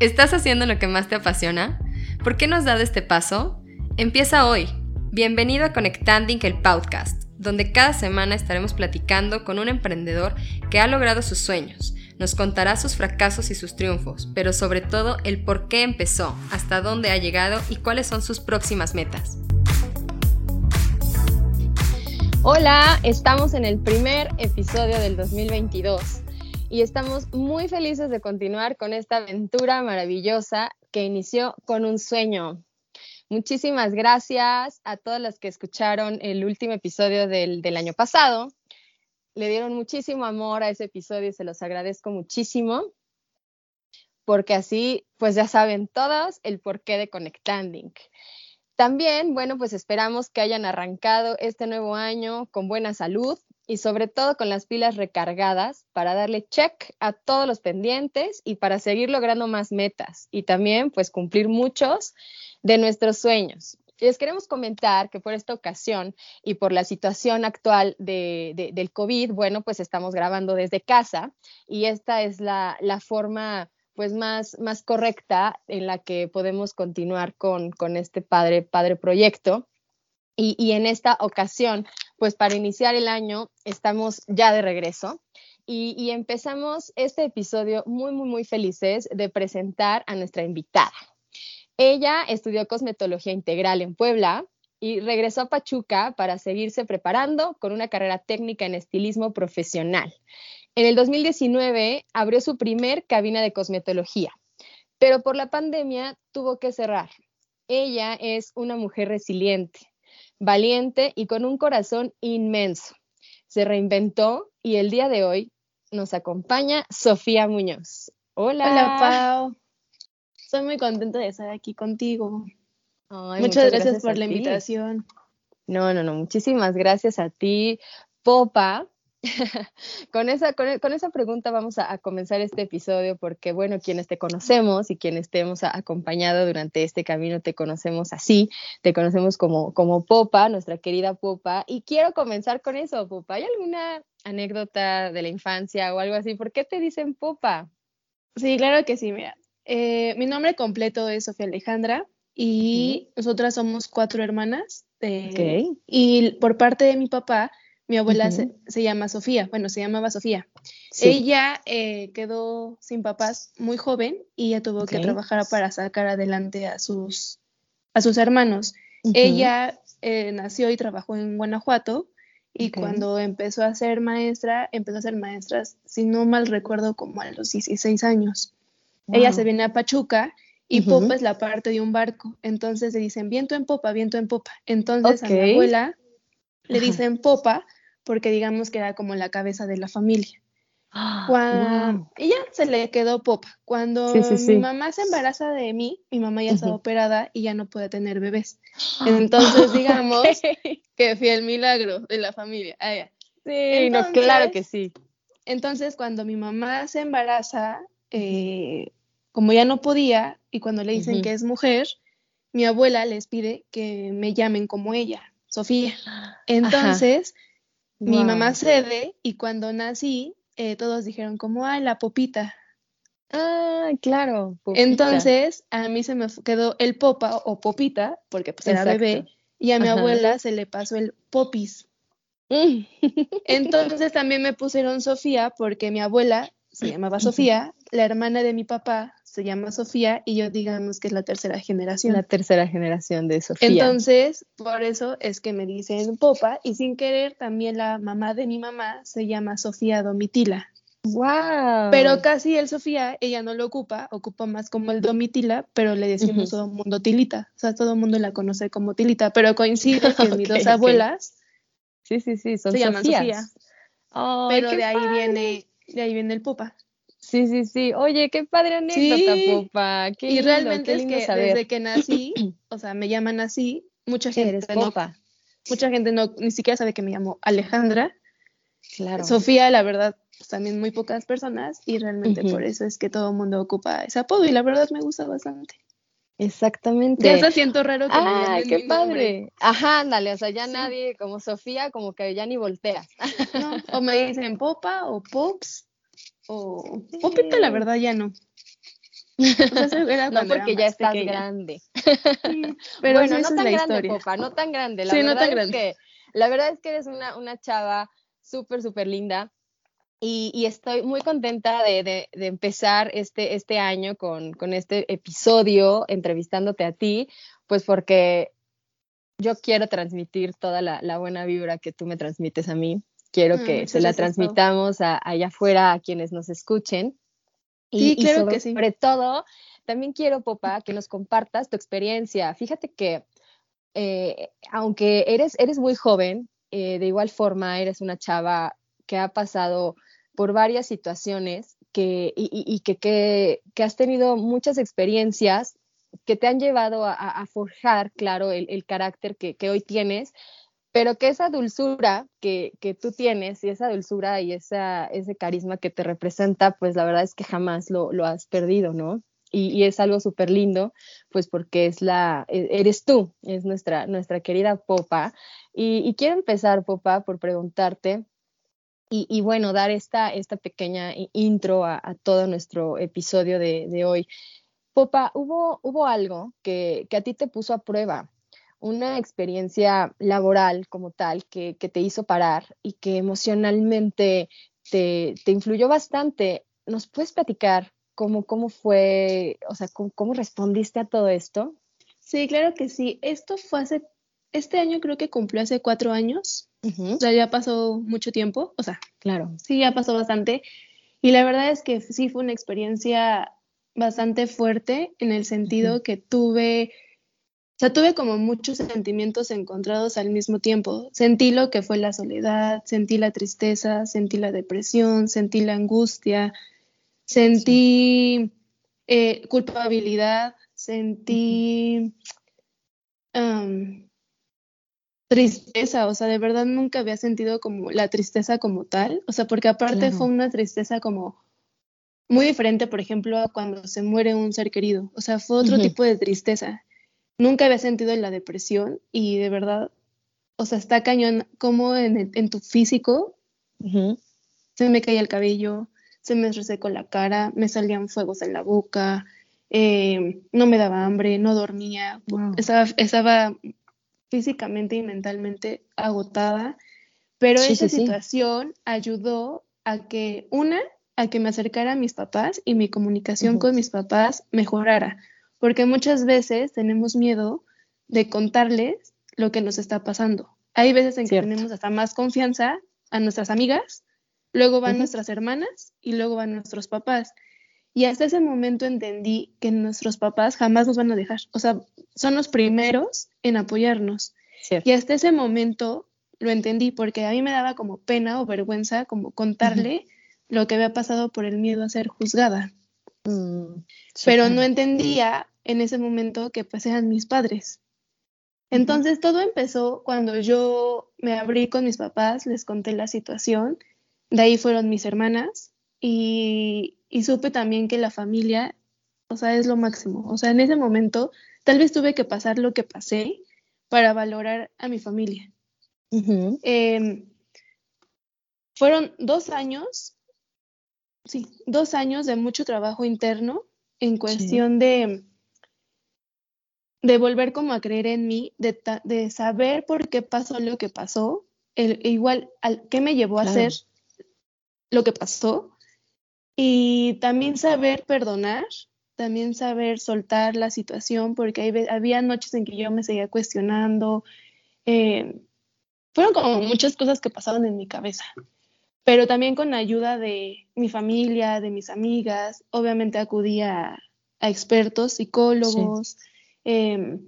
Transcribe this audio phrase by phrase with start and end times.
[0.00, 1.80] ¿Estás haciendo lo que más te apasiona?
[2.22, 3.60] ¿Por qué no has dado este paso?
[3.96, 4.68] Empieza hoy.
[5.10, 10.36] Bienvenido a Conectanding el podcast, donde cada semana estaremos platicando con un emprendedor
[10.70, 11.96] que ha logrado sus sueños.
[12.16, 16.80] Nos contará sus fracasos y sus triunfos, pero sobre todo el por qué empezó, hasta
[16.80, 19.38] dónde ha llegado y cuáles son sus próximas metas.
[22.42, 26.22] Hola, estamos en el primer episodio del 2022
[26.70, 32.62] y estamos muy felices de continuar con esta aventura maravillosa que inició con un sueño.
[33.30, 38.48] Muchísimas gracias a todas las que escucharon el último episodio del, del año pasado.
[39.34, 42.92] Le dieron muchísimo amor a ese episodio y se los agradezco muchísimo
[44.26, 47.94] porque así pues ya saben todos el porqué de Conectanding.
[48.76, 54.08] También, bueno, pues esperamos que hayan arrancado este nuevo año con buena salud, y sobre
[54.08, 59.10] todo con las pilas recargadas para darle check a todos los pendientes y para seguir
[59.10, 62.14] logrando más metas y también pues cumplir muchos
[62.62, 63.76] de nuestros sueños.
[64.00, 69.32] Les queremos comentar que por esta ocasión y por la situación actual de, del COVID,
[69.32, 71.34] bueno, pues estamos grabando desde casa
[71.66, 77.34] y esta es la, la forma pues más, más correcta en la que podemos continuar
[77.34, 79.68] con, con este padre, padre proyecto.
[80.36, 81.84] Y, y en esta ocasión
[82.18, 85.20] pues para iniciar el año estamos ya de regreso
[85.70, 90.94] y, empezamos este episodio muy, muy, muy felices de presentar a nuestra invitada.
[91.76, 94.46] Ella estudió cosmetología integral en Puebla
[94.80, 100.14] y regresó a Pachuca para seguirse preparando con una carrera técnica en estilismo profesional.
[100.74, 104.32] En el 2019 abrió su primer cabina de cosmetología,
[104.98, 107.10] pero por la pandemia tuvo que cerrar.
[107.68, 109.80] Ella es una mujer resiliente,
[110.38, 112.94] valiente y con un corazón inmenso.
[113.46, 115.52] Se reinventó y el día de hoy
[115.90, 118.12] nos acompaña Sofía Muñoz.
[118.34, 118.70] Hola.
[118.70, 119.56] Hola, Pau.
[120.36, 122.46] Estoy muy contenta de estar aquí contigo.
[123.10, 125.06] muchas, gracias, por la invitación.
[125.66, 127.78] No, no, no, muchísimas gracias a ti,
[128.22, 128.86] Popa,
[130.12, 134.90] con, esa, con, esa pregunta vamos a, comenzar este episodio porque, bueno, quienes te conocemos
[134.90, 138.48] y quienes te hemos acompañado durante este camino, te conocemos así,
[138.82, 141.64] te conocemos como, como Popa, nuestra querida Popa.
[141.66, 143.34] Y quiero comenzar con eso, Popa.
[143.34, 146.34] ¿Hay alguna anécdota de la infancia o algo así?
[146.34, 147.68] ¿Por qué te dicen Popa?
[148.36, 149.36] Sí, claro que sí, mira.
[149.64, 154.86] Eh, mi nombre completo es Sofía Alejandra y nosotras somos cuatro hermanas.
[155.00, 157.52] Eh, y por parte de mi papá,
[157.88, 160.46] mi abuela se, llama Sofía, bueno, se llamaba Sofía.
[161.00, 166.66] Ella eh, quedó sin papás muy joven y ella tuvo que trabajar para sacar adelante
[166.66, 167.40] a sus,
[167.94, 168.74] a sus hermanos.
[169.14, 172.10] Ella eh, nació y trabajó en Guanajuato
[172.52, 177.22] y cuando empezó a ser maestra, empezó a ser maestra, si no mal recuerdo, como
[177.22, 178.52] a los 16 años.
[179.10, 180.34] Ella se viene a Pachuca
[180.68, 182.36] y popa es la parte de un barco.
[182.42, 184.50] Entonces le dicen viento en popa, viento en popa.
[184.66, 185.96] Entonces a mi abuela
[186.64, 187.64] le dicen popa
[188.08, 190.40] porque digamos que era como la cabeza de la familia.
[191.26, 193.60] Cuando, Y ya se le quedó popa.
[193.66, 194.14] Cuando
[194.46, 197.90] mi mamá se embaraza de mí, mi mamá ya estaba operada y ya no puede
[197.90, 198.60] tener bebés.
[199.04, 200.26] Entonces, digamos
[200.96, 202.78] que fui el milagro de la familia.
[202.80, 203.10] Ah,
[203.44, 204.94] sí, claro que sí.
[205.44, 208.92] Entonces, cuando mi mamá se embaraza, eh,
[209.32, 211.86] como ya no podía, y cuando le dicen que es mujer,
[212.54, 215.94] mi abuela les pide que me llamen como ella, Sofía.
[216.46, 217.34] Entonces,
[217.98, 222.54] mi mamá cede y cuando nací, eh, todos dijeron como, ay, la popita.
[223.30, 224.58] Ah, claro.
[224.74, 229.26] Entonces, a mí se me quedó el popa o popita, porque pues era bebé,
[229.58, 231.88] y a mi abuela se le pasó el popis.
[232.48, 232.84] Mm.
[233.44, 238.64] Entonces también me pusieron Sofía porque mi abuela se llamaba Sofía, la hermana de mi
[238.64, 242.12] papá se llama Sofía y yo digamos que es la tercera generación.
[242.12, 243.68] La tercera generación de Sofía.
[243.68, 248.48] Entonces, por eso es que me dicen Popa y sin querer también la mamá de
[248.48, 250.70] mi mamá se llama Sofía Domitila.
[251.04, 251.92] Wow.
[251.92, 256.08] Pero casi el Sofía, ella no lo ocupa, ocupa más como el Domitila, pero le
[256.08, 257.52] decimos todo el mundo Tilita.
[257.54, 261.34] O sea, todo el mundo la conoce como Tilita, pero coincide que mis dos abuelas
[262.02, 263.44] sí, sí, sí, son se llaman Sofía.
[264.48, 266.74] pero de ahí viene de ahí viene el Popa.
[267.28, 267.92] Sí, sí, sí.
[267.92, 270.12] Oye, qué padre anécdota, Popa.
[270.16, 272.32] Qué y realmente es que desde que nací,
[272.70, 275.14] o sea, me llaman así, mucha gente eres Popa.
[275.68, 278.16] mucha gente no ni siquiera sabe que me llamo Alejandra.
[278.96, 279.24] Claro.
[279.24, 283.28] Sofía, la verdad, pues también muy pocas personas y realmente por eso es que todo
[283.28, 285.74] el mundo ocupa ese apodo y la verdad me gusta bastante.
[286.38, 287.26] Exactamente.
[287.26, 289.52] Ya se siento raro que ah, qué padre.
[289.60, 293.06] Ajá, ándale, o sea, ya nadie como Sofía como que ya ni voltea.
[293.52, 295.87] No, o me dicen Popa o Pops
[296.48, 296.82] o
[297.20, 298.32] Popita, la verdad, ya no.
[300.32, 301.80] no, porque ya estás grande.
[303.00, 305.04] pero bueno, no tan grande, popa, no tan grande.
[305.04, 305.94] La verdad no tan que,
[306.32, 308.10] la verdad es que eres una, una chava
[308.42, 309.52] súper, súper linda.
[310.20, 316.90] Y, estoy muy contenta de, empezar este, este año con, con, este episodio entrevistándote a
[316.90, 317.28] ti,
[317.68, 318.50] pues porque
[319.38, 323.02] yo quiero transmitir toda la, buena vibra que tú me transmites a mí.
[323.38, 327.16] Quiero mm, que se la transmitamos allá afuera a quienes nos escuchen.
[327.88, 328.72] Y, sí, claro que sí.
[328.72, 329.44] Sobre todo,
[329.84, 332.52] también quiero, Popa, que nos compartas tu experiencia.
[332.54, 333.24] Fíjate que,
[333.94, 338.76] eh, aunque eres, eres muy joven, eh, de igual forma eres una chava
[339.06, 339.94] que ha pasado
[340.34, 345.78] por varias situaciones que, y, que, que, has tenido muchas experiencias
[346.24, 350.32] que te han llevado a, forjar, claro, el, carácter que, hoy tienes,
[350.92, 355.90] pero que esa dulzura que, tú tienes y esa dulzura y esa, ese carisma que
[355.90, 359.22] te representa, pues la verdad es que jamás lo, has perdido, ¿no?
[359.50, 360.92] Y, es algo súper lindo,
[361.30, 365.32] pues porque es la, e, eres tú, es nuestra, nuestra querida Popa.
[365.72, 368.24] Y, quiero empezar, Popa, por preguntarte,
[369.10, 374.28] y, bueno, dar esta, esta pequeña intro a, todo nuestro episodio de, hoy.
[374.92, 378.30] Popa, ¿hubo, hubo algo que, a ti te puso a prueba,
[378.80, 384.48] una experiencia laboral como tal que, te hizo parar y que emocionalmente
[384.90, 386.64] te, influyó bastante.
[386.86, 391.74] ¿Nos puedes platicar cómo, cómo fue, o sea, cómo, respondiste a todo esto?
[392.20, 393.18] Sí, claro que sí.
[393.22, 394.02] Esto fue hace,
[394.52, 396.68] este año creo que cumplió hace cuatro años.
[396.82, 400.62] O sea, ya pasó mucho tiempo, o sea, claro, sí, ya pasó bastante.
[401.20, 403.52] Y la verdad es que sí fue una experiencia
[403.96, 406.92] bastante fuerte en el sentido que tuve,
[407.78, 411.10] o sea, tuve como muchos sentimientos encontrados al mismo tiempo.
[411.12, 416.52] Sentí lo que fue la soledad, sentí la tristeza, sentí la depresión, sentí la angustia,
[417.24, 418.50] sentí
[419.06, 422.14] eh, culpabilidad, sentí
[425.28, 429.46] tristeza, o sea, de verdad nunca había sentido como la tristeza como tal, o sea,
[429.46, 431.44] porque aparte fue una tristeza como
[432.28, 435.78] muy diferente, por ejemplo, a cuando se muere un ser querido, o sea, fue otro
[435.78, 436.82] tipo de tristeza.
[437.38, 439.90] Nunca había sentido la depresión y de verdad,
[440.56, 443.38] o sea, está cañón como en, en tu físico
[444.74, 445.88] se me caía el cabello,
[446.20, 449.24] se me resecó la cara, me salían fuegos en la boca,
[449.70, 452.22] eh, no me daba hambre, no dormía,
[452.56, 453.56] estaba, estaba
[454.30, 456.76] físicamente y mentalmente agotada,
[457.38, 460.78] pero esa situación ayudó a que, una,
[461.16, 465.18] a que me acercara a mis papás y mi comunicación con mis papás mejorara,
[465.58, 467.64] porque muchas veces tenemos miedo
[468.06, 470.50] de contarles lo que nos está pasando.
[470.74, 472.78] Hay veces en que tenemos hasta más confianza
[473.10, 474.04] a nuestras amigas,
[474.52, 477.32] luego van nuestras hermanas y luego van nuestros papás.
[477.94, 481.40] Y hasta ese momento entendí que nuestros papás jamás nos van a dejar.
[481.52, 481.80] O sea,
[482.14, 484.34] son los primeros en apoyarnos.
[484.84, 486.08] Y hasta ese momento
[486.38, 490.06] lo entendí porque a mí me daba como pena o vergüenza como contarle
[490.48, 492.72] lo que había pasado por el miedo a ser juzgada.
[493.28, 493.84] Mm,
[494.24, 497.80] Pero no entendía en ese momento que pues eran mis padres.
[498.70, 503.78] Entonces todo empezó cuando yo me abrí con mis papás, les conté la situación,
[504.30, 508.74] de ahí fueron mis hermanas y, y supe también que la familia,
[509.28, 510.26] o sea, es lo máximo.
[510.28, 511.30] O sea, en ese momento
[511.64, 513.40] tal vez tuve que pasar lo que pasé
[513.88, 515.50] para valorar a mi familia.
[516.10, 517.26] Em,
[518.74, 520.17] fueron dos años,
[521.28, 523.64] sí, dos años de mucho trabajo interno
[524.00, 525.24] en cuestión de,
[527.02, 530.88] de volver como a creer en mí, de, de, saber por qué pasó lo que
[530.88, 533.72] pasó, el, igual, al, qué me llevó a hacer
[534.90, 535.76] lo que pasó
[536.56, 538.64] y también saber perdonar,
[539.14, 544.24] también saber soltar la situación, porque había noches en que yo me seguía cuestionando.
[544.86, 545.40] Eh,
[546.14, 548.24] fueron como muchas cosas que pasaban en mi cabeza,
[549.04, 553.98] pero también con ayuda de mi familia, de mis amigas, obviamente acudía
[554.40, 556.16] a, expertos, psicólogos,
[556.64, 557.20] em,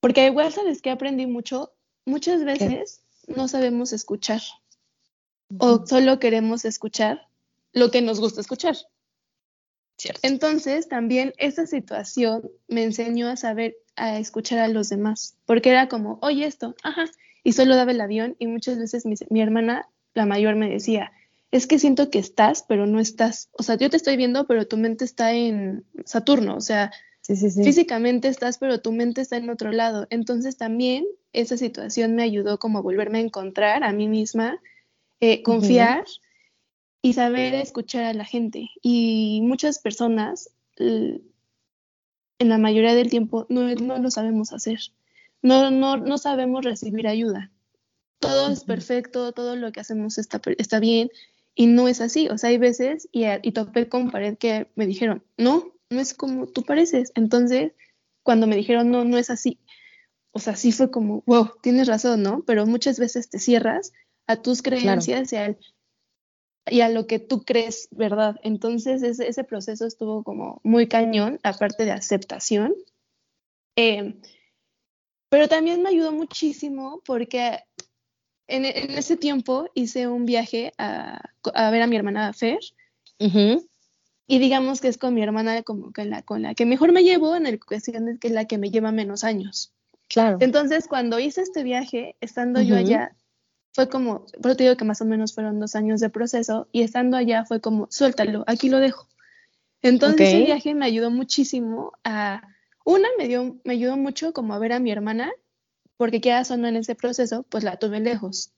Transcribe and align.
porque 0.00 0.26
igual 0.26 0.52
sabes 0.52 0.82
que 0.82 0.90
aprendí 0.90 1.26
mucho, 1.26 1.72
muchas 2.04 2.44
veces 2.44 3.02
no 3.26 3.46
sabemos 3.48 3.92
escuchar 3.92 4.40
o 5.58 5.86
solo 5.86 6.18
queremos 6.18 6.64
escuchar 6.64 7.28
lo 7.72 7.90
que 7.90 8.02
nos 8.02 8.20
gusta 8.20 8.40
escuchar. 8.40 8.76
Entonces, 10.22 10.88
también 10.88 11.34
esa 11.36 11.66
situación 11.66 12.50
me 12.68 12.84
enseñó 12.84 13.28
a 13.28 13.36
saber, 13.36 13.76
a 13.96 14.18
escuchar 14.18 14.60
a 14.60 14.68
los 14.68 14.88
demás, 14.88 15.36
porque 15.44 15.70
era 15.70 15.88
como, 15.88 16.18
oye 16.22 16.46
esto, 16.46 16.74
ajá, 16.82 17.04
y 17.44 17.52
solo 17.52 17.76
daba 17.76 17.92
el 17.92 18.00
avión 18.00 18.36
y 18.38 18.46
muchas 18.46 18.78
veces 18.78 19.06
mi, 19.06 19.14
mi 19.30 19.40
hermana, 19.40 19.88
la 20.14 20.26
mayor, 20.26 20.56
me 20.56 20.68
decía, 20.68 21.12
es 21.50 21.66
que 21.66 21.78
siento 21.78 22.10
que 22.10 22.18
estás, 22.18 22.64
pero 22.66 22.86
no 22.86 23.00
estás, 23.00 23.48
o 23.52 23.62
sea, 23.62 23.76
yo 23.76 23.90
te 23.90 23.96
estoy 23.96 24.16
viendo, 24.16 24.46
pero 24.46 24.66
tu 24.66 24.76
mente 24.76 25.04
está 25.04 25.32
en 25.32 25.84
Saturno, 26.04 26.56
o 26.56 26.60
sea, 26.60 26.92
físicamente 27.22 28.28
estás, 28.28 28.58
pero 28.58 28.80
tu 28.80 28.92
mente 28.92 29.20
está 29.20 29.36
en 29.36 29.50
otro 29.50 29.72
lado. 29.72 30.06
Entonces 30.10 30.56
también 30.56 31.06
esa 31.32 31.56
situación 31.56 32.14
me 32.14 32.22
ayudó 32.22 32.58
como 32.58 32.78
a 32.78 32.82
volverme 32.82 33.18
a 33.18 33.22
encontrar 33.22 33.84
a 33.84 33.92
mí 33.92 34.08
misma 34.08 34.60
eh, 35.20 35.42
confiar 35.42 36.04
y 37.02 37.12
saber 37.12 37.54
escuchar 37.54 38.04
a 38.04 38.14
la 38.14 38.24
gente. 38.24 38.70
Y 38.82 39.40
muchas 39.42 39.78
personas, 39.78 40.50
en 40.76 41.22
la 42.38 42.58
mayoría 42.58 42.94
del 42.94 43.10
tiempo, 43.10 43.46
no, 43.48 43.74
no 43.74 43.98
lo 43.98 44.10
sabemos 44.10 44.52
hacer. 44.52 44.80
No, 45.42 45.70
no, 45.70 45.96
no 45.96 46.18
sabemos 46.18 46.64
recibir 46.64 47.06
ayuda. 47.06 47.50
Todo 48.18 48.52
es 48.52 48.64
perfecto, 48.64 49.32
todo 49.32 49.56
lo 49.56 49.72
que 49.72 49.80
hacemos 49.80 50.18
está, 50.18 50.40
está 50.58 50.78
bien, 50.78 51.10
y 51.54 51.66
no 51.66 51.88
es 51.88 52.00
así. 52.00 52.28
O 52.28 52.36
sea, 52.36 52.50
hay 52.50 52.58
veces, 52.58 53.08
y, 53.12 53.24
y 53.42 53.52
topé 53.52 53.88
con 53.88 54.10
pared 54.10 54.36
que 54.36 54.68
me 54.74 54.86
dijeron, 54.86 55.24
no, 55.38 55.72
no 55.88 56.00
es 56.00 56.14
como 56.14 56.46
tú 56.46 56.62
pareces. 56.62 57.12
Entonces, 57.14 57.72
cuando 58.22 58.46
me 58.46 58.56
dijeron, 58.56 58.90
no, 58.90 59.04
no 59.04 59.16
es 59.16 59.30
así, 59.30 59.58
o 60.32 60.38
sea, 60.38 60.56
sí 60.56 60.72
fue 60.72 60.90
como, 60.90 61.22
wow, 61.26 61.50
tienes 61.62 61.88
razón, 61.88 62.22
¿no? 62.22 62.42
Pero 62.46 62.66
muchas 62.66 62.98
veces 62.98 63.28
te 63.28 63.38
cierras 63.38 63.92
a 64.26 64.36
tus 64.36 64.62
creencias 64.62 65.32
y, 65.32 66.80
a 66.80 66.88
lo 66.88 67.06
que 67.06 67.18
tú 67.18 67.42
crees, 67.42 67.88
¿verdad? 67.90 68.36
Entonces 68.42 69.02
ese, 69.02 69.28
ese, 69.28 69.44
proceso 69.44 69.86
estuvo 69.86 70.22
como 70.22 70.60
muy 70.62 70.86
cañón, 70.86 71.40
aparte 71.42 71.84
de 71.84 71.90
aceptación. 71.90 72.74
Em, 73.76 74.20
pero 75.30 75.48
también 75.48 75.82
me 75.82 75.88
ayudó 75.88 76.12
muchísimo 76.12 77.00
porque 77.06 77.60
en, 78.48 78.64
en, 78.66 78.90
ese 78.90 79.16
tiempo 79.16 79.70
hice 79.74 80.08
un 80.08 80.26
viaje 80.26 80.72
a, 80.76 81.22
a 81.54 81.70
ver 81.70 81.82
a 81.82 81.86
mi 81.86 81.96
hermana 81.96 82.32
Fer. 82.32 82.58
Y 83.18 84.38
digamos 84.38 84.80
que 84.80 84.88
es 84.88 84.98
con 84.98 85.14
mi 85.14 85.22
hermana 85.22 85.62
como 85.62 85.92
que 85.92 86.04
la, 86.04 86.22
con 86.22 86.42
la 86.42 86.54
que 86.54 86.66
mejor 86.66 86.92
me 86.92 87.02
llevo 87.02 87.34
en 87.34 87.46
el 87.46 87.58
cuestión 87.58 88.06
de 88.06 88.18
que 88.18 88.28
es 88.28 88.34
la 88.34 88.44
que 88.44 88.58
me 88.58 88.70
lleva 88.70 88.92
menos 88.92 89.24
años. 89.24 89.72
Claro. 90.08 90.38
Entonces, 90.40 90.88
cuando 90.88 91.18
hice 91.18 91.42
este 91.42 91.62
viaje, 91.62 92.16
estando 92.20 92.60
yo 92.60 92.76
allá, 92.76 93.12
fue 93.72 93.88
como, 93.88 94.26
pero 94.42 94.56
te 94.56 94.64
digo 94.64 94.76
que 94.76 94.84
más 94.84 95.00
o 95.00 95.04
menos 95.04 95.34
fueron 95.34 95.60
dos 95.60 95.76
años 95.76 96.00
de 96.00 96.10
proceso 96.10 96.68
y 96.72 96.82
estando 96.82 97.16
allá 97.16 97.44
fue 97.44 97.60
como, 97.60 97.86
suéltalo, 97.90 98.42
aquí 98.46 98.68
lo 98.68 98.78
dejo. 98.78 99.08
Entonces 99.82 100.28
ese 100.28 100.44
viaje 100.44 100.74
me 100.74 100.86
ayudó 100.86 101.10
muchísimo 101.10 101.92
a, 102.02 102.42
una, 102.84 103.08
me, 103.18 103.28
dio, 103.28 103.56
me 103.64 103.74
ayudó 103.74 103.96
mucho 103.96 104.32
como 104.32 104.54
a 104.54 104.58
ver 104.58 104.72
a 104.72 104.80
mi 104.80 104.90
hermana, 104.90 105.32
porque 105.96 106.20
queda 106.20 106.42
o 106.48 106.54
en 106.54 106.76
ese 106.76 106.94
proceso, 106.94 107.44
pues 107.48 107.64
la 107.64 107.76
tuve 107.76 108.00
lejos. 108.00 108.52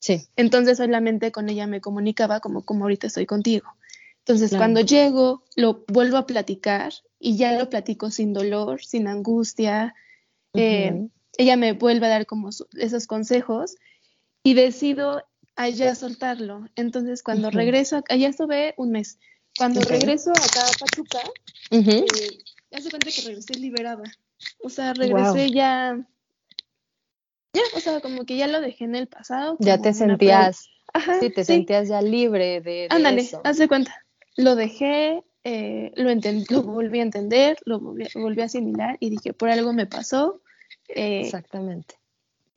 Sí. 0.00 0.26
Entonces 0.36 0.78
solamente 0.78 1.30
con 1.30 1.48
ella 1.48 1.66
me 1.66 1.80
comunicaba 1.80 2.40
como, 2.40 2.64
como 2.64 2.84
ahorita 2.84 3.06
estoy 3.06 3.26
contigo. 3.26 3.68
Entonces 4.18 4.56
cuando 4.56 4.80
llego, 4.80 5.44
lo 5.56 5.84
vuelvo 5.88 6.16
a 6.16 6.26
platicar 6.26 6.92
y 7.18 7.36
ya 7.36 7.58
lo 7.58 7.68
platico 7.68 8.10
sin 8.10 8.32
dolor, 8.32 8.82
sin 8.84 9.08
angustia. 9.08 9.94
Eh, 10.54 11.08
ella 11.36 11.56
me 11.56 11.72
vuelve 11.72 12.06
a 12.06 12.10
dar 12.10 12.26
como 12.26 12.50
esos 12.76 13.06
consejos 13.06 13.76
y 14.42 14.54
decido 14.54 15.22
allá 15.56 15.94
soltarlo. 15.94 16.66
Entonces, 16.76 17.22
cuando 17.22 17.50
regreso, 17.50 18.02
allá 18.08 18.28
estuve 18.28 18.74
un 18.76 18.90
mes. 18.90 19.18
Cuando 19.56 19.80
regreso 19.82 20.30
acá 20.30 20.62
a 20.62 20.78
Pachuca, 20.78 21.20
eh, 21.70 22.04
ya 22.70 22.80
se 22.80 22.90
cuenta 22.90 23.10
que 23.10 23.22
regresé 23.22 23.54
liberada. 23.54 24.04
O 24.62 24.70
sea, 24.70 24.94
regresé 24.94 25.50
ya, 25.50 25.98
ya, 27.52 27.62
o 27.74 27.80
sea, 27.80 28.00
como 28.00 28.24
que 28.24 28.36
ya 28.36 28.46
lo 28.46 28.60
dejé 28.60 28.84
en 28.84 28.94
el 28.94 29.06
pasado. 29.06 29.56
Ya 29.58 29.80
te 29.80 29.92
sentías, 29.92 30.68
Ajá, 30.92 31.20
sí, 31.20 31.30
te 31.30 31.44
sentías 31.44 31.88
ya 31.88 32.00
libre 32.00 32.60
de, 32.60 32.70
de 32.70 32.88
Ándale, 32.90 33.28
haz 33.44 33.58
de 33.58 33.68
cuenta. 33.68 33.94
Lo 34.36 34.54
dejé, 34.54 35.22
eh, 35.44 35.92
lo, 35.96 36.10
lo 36.14 36.62
volví 36.62 37.00
a 37.00 37.02
entender, 37.02 37.58
lo 37.64 37.80
volví, 37.80 38.06
volví, 38.14 38.42
a 38.42 38.46
asimilar 38.46 38.96
y 39.00 39.10
dije, 39.10 39.32
por 39.32 39.50
algo 39.50 39.72
me 39.72 39.86
pasó. 39.86 40.40
Eh, 40.88 41.22
Exactamente. 41.22 41.96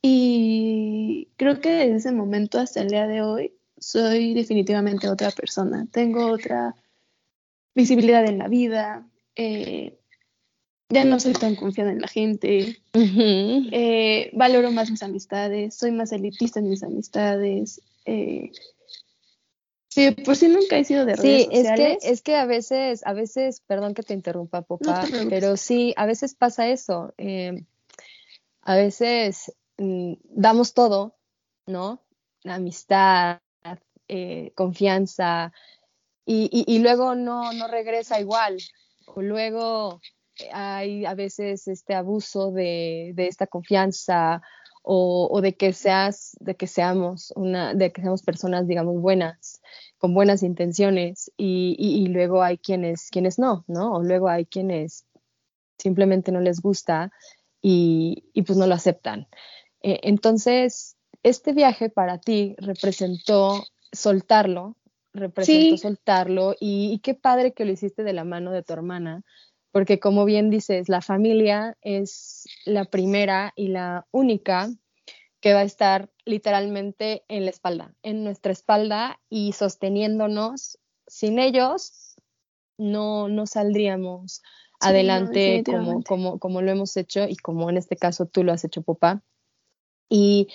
Y 0.02 1.30
creo 1.38 1.62
que 1.62 1.70
desde 1.70 1.96
ese 1.96 2.12
momento 2.12 2.60
hasta 2.60 2.82
el 2.82 2.90
día 2.90 3.08
de 3.08 3.22
hoy 3.22 3.54
soy 3.78 4.34
definitivamente 4.34 5.10
otra 5.10 5.32
persona. 5.32 5.88
Tengo 5.92 6.28
otra 6.28 6.76
visibilidad 7.74 8.26
en 8.26 8.38
la 8.38 8.48
vida. 8.48 9.08
Eh, 9.36 9.98
ya 10.90 11.06
no 11.06 11.20
soy 11.20 11.34
tan 11.34 11.56
confiada 11.56 11.92
en 11.92 12.02
la 12.02 12.08
gente. 12.08 12.78
Eh, 12.94 14.30
valoro 14.34 14.72
más 14.72 14.92
mis 14.92 15.04
amistades. 15.04 15.76
Soy 15.76 15.92
más 15.92 16.12
elitista 16.12 16.60
en 16.60 16.70
mis 16.70 16.84
amistades. 16.84 17.82
Eh, 18.06 18.52
sí, 19.90 20.12
por 20.12 20.36
si 20.36 20.50
nunca 20.50 20.78
he 20.78 20.84
sido 20.84 21.06
de 21.06 21.16
redes 21.16 21.44
sí, 21.44 21.50
es 21.52 21.72
que, 21.76 21.98
es 22.02 22.22
que 22.22 22.36
a 22.36 22.46
veces, 22.46 23.02
a 23.06 23.14
veces, 23.14 23.62
perdón 23.66 23.94
que 23.94 24.04
te 24.04 24.14
interrumpa, 24.14 24.62
papá, 24.62 25.08
pero 25.30 25.58
sí, 25.58 25.94
a 25.98 26.06
veces 26.06 26.36
pasa 26.36 26.70
eso. 26.70 27.14
a 28.62 28.76
veces 28.76 29.52
Mm, 29.78 30.14
damos 30.24 30.74
todo, 30.74 31.16
¿no? 31.66 32.02
Amistad, 32.46 33.40
eh, 34.08 34.52
confianza, 34.56 35.52
y, 36.26 36.80
luego 36.80 37.16
no, 37.16 37.52
no 37.52 37.68
regresa 37.68 38.20
igual, 38.20 38.58
o 39.06 39.22
luego 39.22 40.00
hay 40.52 41.06
a 41.06 41.14
veces 41.16 41.68
este 41.68 41.94
abuso 41.94 42.52
de, 42.52 43.14
esta 43.18 43.48
confianza 43.48 44.42
o, 44.82 45.40
de 45.42 45.56
que 45.56 45.72
seas, 45.74 46.36
de 46.40 46.56
que 46.56 46.68
seamos 46.68 47.32
una, 47.36 47.74
de 47.74 47.92
que 47.92 48.02
seamos 48.02 48.24
personas, 48.24 48.68
digamos, 48.68 49.02
buenas, 49.02 49.62
con 49.98 50.14
buenas 50.14 50.44
intenciones, 50.44 51.32
y, 51.38 52.08
luego 52.08 52.44
hay 52.44 52.58
quienes, 52.58 53.10
quienes 53.10 53.40
no, 53.40 53.64
¿no? 53.68 53.94
O 53.94 54.04
luego 54.04 54.28
hay 54.28 54.46
quienes 54.46 55.06
simplemente 55.78 56.32
no 56.32 56.42
les 56.42 56.62
gusta 56.62 57.12
y, 57.62 58.26
y 58.34 58.42
pues 58.42 58.58
no 58.58 58.68
lo 58.68 58.76
aceptan. 58.76 59.28
Eh, 59.84 60.00
entonces, 60.04 60.98
este 61.24 61.54
viaje 61.54 61.90
para 61.90 62.18
ti 62.20 62.56
representó 62.58 63.64
soltarlo, 63.92 64.78
representó 65.14 65.78
soltarlo 65.78 66.56
y, 66.60 67.00
qué 67.04 67.14
padre 67.14 67.54
que 67.54 67.66
lo 67.66 67.72
hiciste 67.72 68.04
de 68.04 68.14
la 68.14 68.24
mano 68.24 68.52
de 68.52 68.64
tu 68.64 68.74
hermana, 68.74 69.24
porque 69.74 70.00
como 70.00 70.24
bien 70.24 70.52
dices, 70.52 70.88
la 70.88 71.02
familia 71.02 71.76
es 71.82 72.46
la 72.64 72.86
primera 72.86 73.54
y 73.56 73.70
la 73.70 74.06
única 74.12 74.70
que 75.42 75.56
va 75.56 75.62
a 75.62 75.64
estar 75.64 76.12
literalmente 76.26 77.24
en 77.28 77.46
la 77.46 77.50
espalda, 77.50 77.96
en 78.04 78.24
nuestra 78.24 78.52
espalda 78.52 79.20
y 79.30 79.54
sosteniéndonos. 79.54 80.78
Sin 81.08 81.40
ellos 81.40 82.16
no, 82.78 83.28
no 83.30 83.48
saldríamos 83.48 84.44
adelante 84.80 85.64
como, 85.66 86.04
como, 86.04 86.38
como 86.38 86.62
lo 86.62 86.72
hemos 86.72 86.96
hecho 86.96 87.28
y 87.28 87.36
como 87.36 87.68
en 87.72 87.78
este 87.78 87.98
caso 87.98 88.28
tú 88.28 88.44
lo 88.44 88.54
has 88.54 88.64
hecho, 88.64 88.84
papá. 88.84 89.24
Y, 90.08 90.50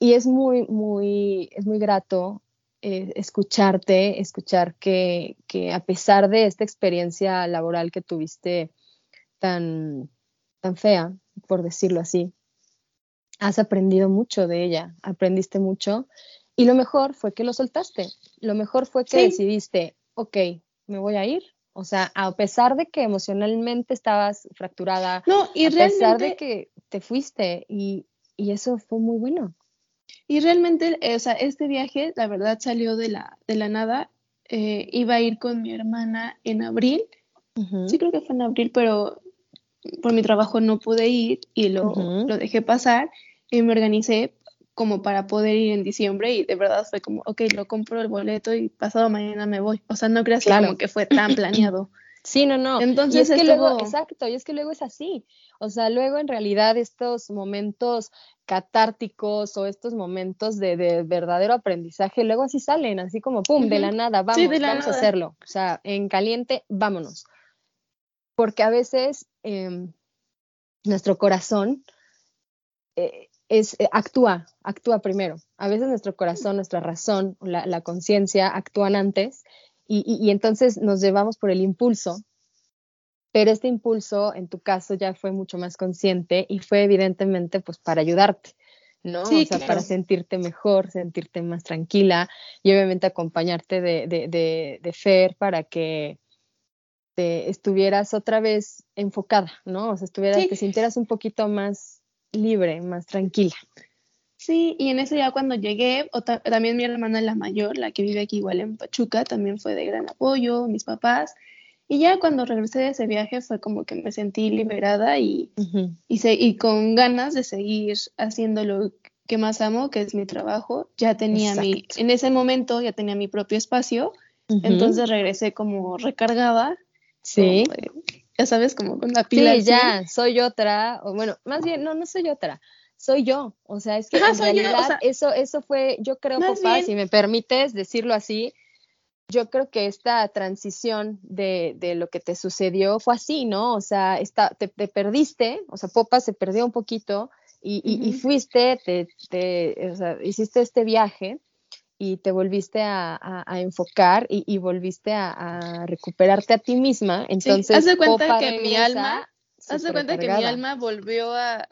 es 0.00 0.26
muy, 0.26 0.66
muy, 0.66 1.50
es 1.52 1.66
muy 1.66 1.78
grato 1.78 2.42
eh, 2.86 3.14
escucharte, 3.16 4.20
escuchar 4.20 4.74
que, 4.74 5.38
a 5.72 5.80
pesar 5.80 6.28
de 6.28 6.44
esta 6.44 6.64
experiencia 6.64 7.46
laboral 7.46 7.90
que 7.90 8.02
tuviste 8.02 8.70
tan, 9.38 10.10
tan 10.60 10.76
fea, 10.76 11.14
por 11.48 11.62
decirlo 11.62 12.00
así, 12.00 12.34
has 13.38 13.58
aprendido 13.58 14.10
mucho 14.10 14.46
de 14.48 14.64
ella, 14.64 14.94
aprendiste 15.00 15.60
mucho 15.60 16.08
y 16.56 16.66
lo 16.66 16.74
mejor 16.74 17.14
fue 17.14 17.32
que 17.32 17.42
lo 17.42 17.54
soltaste, 17.54 18.06
lo 18.40 18.54
mejor 18.54 18.84
fue 18.84 19.06
que 19.06 19.22
decidiste, 19.22 19.96
ok, 20.12 20.36
me 20.86 20.98
voy 20.98 21.16
a 21.16 21.24
ir. 21.24 21.42
O 21.72 21.84
sea, 21.84 22.12
a 22.14 22.32
pesar 22.36 22.76
de 22.76 22.84
que 22.84 23.02
emocionalmente 23.02 23.94
estabas 23.94 24.46
fracturada, 24.54 25.22
no, 25.26 25.48
y 25.54 25.64
a 25.64 25.70
pesar 25.70 26.18
de 26.18 26.36
que 26.36 26.70
te 26.90 27.00
fuiste 27.00 27.64
y, 27.66 28.04
y 28.36 28.50
eso 28.50 28.76
fue 28.76 28.98
muy 28.98 29.18
bueno. 29.18 29.54
Y 30.26 30.40
realmente, 30.40 30.98
eh, 31.00 31.14
o 31.14 31.18
sea, 31.18 31.34
este 31.34 31.66
viaje, 31.68 32.12
la 32.16 32.26
verdad, 32.26 32.58
salió 32.60 32.96
de 32.96 33.08
la, 33.08 33.38
de 33.46 33.56
la 33.56 33.68
nada. 33.68 34.10
Eh, 34.48 34.88
iba 34.92 35.14
a 35.14 35.20
ir 35.20 35.38
con 35.38 35.62
mi 35.62 35.72
hermana 35.72 36.38
en 36.44 36.62
abril. 36.62 37.02
Sí, 37.86 37.98
creo 37.98 38.10
que 38.10 38.20
fue 38.20 38.34
en 38.34 38.42
abril, 38.42 38.72
pero 38.74 39.22
por 40.02 40.12
mi 40.12 40.22
trabajo 40.22 40.60
no 40.60 40.80
pude 40.80 41.06
ir 41.08 41.40
y 41.54 41.68
lo, 41.68 41.92
lo 42.26 42.36
dejé 42.36 42.62
pasar 42.62 43.10
y 43.48 43.62
me 43.62 43.72
organicé 43.72 44.34
como 44.74 45.02
para 45.02 45.26
poder 45.26 45.56
ir 45.56 45.72
en 45.72 45.84
diciembre 45.84 46.34
y 46.34 46.44
de 46.44 46.56
verdad 46.56 46.84
fue 46.88 47.00
como, 47.00 47.22
ok, 47.26 47.42
lo 47.54 47.66
compro 47.66 48.00
el 48.00 48.08
boleto 48.08 48.52
y 48.54 48.68
pasado 48.68 49.08
mañana 49.08 49.46
me 49.46 49.60
voy. 49.60 49.80
O 49.86 49.94
sea, 49.94 50.08
no 50.08 50.24
creas 50.24 50.44
que 50.44 50.50
como 50.50 50.76
que 50.76 50.88
fue 50.88 51.06
tan 51.06 51.34
planeado. 51.36 51.90
Sí, 52.24 52.46
no, 52.46 52.56
no. 52.56 52.80
Entonces, 52.80 53.28
es 53.28 53.38
que 53.38 53.44
luego, 53.44 53.78
exacto, 53.78 54.26
y 54.26 54.34
es 54.34 54.44
que 54.44 54.54
luego 54.54 54.70
es 54.72 54.80
así. 54.80 55.26
O 55.60 55.68
sea, 55.68 55.90
luego 55.90 56.16
en 56.16 56.26
realidad 56.26 56.78
estos 56.78 57.30
momentos 57.30 58.10
catárticos 58.46 59.58
o 59.58 59.66
estos 59.66 59.92
momentos 59.92 60.58
de, 60.58 61.04
verdadero 61.04 61.52
aprendizaje, 61.52 62.24
luego 62.24 62.44
así 62.44 62.60
salen, 62.60 62.98
así 62.98 63.20
como, 63.20 63.42
¡pum!, 63.42 63.68
de 63.68 63.78
la 63.78 63.92
nada, 63.92 64.22
vamos, 64.22 64.48
vamos 64.58 64.86
a 64.86 64.90
hacerlo. 64.90 65.36
O 65.42 65.46
sea, 65.46 65.82
en 65.84 66.08
caliente, 66.08 66.64
vámonos. 66.70 67.26
Porque 68.34 68.62
a 68.62 68.70
veces 68.70 69.26
em, 69.42 69.92
nuestro 70.82 71.18
corazón 71.18 71.84
eh, 72.96 73.28
es, 73.50 73.78
eh, 73.78 73.88
actúa, 73.92 74.46
actúa 74.62 75.00
primero. 75.00 75.36
A 75.58 75.68
veces 75.68 75.88
nuestro 75.88 76.16
corazón, 76.16 76.56
nuestra 76.56 76.80
razón, 76.80 77.36
la, 77.42 77.66
la 77.66 77.82
conciencia 77.82 78.48
actúan 78.48 78.96
antes 78.96 79.44
y, 79.86 80.30
entonces 80.30 80.78
nos 80.78 81.00
llevamos 81.00 81.36
por 81.36 81.50
el 81.50 81.60
impulso, 81.60 82.16
pero 83.32 83.50
este 83.50 83.68
impulso 83.68 84.34
en 84.34 84.48
tu 84.48 84.60
caso 84.60 84.94
ya 84.94 85.14
fue 85.14 85.32
mucho 85.32 85.58
más 85.58 85.76
consciente 85.76 86.46
y 86.48 86.60
fue 86.60 86.84
evidentemente 86.84 87.60
pues 87.60 87.78
para 87.78 88.00
ayudarte. 88.00 88.54
¿no? 89.02 89.20
o 89.20 89.26
sea, 89.26 89.58
para 89.66 89.80
sentirte 89.80 90.38
mejor, 90.38 90.90
sentirte 90.90 91.42
más 91.42 91.62
tranquila 91.62 92.30
y 92.62 92.72
obviamente 92.72 93.06
acompañarte 93.06 93.82
de, 93.82 94.06
de, 94.06 94.80
de, 94.80 94.92
Fer 94.94 95.36
para 95.36 95.62
que 95.62 96.18
te 97.14 97.50
estuvieras 97.50 98.14
otra 98.14 98.40
vez 98.40 98.84
enfocada, 98.96 99.52
¿no? 99.66 99.90
O 99.90 99.96
sea, 99.98 100.06
estuvieras, 100.06 100.48
te 100.48 100.56
sintieras 100.56 100.96
un 100.96 101.04
poquito 101.04 101.48
más 101.48 102.00
libre, 102.32 102.80
más 102.80 103.04
tranquila. 103.04 103.54
Sí, 104.44 104.76
y 104.78 104.90
en 104.90 104.98
eso 104.98 105.16
ya 105.16 105.30
cuando 105.30 105.54
llegué, 105.54 106.10
también 106.44 106.76
mi 106.76 106.84
hermana 106.84 107.22
la 107.22 107.34
mayor, 107.34 107.78
la 107.78 107.92
que 107.92 108.02
vive 108.02 108.20
aquí 108.20 108.36
igual 108.36 108.60
en 108.60 108.76
Pachuca, 108.76 109.24
también 109.24 109.58
fue 109.58 109.74
de 109.74 109.86
gran 109.86 110.06
apoyo, 110.10 110.68
mis 110.68 110.84
papás. 110.84 111.34
Y 111.88 112.00
ya 112.00 112.18
cuando 112.18 112.44
regresé 112.44 112.80
de 112.80 112.88
ese 112.88 113.06
viaje 113.06 113.40
fue 113.40 113.58
como 113.58 113.84
que 113.84 113.94
me 113.94 114.12
sentí 114.12 114.50
liberada 114.50 115.18
y, 115.18 115.50
y, 116.08 116.20
y, 116.28 116.56
con 116.58 116.94
ganas 116.94 117.32
de 117.32 117.42
seguir 117.42 117.96
haciendo 118.18 118.64
lo 118.64 118.92
que 119.26 119.38
más 119.38 119.62
amo, 119.62 119.88
que 119.88 120.02
es 120.02 120.14
mi 120.14 120.26
trabajo. 120.26 120.90
Ya 120.98 121.16
tenía 121.16 121.54
mi, 121.54 121.86
en 121.96 122.10
ese 122.10 122.30
momento 122.30 122.82
ya 122.82 122.92
tenía 122.92 123.14
mi 123.14 123.28
propio 123.28 123.56
espacio, 123.56 124.12
entonces 124.48 125.08
regresé 125.08 125.54
como 125.54 125.96
recargada. 125.96 126.76
Sí. 127.22 127.64
ya 128.36 128.44
sabes, 128.44 128.74
como 128.74 128.98
con 128.98 129.10
la 129.14 129.24
pila. 129.24 129.54
Sí, 129.54 129.62
ya, 129.62 130.06
soy 130.06 130.40
otra, 130.40 131.00
o 131.02 131.14
bueno, 131.14 131.38
más 131.46 131.62
bien, 131.64 131.82
no, 131.82 131.94
no 131.94 132.04
soy 132.04 132.28
otra 132.28 132.60
soy 133.04 133.24
yo. 133.24 133.54
O 133.64 133.80
sea, 133.80 133.98
es 133.98 134.08
que 134.08 134.16
en 134.16 134.38
realidad 134.38 134.98
eso, 135.00 135.32
eso 135.32 135.60
fue, 135.60 135.98
yo 136.00 136.16
creo, 136.18 136.40
papá, 136.40 136.82
si 136.82 136.94
me 136.94 137.06
permites 137.06 137.74
decirlo 137.74 138.14
así, 138.14 138.54
yo 139.28 139.50
creo 139.50 139.68
que 139.70 139.86
esta 139.86 140.26
transición 140.28 141.18
de, 141.22 141.74
de, 141.76 141.94
lo 141.94 142.08
que 142.08 142.20
te 142.20 142.34
sucedió 142.34 143.00
fue 143.00 143.14
así, 143.14 143.44
¿no? 143.44 143.74
O 143.74 143.80
sea, 143.80 144.18
te, 144.58 144.68
te, 144.68 144.88
perdiste, 144.88 145.60
o 145.68 145.76
sea, 145.76 145.88
Popa 145.88 146.20
se 146.20 146.32
perdió 146.32 146.64
un 146.64 146.72
poquito 146.72 147.30
y, 147.62 147.80
y, 147.84 148.12
fuiste, 148.12 148.78
te, 148.84 149.08
te 149.30 149.90
o 149.90 149.96
sea, 149.96 150.18
hiciste 150.22 150.60
este 150.60 150.84
viaje 150.84 151.38
y 151.98 152.18
te 152.18 152.30
volviste 152.30 152.82
a, 152.82 153.18
a, 153.46 153.60
enfocar 153.60 154.26
y, 154.28 154.44
y 154.46 154.58
volviste 154.58 155.12
a, 155.12 155.30
a, 155.30 155.86
recuperarte 155.86 156.52
a 156.52 156.58
ti 156.58 156.76
misma. 156.76 157.24
Entonces, 157.28 157.74
haz 157.74 157.86
de 157.86 157.96
cuenta 157.96 158.38
que 158.38 158.60
mi 158.60 158.76
alma, 158.76 159.26
haz 159.68 159.82
de 159.82 159.92
cuenta 159.92 160.18
que 160.18 160.28
mi 160.28 160.44
alma 160.44 160.74
volvió 160.74 161.32
a, 161.32 161.66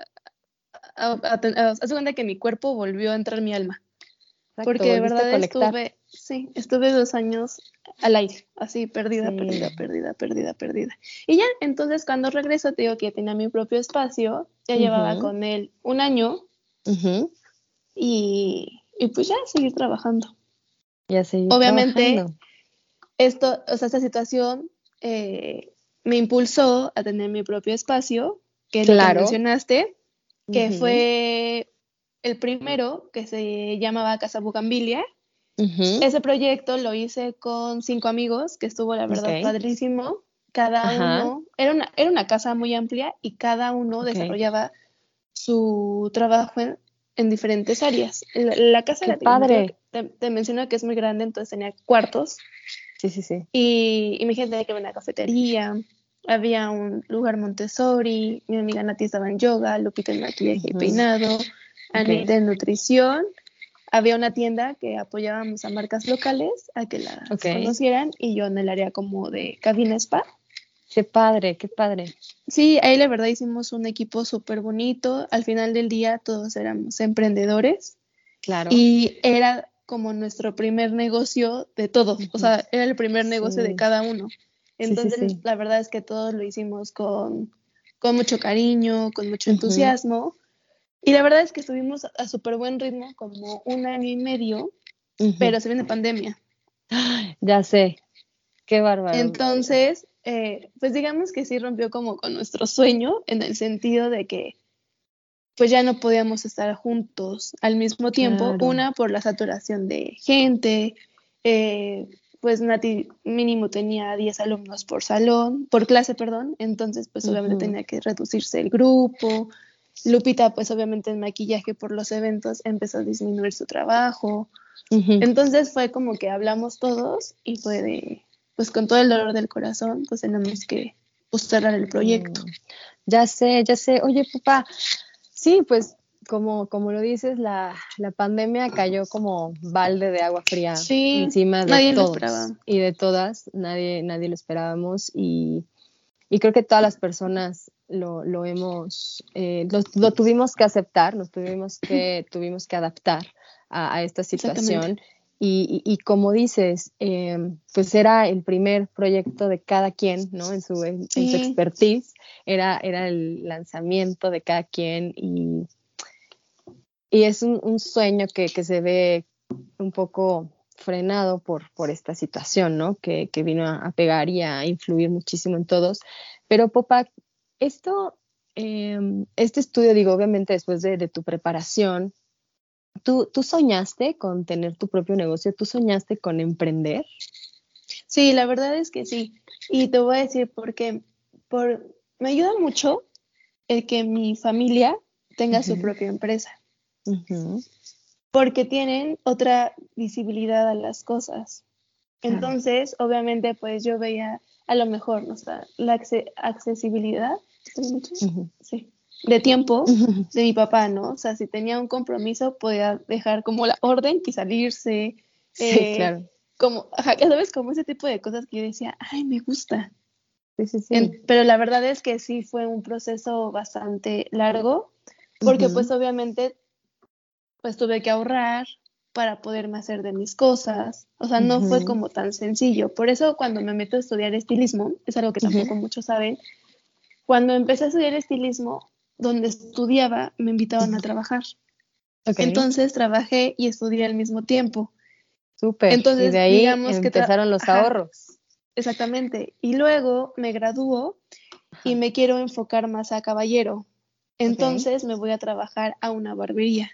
haz 0.94 1.40
de 1.40 1.88
cuenta 1.90 2.12
que 2.12 2.24
mi 2.24 2.38
cuerpo 2.38 2.74
volvió 2.74 3.12
a 3.12 3.14
entrar 3.14 3.38
en 3.38 3.44
mi 3.44 3.54
alma. 3.54 3.82
porque 4.64 4.92
de 4.92 5.00
verdad 5.00 5.32
estuve, 5.34 5.96
sí, 6.06 6.50
estuve 6.54 6.92
dos 6.92 7.14
años 7.14 7.60
al 8.00 8.16
aire, 8.16 8.46
así 8.56 8.86
perdida, 8.86 9.30
perdida, 9.30 9.70
perdida, 9.76 10.14
perdida, 10.14 10.54
perdida. 10.54 10.98
Y 11.26 11.36
ya, 11.36 11.44
entonces 11.60 12.04
cuando 12.04 12.30
regreso, 12.30 12.72
te 12.72 12.82
digo 12.82 12.96
que 12.96 13.12
tenía 13.12 13.34
mi 13.34 13.48
propio 13.48 13.78
espacio, 13.78 14.48
ya 14.68 14.76
llevaba 14.76 15.18
con 15.18 15.42
él 15.42 15.70
un 15.82 16.00
año 16.00 16.44
y, 17.94 18.82
y, 18.98 19.06
pues 19.08 19.28
ya 19.28 19.36
seguir 19.46 19.74
trabajando. 19.74 20.36
Ya 21.08 21.24
seguir 21.24 21.52
Obviamente, 21.52 22.24
esto, 23.18 23.62
o 23.68 23.76
sea, 23.76 23.86
esta 23.86 24.00
situación 24.00 24.70
eh, 25.00 25.72
me 26.04 26.16
impulsó 26.16 26.92
a 26.94 27.02
tener 27.02 27.30
mi 27.30 27.42
propio 27.42 27.74
espacio, 27.74 28.40
que 28.70 28.84
lo 28.84 28.94
mencionaste, 28.94 29.96
que 30.50 30.70
fue 30.70 31.72
el 32.22 32.38
primero 32.38 33.10
que 33.12 33.26
se 33.26 33.78
llamaba 33.78 34.18
Casa 34.18 34.40
Bugambilia. 34.40 35.04
Ese 35.56 36.20
proyecto 36.20 36.76
lo 36.76 36.92
hice 36.92 37.34
con 37.34 37.82
cinco 37.82 38.08
amigos, 38.08 38.58
que 38.58 38.66
estuvo 38.66 38.96
la 38.96 39.06
verdad 39.06 39.42
padrísimo. 39.42 40.18
Cada 40.50 41.22
uno, 41.22 41.44
era 41.56 41.72
una, 41.72 41.92
era 41.96 42.10
una 42.10 42.26
casa 42.26 42.54
muy 42.54 42.74
amplia 42.74 43.14
y 43.22 43.36
cada 43.36 43.72
uno 43.72 44.02
desarrollaba 44.02 44.72
su 45.32 46.10
trabajo 46.12 46.60
en, 47.16 47.30
diferentes 47.30 47.82
áreas. 47.82 48.24
La, 48.34 48.82
casa 48.82 49.06
Qué 49.06 49.16
padre. 49.18 49.76
Te, 49.90 50.30
menciono 50.30 50.68
que 50.68 50.76
es 50.76 50.84
muy 50.84 50.94
grande, 50.94 51.24
entonces 51.24 51.50
tenía 51.50 51.72
cuartos. 51.84 52.38
Sí, 52.98 53.08
sí, 53.10 53.22
sí. 53.22 53.46
Y, 53.52 54.18
y 54.20 54.26
mi 54.26 54.34
gente 54.34 54.64
que 54.64 54.74
una 54.74 54.92
cafetería, 54.92 55.74
había 56.26 56.70
un 56.70 57.04
lugar 57.08 57.36
Montessori, 57.36 58.42
mi 58.46 58.56
amiga 58.56 58.82
Nati 58.82 59.04
estaba 59.04 59.30
en 59.30 59.38
yoga, 59.38 59.78
Lupita 59.78 60.12
en 60.12 60.20
maquillaje 60.20 60.68
y 60.70 60.74
peinado, 60.74 61.38
Anita 61.92 62.36
en 62.36 62.46
nutrición. 62.46 63.24
Había 63.90 64.16
una 64.16 64.32
tienda 64.32 64.74
que 64.74 64.96
apoyábamos 64.96 65.64
a 65.64 65.68
marcas 65.68 66.06
locales 66.06 66.70
a 66.74 66.86
que 66.86 67.00
las 67.00 67.28
conocieran 67.28 68.10
y 68.18 68.34
yo 68.34 68.46
en 68.46 68.56
el 68.56 68.68
área 68.70 68.90
como 68.90 69.30
de 69.30 69.58
cabina 69.60 69.96
spa. 69.96 70.24
Qué 70.92 71.04
padre, 71.04 71.56
qué 71.56 71.68
padre. 71.68 72.14
Sí, 72.48 72.78
ahí 72.82 72.96
la 72.96 73.08
verdad 73.08 73.26
hicimos 73.26 73.72
un 73.72 73.86
equipo 73.86 74.24
súper 74.24 74.60
bonito. 74.60 75.26
Al 75.30 75.44
final 75.44 75.74
del 75.74 75.88
día 75.88 76.18
todos 76.18 76.56
éramos 76.56 77.00
emprendedores. 77.00 77.96
Claro. 78.40 78.70
Y 78.72 79.18
era 79.22 79.68
como 79.86 80.12
nuestro 80.12 80.54
primer 80.54 80.92
negocio 80.92 81.68
de 81.76 81.88
todos. 81.88 82.18
O 82.32 82.38
sea, 82.38 82.66
era 82.72 82.84
el 82.84 82.96
primer 82.96 83.26
negocio 83.26 83.62
de 83.62 83.74
cada 83.76 84.02
uno. 84.02 84.28
Entonces, 84.78 85.36
la 85.42 85.54
verdad 85.54 85.80
es 85.80 85.88
que 85.88 86.00
todos 86.02 86.34
lo 86.34 86.42
hicimos 86.42 86.92
con, 86.92 87.52
con 87.98 88.16
mucho 88.16 88.38
cariño, 88.38 89.10
con 89.12 89.30
mucho 89.30 89.50
entusiasmo. 89.50 90.36
Y 91.02 91.12
la 91.12 91.22
verdad 91.22 91.40
es 91.40 91.52
que 91.52 91.60
estuvimos 91.60 92.04
a 92.04 92.28
súper 92.28 92.56
buen 92.56 92.78
ritmo, 92.78 93.12
como 93.16 93.62
un 93.64 93.86
año 93.86 94.08
y 94.08 94.16
medio, 94.16 94.72
pero 95.38 95.60
se 95.60 95.68
viene 95.68 95.84
pandemia. 95.84 96.38
Ya 97.40 97.64
sé, 97.64 97.96
qué 98.66 98.80
bárbaro. 98.82 99.18
Entonces, 99.18 100.06
eh, 100.24 100.70
pues 100.78 100.92
digamos 100.92 101.32
que 101.32 101.44
sí 101.44 101.58
rompió 101.58 101.90
como 101.90 102.16
con 102.16 102.34
nuestro 102.34 102.66
sueño, 102.66 103.22
en 103.26 103.42
el 103.42 103.56
sentido 103.56 104.10
de 104.10 104.26
que 104.26 104.56
pues 105.56 105.70
ya 105.70 105.82
no 105.82 106.00
podíamos 106.00 106.44
estar 106.44 106.74
juntos 106.74 107.54
al 107.60 107.76
mismo 107.76 108.12
tiempo, 108.12 108.56
una 108.60 108.92
por 108.92 109.10
la 109.10 109.20
saturación 109.20 109.88
de 109.88 110.16
gente, 110.20 110.94
eh, 111.44 112.08
pues 112.42 112.60
Nati 112.60 113.08
mínimo 113.22 113.70
tenía 113.70 114.16
10 114.16 114.40
alumnos 114.40 114.84
por 114.84 115.04
salón, 115.04 115.68
por 115.70 115.86
clase, 115.86 116.16
perdón, 116.16 116.56
entonces 116.58 117.08
pues 117.08 117.24
obviamente 117.28 117.64
tenía 117.64 117.84
que 117.84 118.00
reducirse 118.00 118.60
el 118.60 118.68
grupo. 118.68 119.48
Lupita 120.04 120.52
pues 120.52 120.72
obviamente 120.72 121.12
en 121.12 121.20
maquillaje 121.20 121.72
por 121.72 121.92
los 121.92 122.10
eventos 122.10 122.60
empezó 122.64 122.98
a 122.98 123.02
disminuir 123.02 123.52
su 123.52 123.64
trabajo. 123.64 124.50
Entonces 124.90 125.72
fue 125.72 125.92
como 125.92 126.14
que 126.14 126.30
hablamos 126.30 126.80
todos 126.80 127.36
y 127.44 127.58
fue 127.58 127.80
de, 127.80 128.24
pues 128.56 128.72
con 128.72 128.88
todo 128.88 128.98
el 128.98 129.08
dolor 129.08 129.34
del 129.34 129.48
corazón, 129.48 130.04
pues 130.08 130.22
tenemos 130.22 130.66
que 130.66 130.96
pues, 131.30 131.44
cerrar 131.44 131.74
el 131.74 131.88
proyecto. 131.88 132.42
Mm. 132.42 132.50
Ya 133.06 133.26
sé, 133.28 133.62
ya 133.64 133.76
sé. 133.76 134.00
Oye, 134.02 134.26
papá, 134.32 134.66
sí, 135.30 135.62
pues 135.66 135.94
como, 136.28 136.66
como 136.66 136.92
lo 136.92 137.00
dices, 137.00 137.38
la, 137.38 137.74
la, 137.96 138.10
pandemia 138.10 138.70
cayó 138.70 139.06
como 139.06 139.54
balde 139.60 140.10
de 140.10 140.20
agua 140.20 140.42
fría 140.44 140.74
encima 140.88 141.64
de 141.64 141.94
todos 141.94 142.52
y 142.66 142.78
de 142.78 142.92
todas, 142.92 143.50
nadie, 143.52 144.02
nadie 144.02 144.28
lo 144.28 144.34
esperábamos 144.34 145.10
y, 145.14 145.64
y 146.28 146.38
creo 146.38 146.52
que 146.52 146.62
todas 146.62 146.82
las 146.82 146.96
personas 146.96 147.70
lo, 147.88 148.24
lo 148.24 148.44
hemos, 148.44 149.24
eh, 149.34 149.68
lo, 149.94 150.12
tuvimos 150.12 150.54
que 150.54 150.64
aceptar, 150.64 151.14
nos 151.14 151.30
tuvimos 151.30 151.78
que, 151.78 152.26
tuvimos 152.30 152.66
que 152.66 152.76
adaptar 152.76 153.26
a, 153.68 154.02
esta 154.02 154.24
situación. 154.24 155.00
Y, 155.44 155.82
y, 155.84 155.98
como 155.98 156.30
dices, 156.30 156.92
eh, 157.00 157.36
pues 157.74 157.92
era 157.96 158.28
el 158.28 158.44
primer 158.44 158.86
proyecto 158.86 159.48
de 159.48 159.58
cada 159.58 159.90
quien, 159.90 160.28
¿no? 160.30 160.52
En 160.52 160.62
su, 160.62 160.84
en, 160.84 161.10
su 161.10 161.18
expertise, 161.18 162.14
era, 162.46 162.78
era 162.80 163.08
el 163.08 163.42
lanzamiento 163.48 164.30
de 164.30 164.40
cada 164.40 164.62
quien 164.62 165.12
y, 165.16 165.66
y 167.12 167.24
es 167.24 167.42
un, 167.42 167.78
sueño 167.78 168.26
que, 168.34 168.48
se 168.48 168.80
ve 168.80 169.26
un 169.78 169.92
poco 169.92 170.50
frenado 170.76 171.40
por, 171.40 171.70
por 171.74 171.90
esta 171.90 172.14
situación, 172.14 172.78
¿no? 172.78 172.94
Que, 172.94 173.28
vino 173.44 173.68
a, 173.68 173.92
pegar 173.92 174.30
y 174.30 174.40
a 174.40 174.64
influir 174.64 175.10
muchísimo 175.10 175.58
en 175.58 175.66
todos. 175.66 176.00
Pero, 176.48 176.68
Popa, 176.68 177.06
esto, 177.60 178.18
em, 178.54 179.26
este 179.36 179.60
estudio, 179.60 179.92
digo, 179.92 180.14
obviamente 180.14 180.54
después 180.54 180.80
de, 180.80 181.06
tu 181.08 181.22
preparación, 181.22 182.14
¿tú, 183.02 183.28
¿tú 183.30 183.42
soñaste 183.42 184.16
con 184.16 184.46
tener 184.46 184.76
tu 184.76 184.88
propio 184.88 185.14
negocio? 185.14 185.54
¿Tú 185.54 185.66
soñaste 185.66 186.16
con 186.16 186.40
emprender? 186.40 187.04
Sí, 188.06 188.32
la 188.32 188.46
verdad 188.46 188.74
es 188.74 188.90
que 188.90 189.04
sí. 189.04 189.34
Y 189.68 189.88
te 189.88 189.98
voy 189.98 190.16
a 190.16 190.20
decir 190.20 190.50
porque 190.50 191.02
por, 191.48 191.94
me 192.18 192.30
ayuda 192.30 192.58
mucho 192.58 193.02
el 193.68 193.84
que 193.84 194.02
mi 194.02 194.34
familia 194.34 194.96
tenga 195.36 195.62
su 195.62 195.78
propia 195.78 196.08
empresa. 196.08 196.61
Porque 198.30 198.64
tienen 198.64 199.18
otra 199.24 199.74
visibilidad 199.94 200.68
a 200.68 200.74
las 200.74 201.04
cosas. 201.04 201.64
Entonces, 202.22 202.94
obviamente, 202.98 203.54
pues 203.54 203.84
yo 203.84 203.98
veía 203.98 204.40
a 204.66 204.74
lo 204.74 204.86
mejor, 204.86 205.26
¿no? 205.26 205.34
la 205.76 206.00
accesibilidad 206.36 207.36
de 209.24 209.40
tiempo 209.40 209.84
de 210.32 210.42
mi 210.42 210.52
papá, 210.52 210.88
¿no? 210.88 211.10
O 211.10 211.16
sea, 211.16 211.36
si 211.36 211.46
tenía 211.46 211.80
un 211.80 211.88
compromiso, 211.88 212.56
podía 212.58 213.00
dejar 213.08 213.42
como 213.42 213.66
la 213.66 213.76
orden 213.80 214.20
y 214.24 214.32
salirse. 214.32 215.16
Sí, 215.52 215.64
eh, 215.64 215.94
claro. 215.96 216.28
Como, 216.58 216.88
¿sabes? 217.02 217.52
Como 217.52 217.72
ese 217.72 217.84
tipo 217.84 218.06
de 218.06 218.20
cosas 218.20 218.46
que 218.46 218.58
yo 218.58 218.62
decía, 218.62 218.96
ay, 218.98 219.24
me 219.24 219.40
gusta. 219.40 219.92
Sí, 220.56 220.66
sí, 220.66 220.80
sí. 220.80 221.12
pero 221.26 221.44
la 221.44 221.56
verdad 221.56 221.84
es 221.84 222.02
que 222.02 222.18
sí 222.18 222.42
fue 222.42 222.66
un 222.66 222.82
proceso 222.82 223.50
bastante 223.50 224.28
largo, 224.32 224.92
porque 225.40 225.68
pues 225.70 225.90
obviamente 225.90 226.56
pues 227.62 227.76
tuve 227.76 228.02
que 228.02 228.10
ahorrar 228.10 228.66
para 229.12 229.40
poderme 229.40 229.78
hacer 229.78 230.02
de 230.02 230.12
mis 230.12 230.34
cosas. 230.34 231.06
O 231.18 231.28
sea, 231.28 231.40
no 231.40 231.60
fue 231.60 231.84
como 231.84 232.08
tan 232.08 232.32
sencillo. 232.32 232.92
Por 232.92 233.08
eso 233.08 233.36
cuando 233.36 233.60
me 233.60 233.72
meto 233.72 233.96
a 233.96 234.00
estudiar 234.00 234.34
estilismo, 234.34 234.92
es 235.06 235.16
algo 235.16 235.32
que 235.32 235.40
tampoco 235.40 235.74
muchos 235.74 236.06
saben, 236.06 236.38
cuando 237.24 237.54
empecé 237.54 237.84
a 237.84 237.86
estudiar 237.88 238.14
estilismo, 238.14 238.90
donde 239.16 239.48
estudiaba, 239.48 240.32
me 240.38 240.50
invitaban 240.50 240.94
a 240.94 240.98
trabajar. 240.98 241.42
Entonces 242.24 242.92
trabajé 242.92 243.54
y 243.56 243.68
estudié 243.68 244.04
al 244.04 244.14
mismo 244.14 244.42
tiempo. 244.42 244.92
Súper. 245.56 245.92
Entonces, 245.92 246.28
y 246.28 246.30
de 246.32 246.38
ahí 246.38 246.66
empezaron 246.66 247.50
los 247.50 247.68
ahorros. 247.68 248.38
Exactamente. 248.74 249.54
Y 249.60 249.76
luego 249.76 250.32
me 250.36 250.52
graduó 250.52 251.18
y 251.84 251.94
me 251.94 252.12
quiero 252.12 252.38
enfocar 252.38 252.88
más 252.88 253.12
a 253.12 253.20
caballero. 253.20 253.86
Entonces 254.38 255.04
me 255.04 255.14
voy 255.14 255.30
a 255.30 255.38
trabajar 255.38 255.96
a 256.00 256.10
una 256.10 256.34
barbería. 256.34 256.90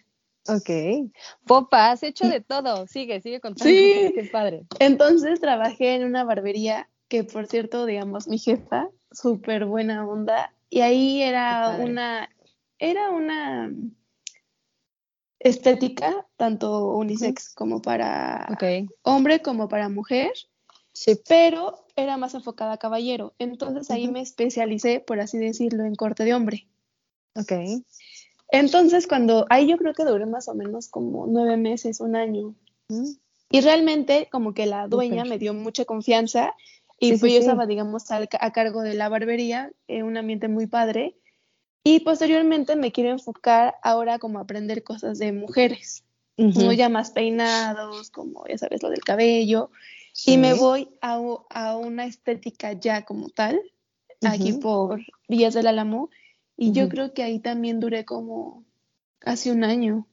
Ok. 0.48 1.10
Popa, 1.46 1.90
has 1.90 2.02
hecho 2.02 2.28
de 2.28 2.40
todo. 2.40 2.86
Sigue, 2.86 3.20
sigue 3.20 3.40
contando. 3.40 3.70
Sí. 3.70 4.12
Qué 4.14 4.28
padre. 4.32 4.66
Entonces 4.78 5.40
trabajé 5.40 5.94
en 5.94 6.04
una 6.04 6.24
barbería 6.24 6.88
que, 7.08 7.24
por 7.24 7.46
cierto, 7.46 7.86
digamos, 7.86 8.28
mi 8.28 8.38
jefa, 8.38 8.88
súper 9.12 9.66
buena 9.66 10.06
onda. 10.06 10.54
Y 10.70 10.80
ahí 10.80 11.22
era 11.22 11.76
una, 11.78 12.30
era 12.78 13.10
una 13.10 13.72
estética, 15.38 16.26
tanto 16.36 16.96
unisex 16.96 17.54
como 17.54 17.80
para 17.80 18.48
hombre 19.02 19.40
como 19.40 19.68
para 19.68 19.88
mujer. 19.88 20.32
Sí. 20.92 21.20
Pero 21.28 21.86
era 21.94 22.16
más 22.16 22.34
enfocada 22.34 22.72
a 22.72 22.78
caballero. 22.78 23.34
Entonces 23.38 23.90
ahí 23.90 24.08
me 24.08 24.20
especialicé, 24.20 25.00
por 25.00 25.20
así 25.20 25.38
decirlo, 25.38 25.84
en 25.84 25.94
corte 25.94 26.24
de 26.24 26.34
hombre. 26.34 26.68
Ok. 27.34 27.52
Entonces, 28.50 29.06
cuando 29.06 29.46
ahí 29.50 29.68
yo 29.68 29.76
creo 29.76 29.92
que 29.92 30.04
duré 30.04 30.26
más 30.26 30.48
o 30.48 30.54
menos 30.54 30.88
como 30.88 31.26
nueve 31.26 31.56
meses, 31.56 32.00
un 32.00 32.16
año. 32.16 32.54
Mm. 32.88 33.10
Y 33.50 33.60
realmente 33.60 34.28
como 34.30 34.52
que 34.52 34.66
la 34.66 34.88
dueña 34.88 35.24
me 35.24 35.38
dio 35.38 35.54
mucha 35.54 35.84
confianza 35.84 36.54
y 37.00 37.16
pues 37.16 37.32
yo 37.32 37.38
estaba, 37.38 37.66
digamos, 37.66 38.10
a, 38.10 38.52
cargo 38.52 38.82
de 38.82 38.94
la 38.94 39.08
barbería, 39.08 39.70
en 39.86 40.04
un 40.04 40.16
ambiente 40.16 40.48
muy 40.48 40.66
padre. 40.66 41.16
Y 41.84 42.00
posteriormente 42.00 42.74
me 42.74 42.90
quiero 42.90 43.10
enfocar 43.10 43.76
ahora 43.82 44.18
como 44.18 44.38
a 44.38 44.42
aprender 44.42 44.82
cosas 44.82 45.18
de 45.18 45.32
mujeres, 45.32 46.04
como 46.36 46.72
ya 46.72 46.88
más 46.88 47.12
peinados, 47.12 48.10
como 48.10 48.44
ya 48.48 48.58
sabes, 48.58 48.82
lo 48.82 48.90
del 48.90 49.04
cabello. 49.04 49.70
Y 50.26 50.38
me 50.38 50.54
voy 50.54 50.90
a, 51.00 51.20
a, 51.50 51.76
una 51.76 52.04
estética 52.04 52.72
ya 52.72 53.04
como 53.04 53.30
tal, 53.30 53.60
aquí 54.22 54.54
por 54.54 55.00
Villas 55.28 55.54
del 55.54 55.68
Álamo, 55.68 56.10
y 56.60 56.72
yo 56.72 56.88
creo 56.88 57.14
que 57.14 57.22
ahí 57.22 57.38
también 57.38 57.78
duré 57.78 58.04
como 58.04 58.64
casi 59.20 59.50
un 59.50 59.62
año. 59.62 60.08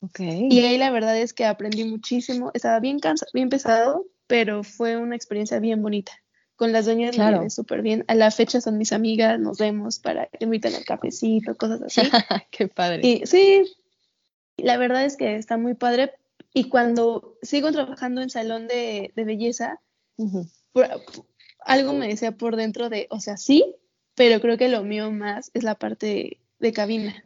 Okay. 0.00 0.48
Y 0.50 0.60
ahí 0.60 0.76
la 0.76 0.90
verdad 0.90 1.16
es 1.16 1.32
que 1.32 1.46
aprendí 1.46 1.84
muchísimo. 1.84 2.50
Estaba 2.52 2.78
bien 2.78 2.98
cansado, 2.98 3.30
bien 3.32 3.48
pesado, 3.48 4.04
pero 4.26 4.62
fue 4.62 4.98
una 4.98 5.16
experiencia 5.16 5.58
bien 5.60 5.80
bonita. 5.80 6.12
Con 6.56 6.72
las 6.72 6.84
dueñas 6.84 7.14
claro. 7.14 7.40
me 7.40 7.48
súper 7.48 7.80
bien. 7.80 8.04
A 8.06 8.14
la 8.14 8.30
fecha 8.30 8.60
son 8.60 8.76
mis 8.76 8.92
amigas, 8.92 9.40
nos 9.40 9.56
vemos 9.56 9.98
para 9.98 10.26
que 10.26 10.44
me 10.46 10.56
inviten 10.56 10.74
al 10.74 10.84
cafecito, 10.84 11.56
cosas 11.56 11.80
así. 11.80 12.02
Qué 12.50 12.68
padre. 12.68 13.00
Y 13.02 13.22
sí, 13.24 13.64
la 14.58 14.76
verdad 14.76 15.06
es 15.06 15.16
que 15.16 15.36
está 15.36 15.56
muy 15.56 15.72
padre. 15.72 16.12
Y 16.52 16.68
cuando 16.68 17.38
sigo 17.40 17.72
trabajando 17.72 18.20
en 18.20 18.28
salón 18.28 18.68
de, 18.68 19.10
belleza, 19.16 19.80
algo 21.60 21.94
me 21.94 22.08
decía 22.08 22.32
por 22.32 22.56
dentro 22.56 22.90
de, 22.90 23.06
o 23.08 23.20
sea, 23.20 23.38
sí, 23.38 23.76
pero 24.14 24.40
creo 24.40 24.58
que 24.58 24.68
lo 24.68 24.82
mío 24.82 25.10
más 25.10 25.50
es 25.54 25.62
la 25.62 25.74
parte 25.74 26.38
de, 26.58 26.72
cabina. 26.72 27.24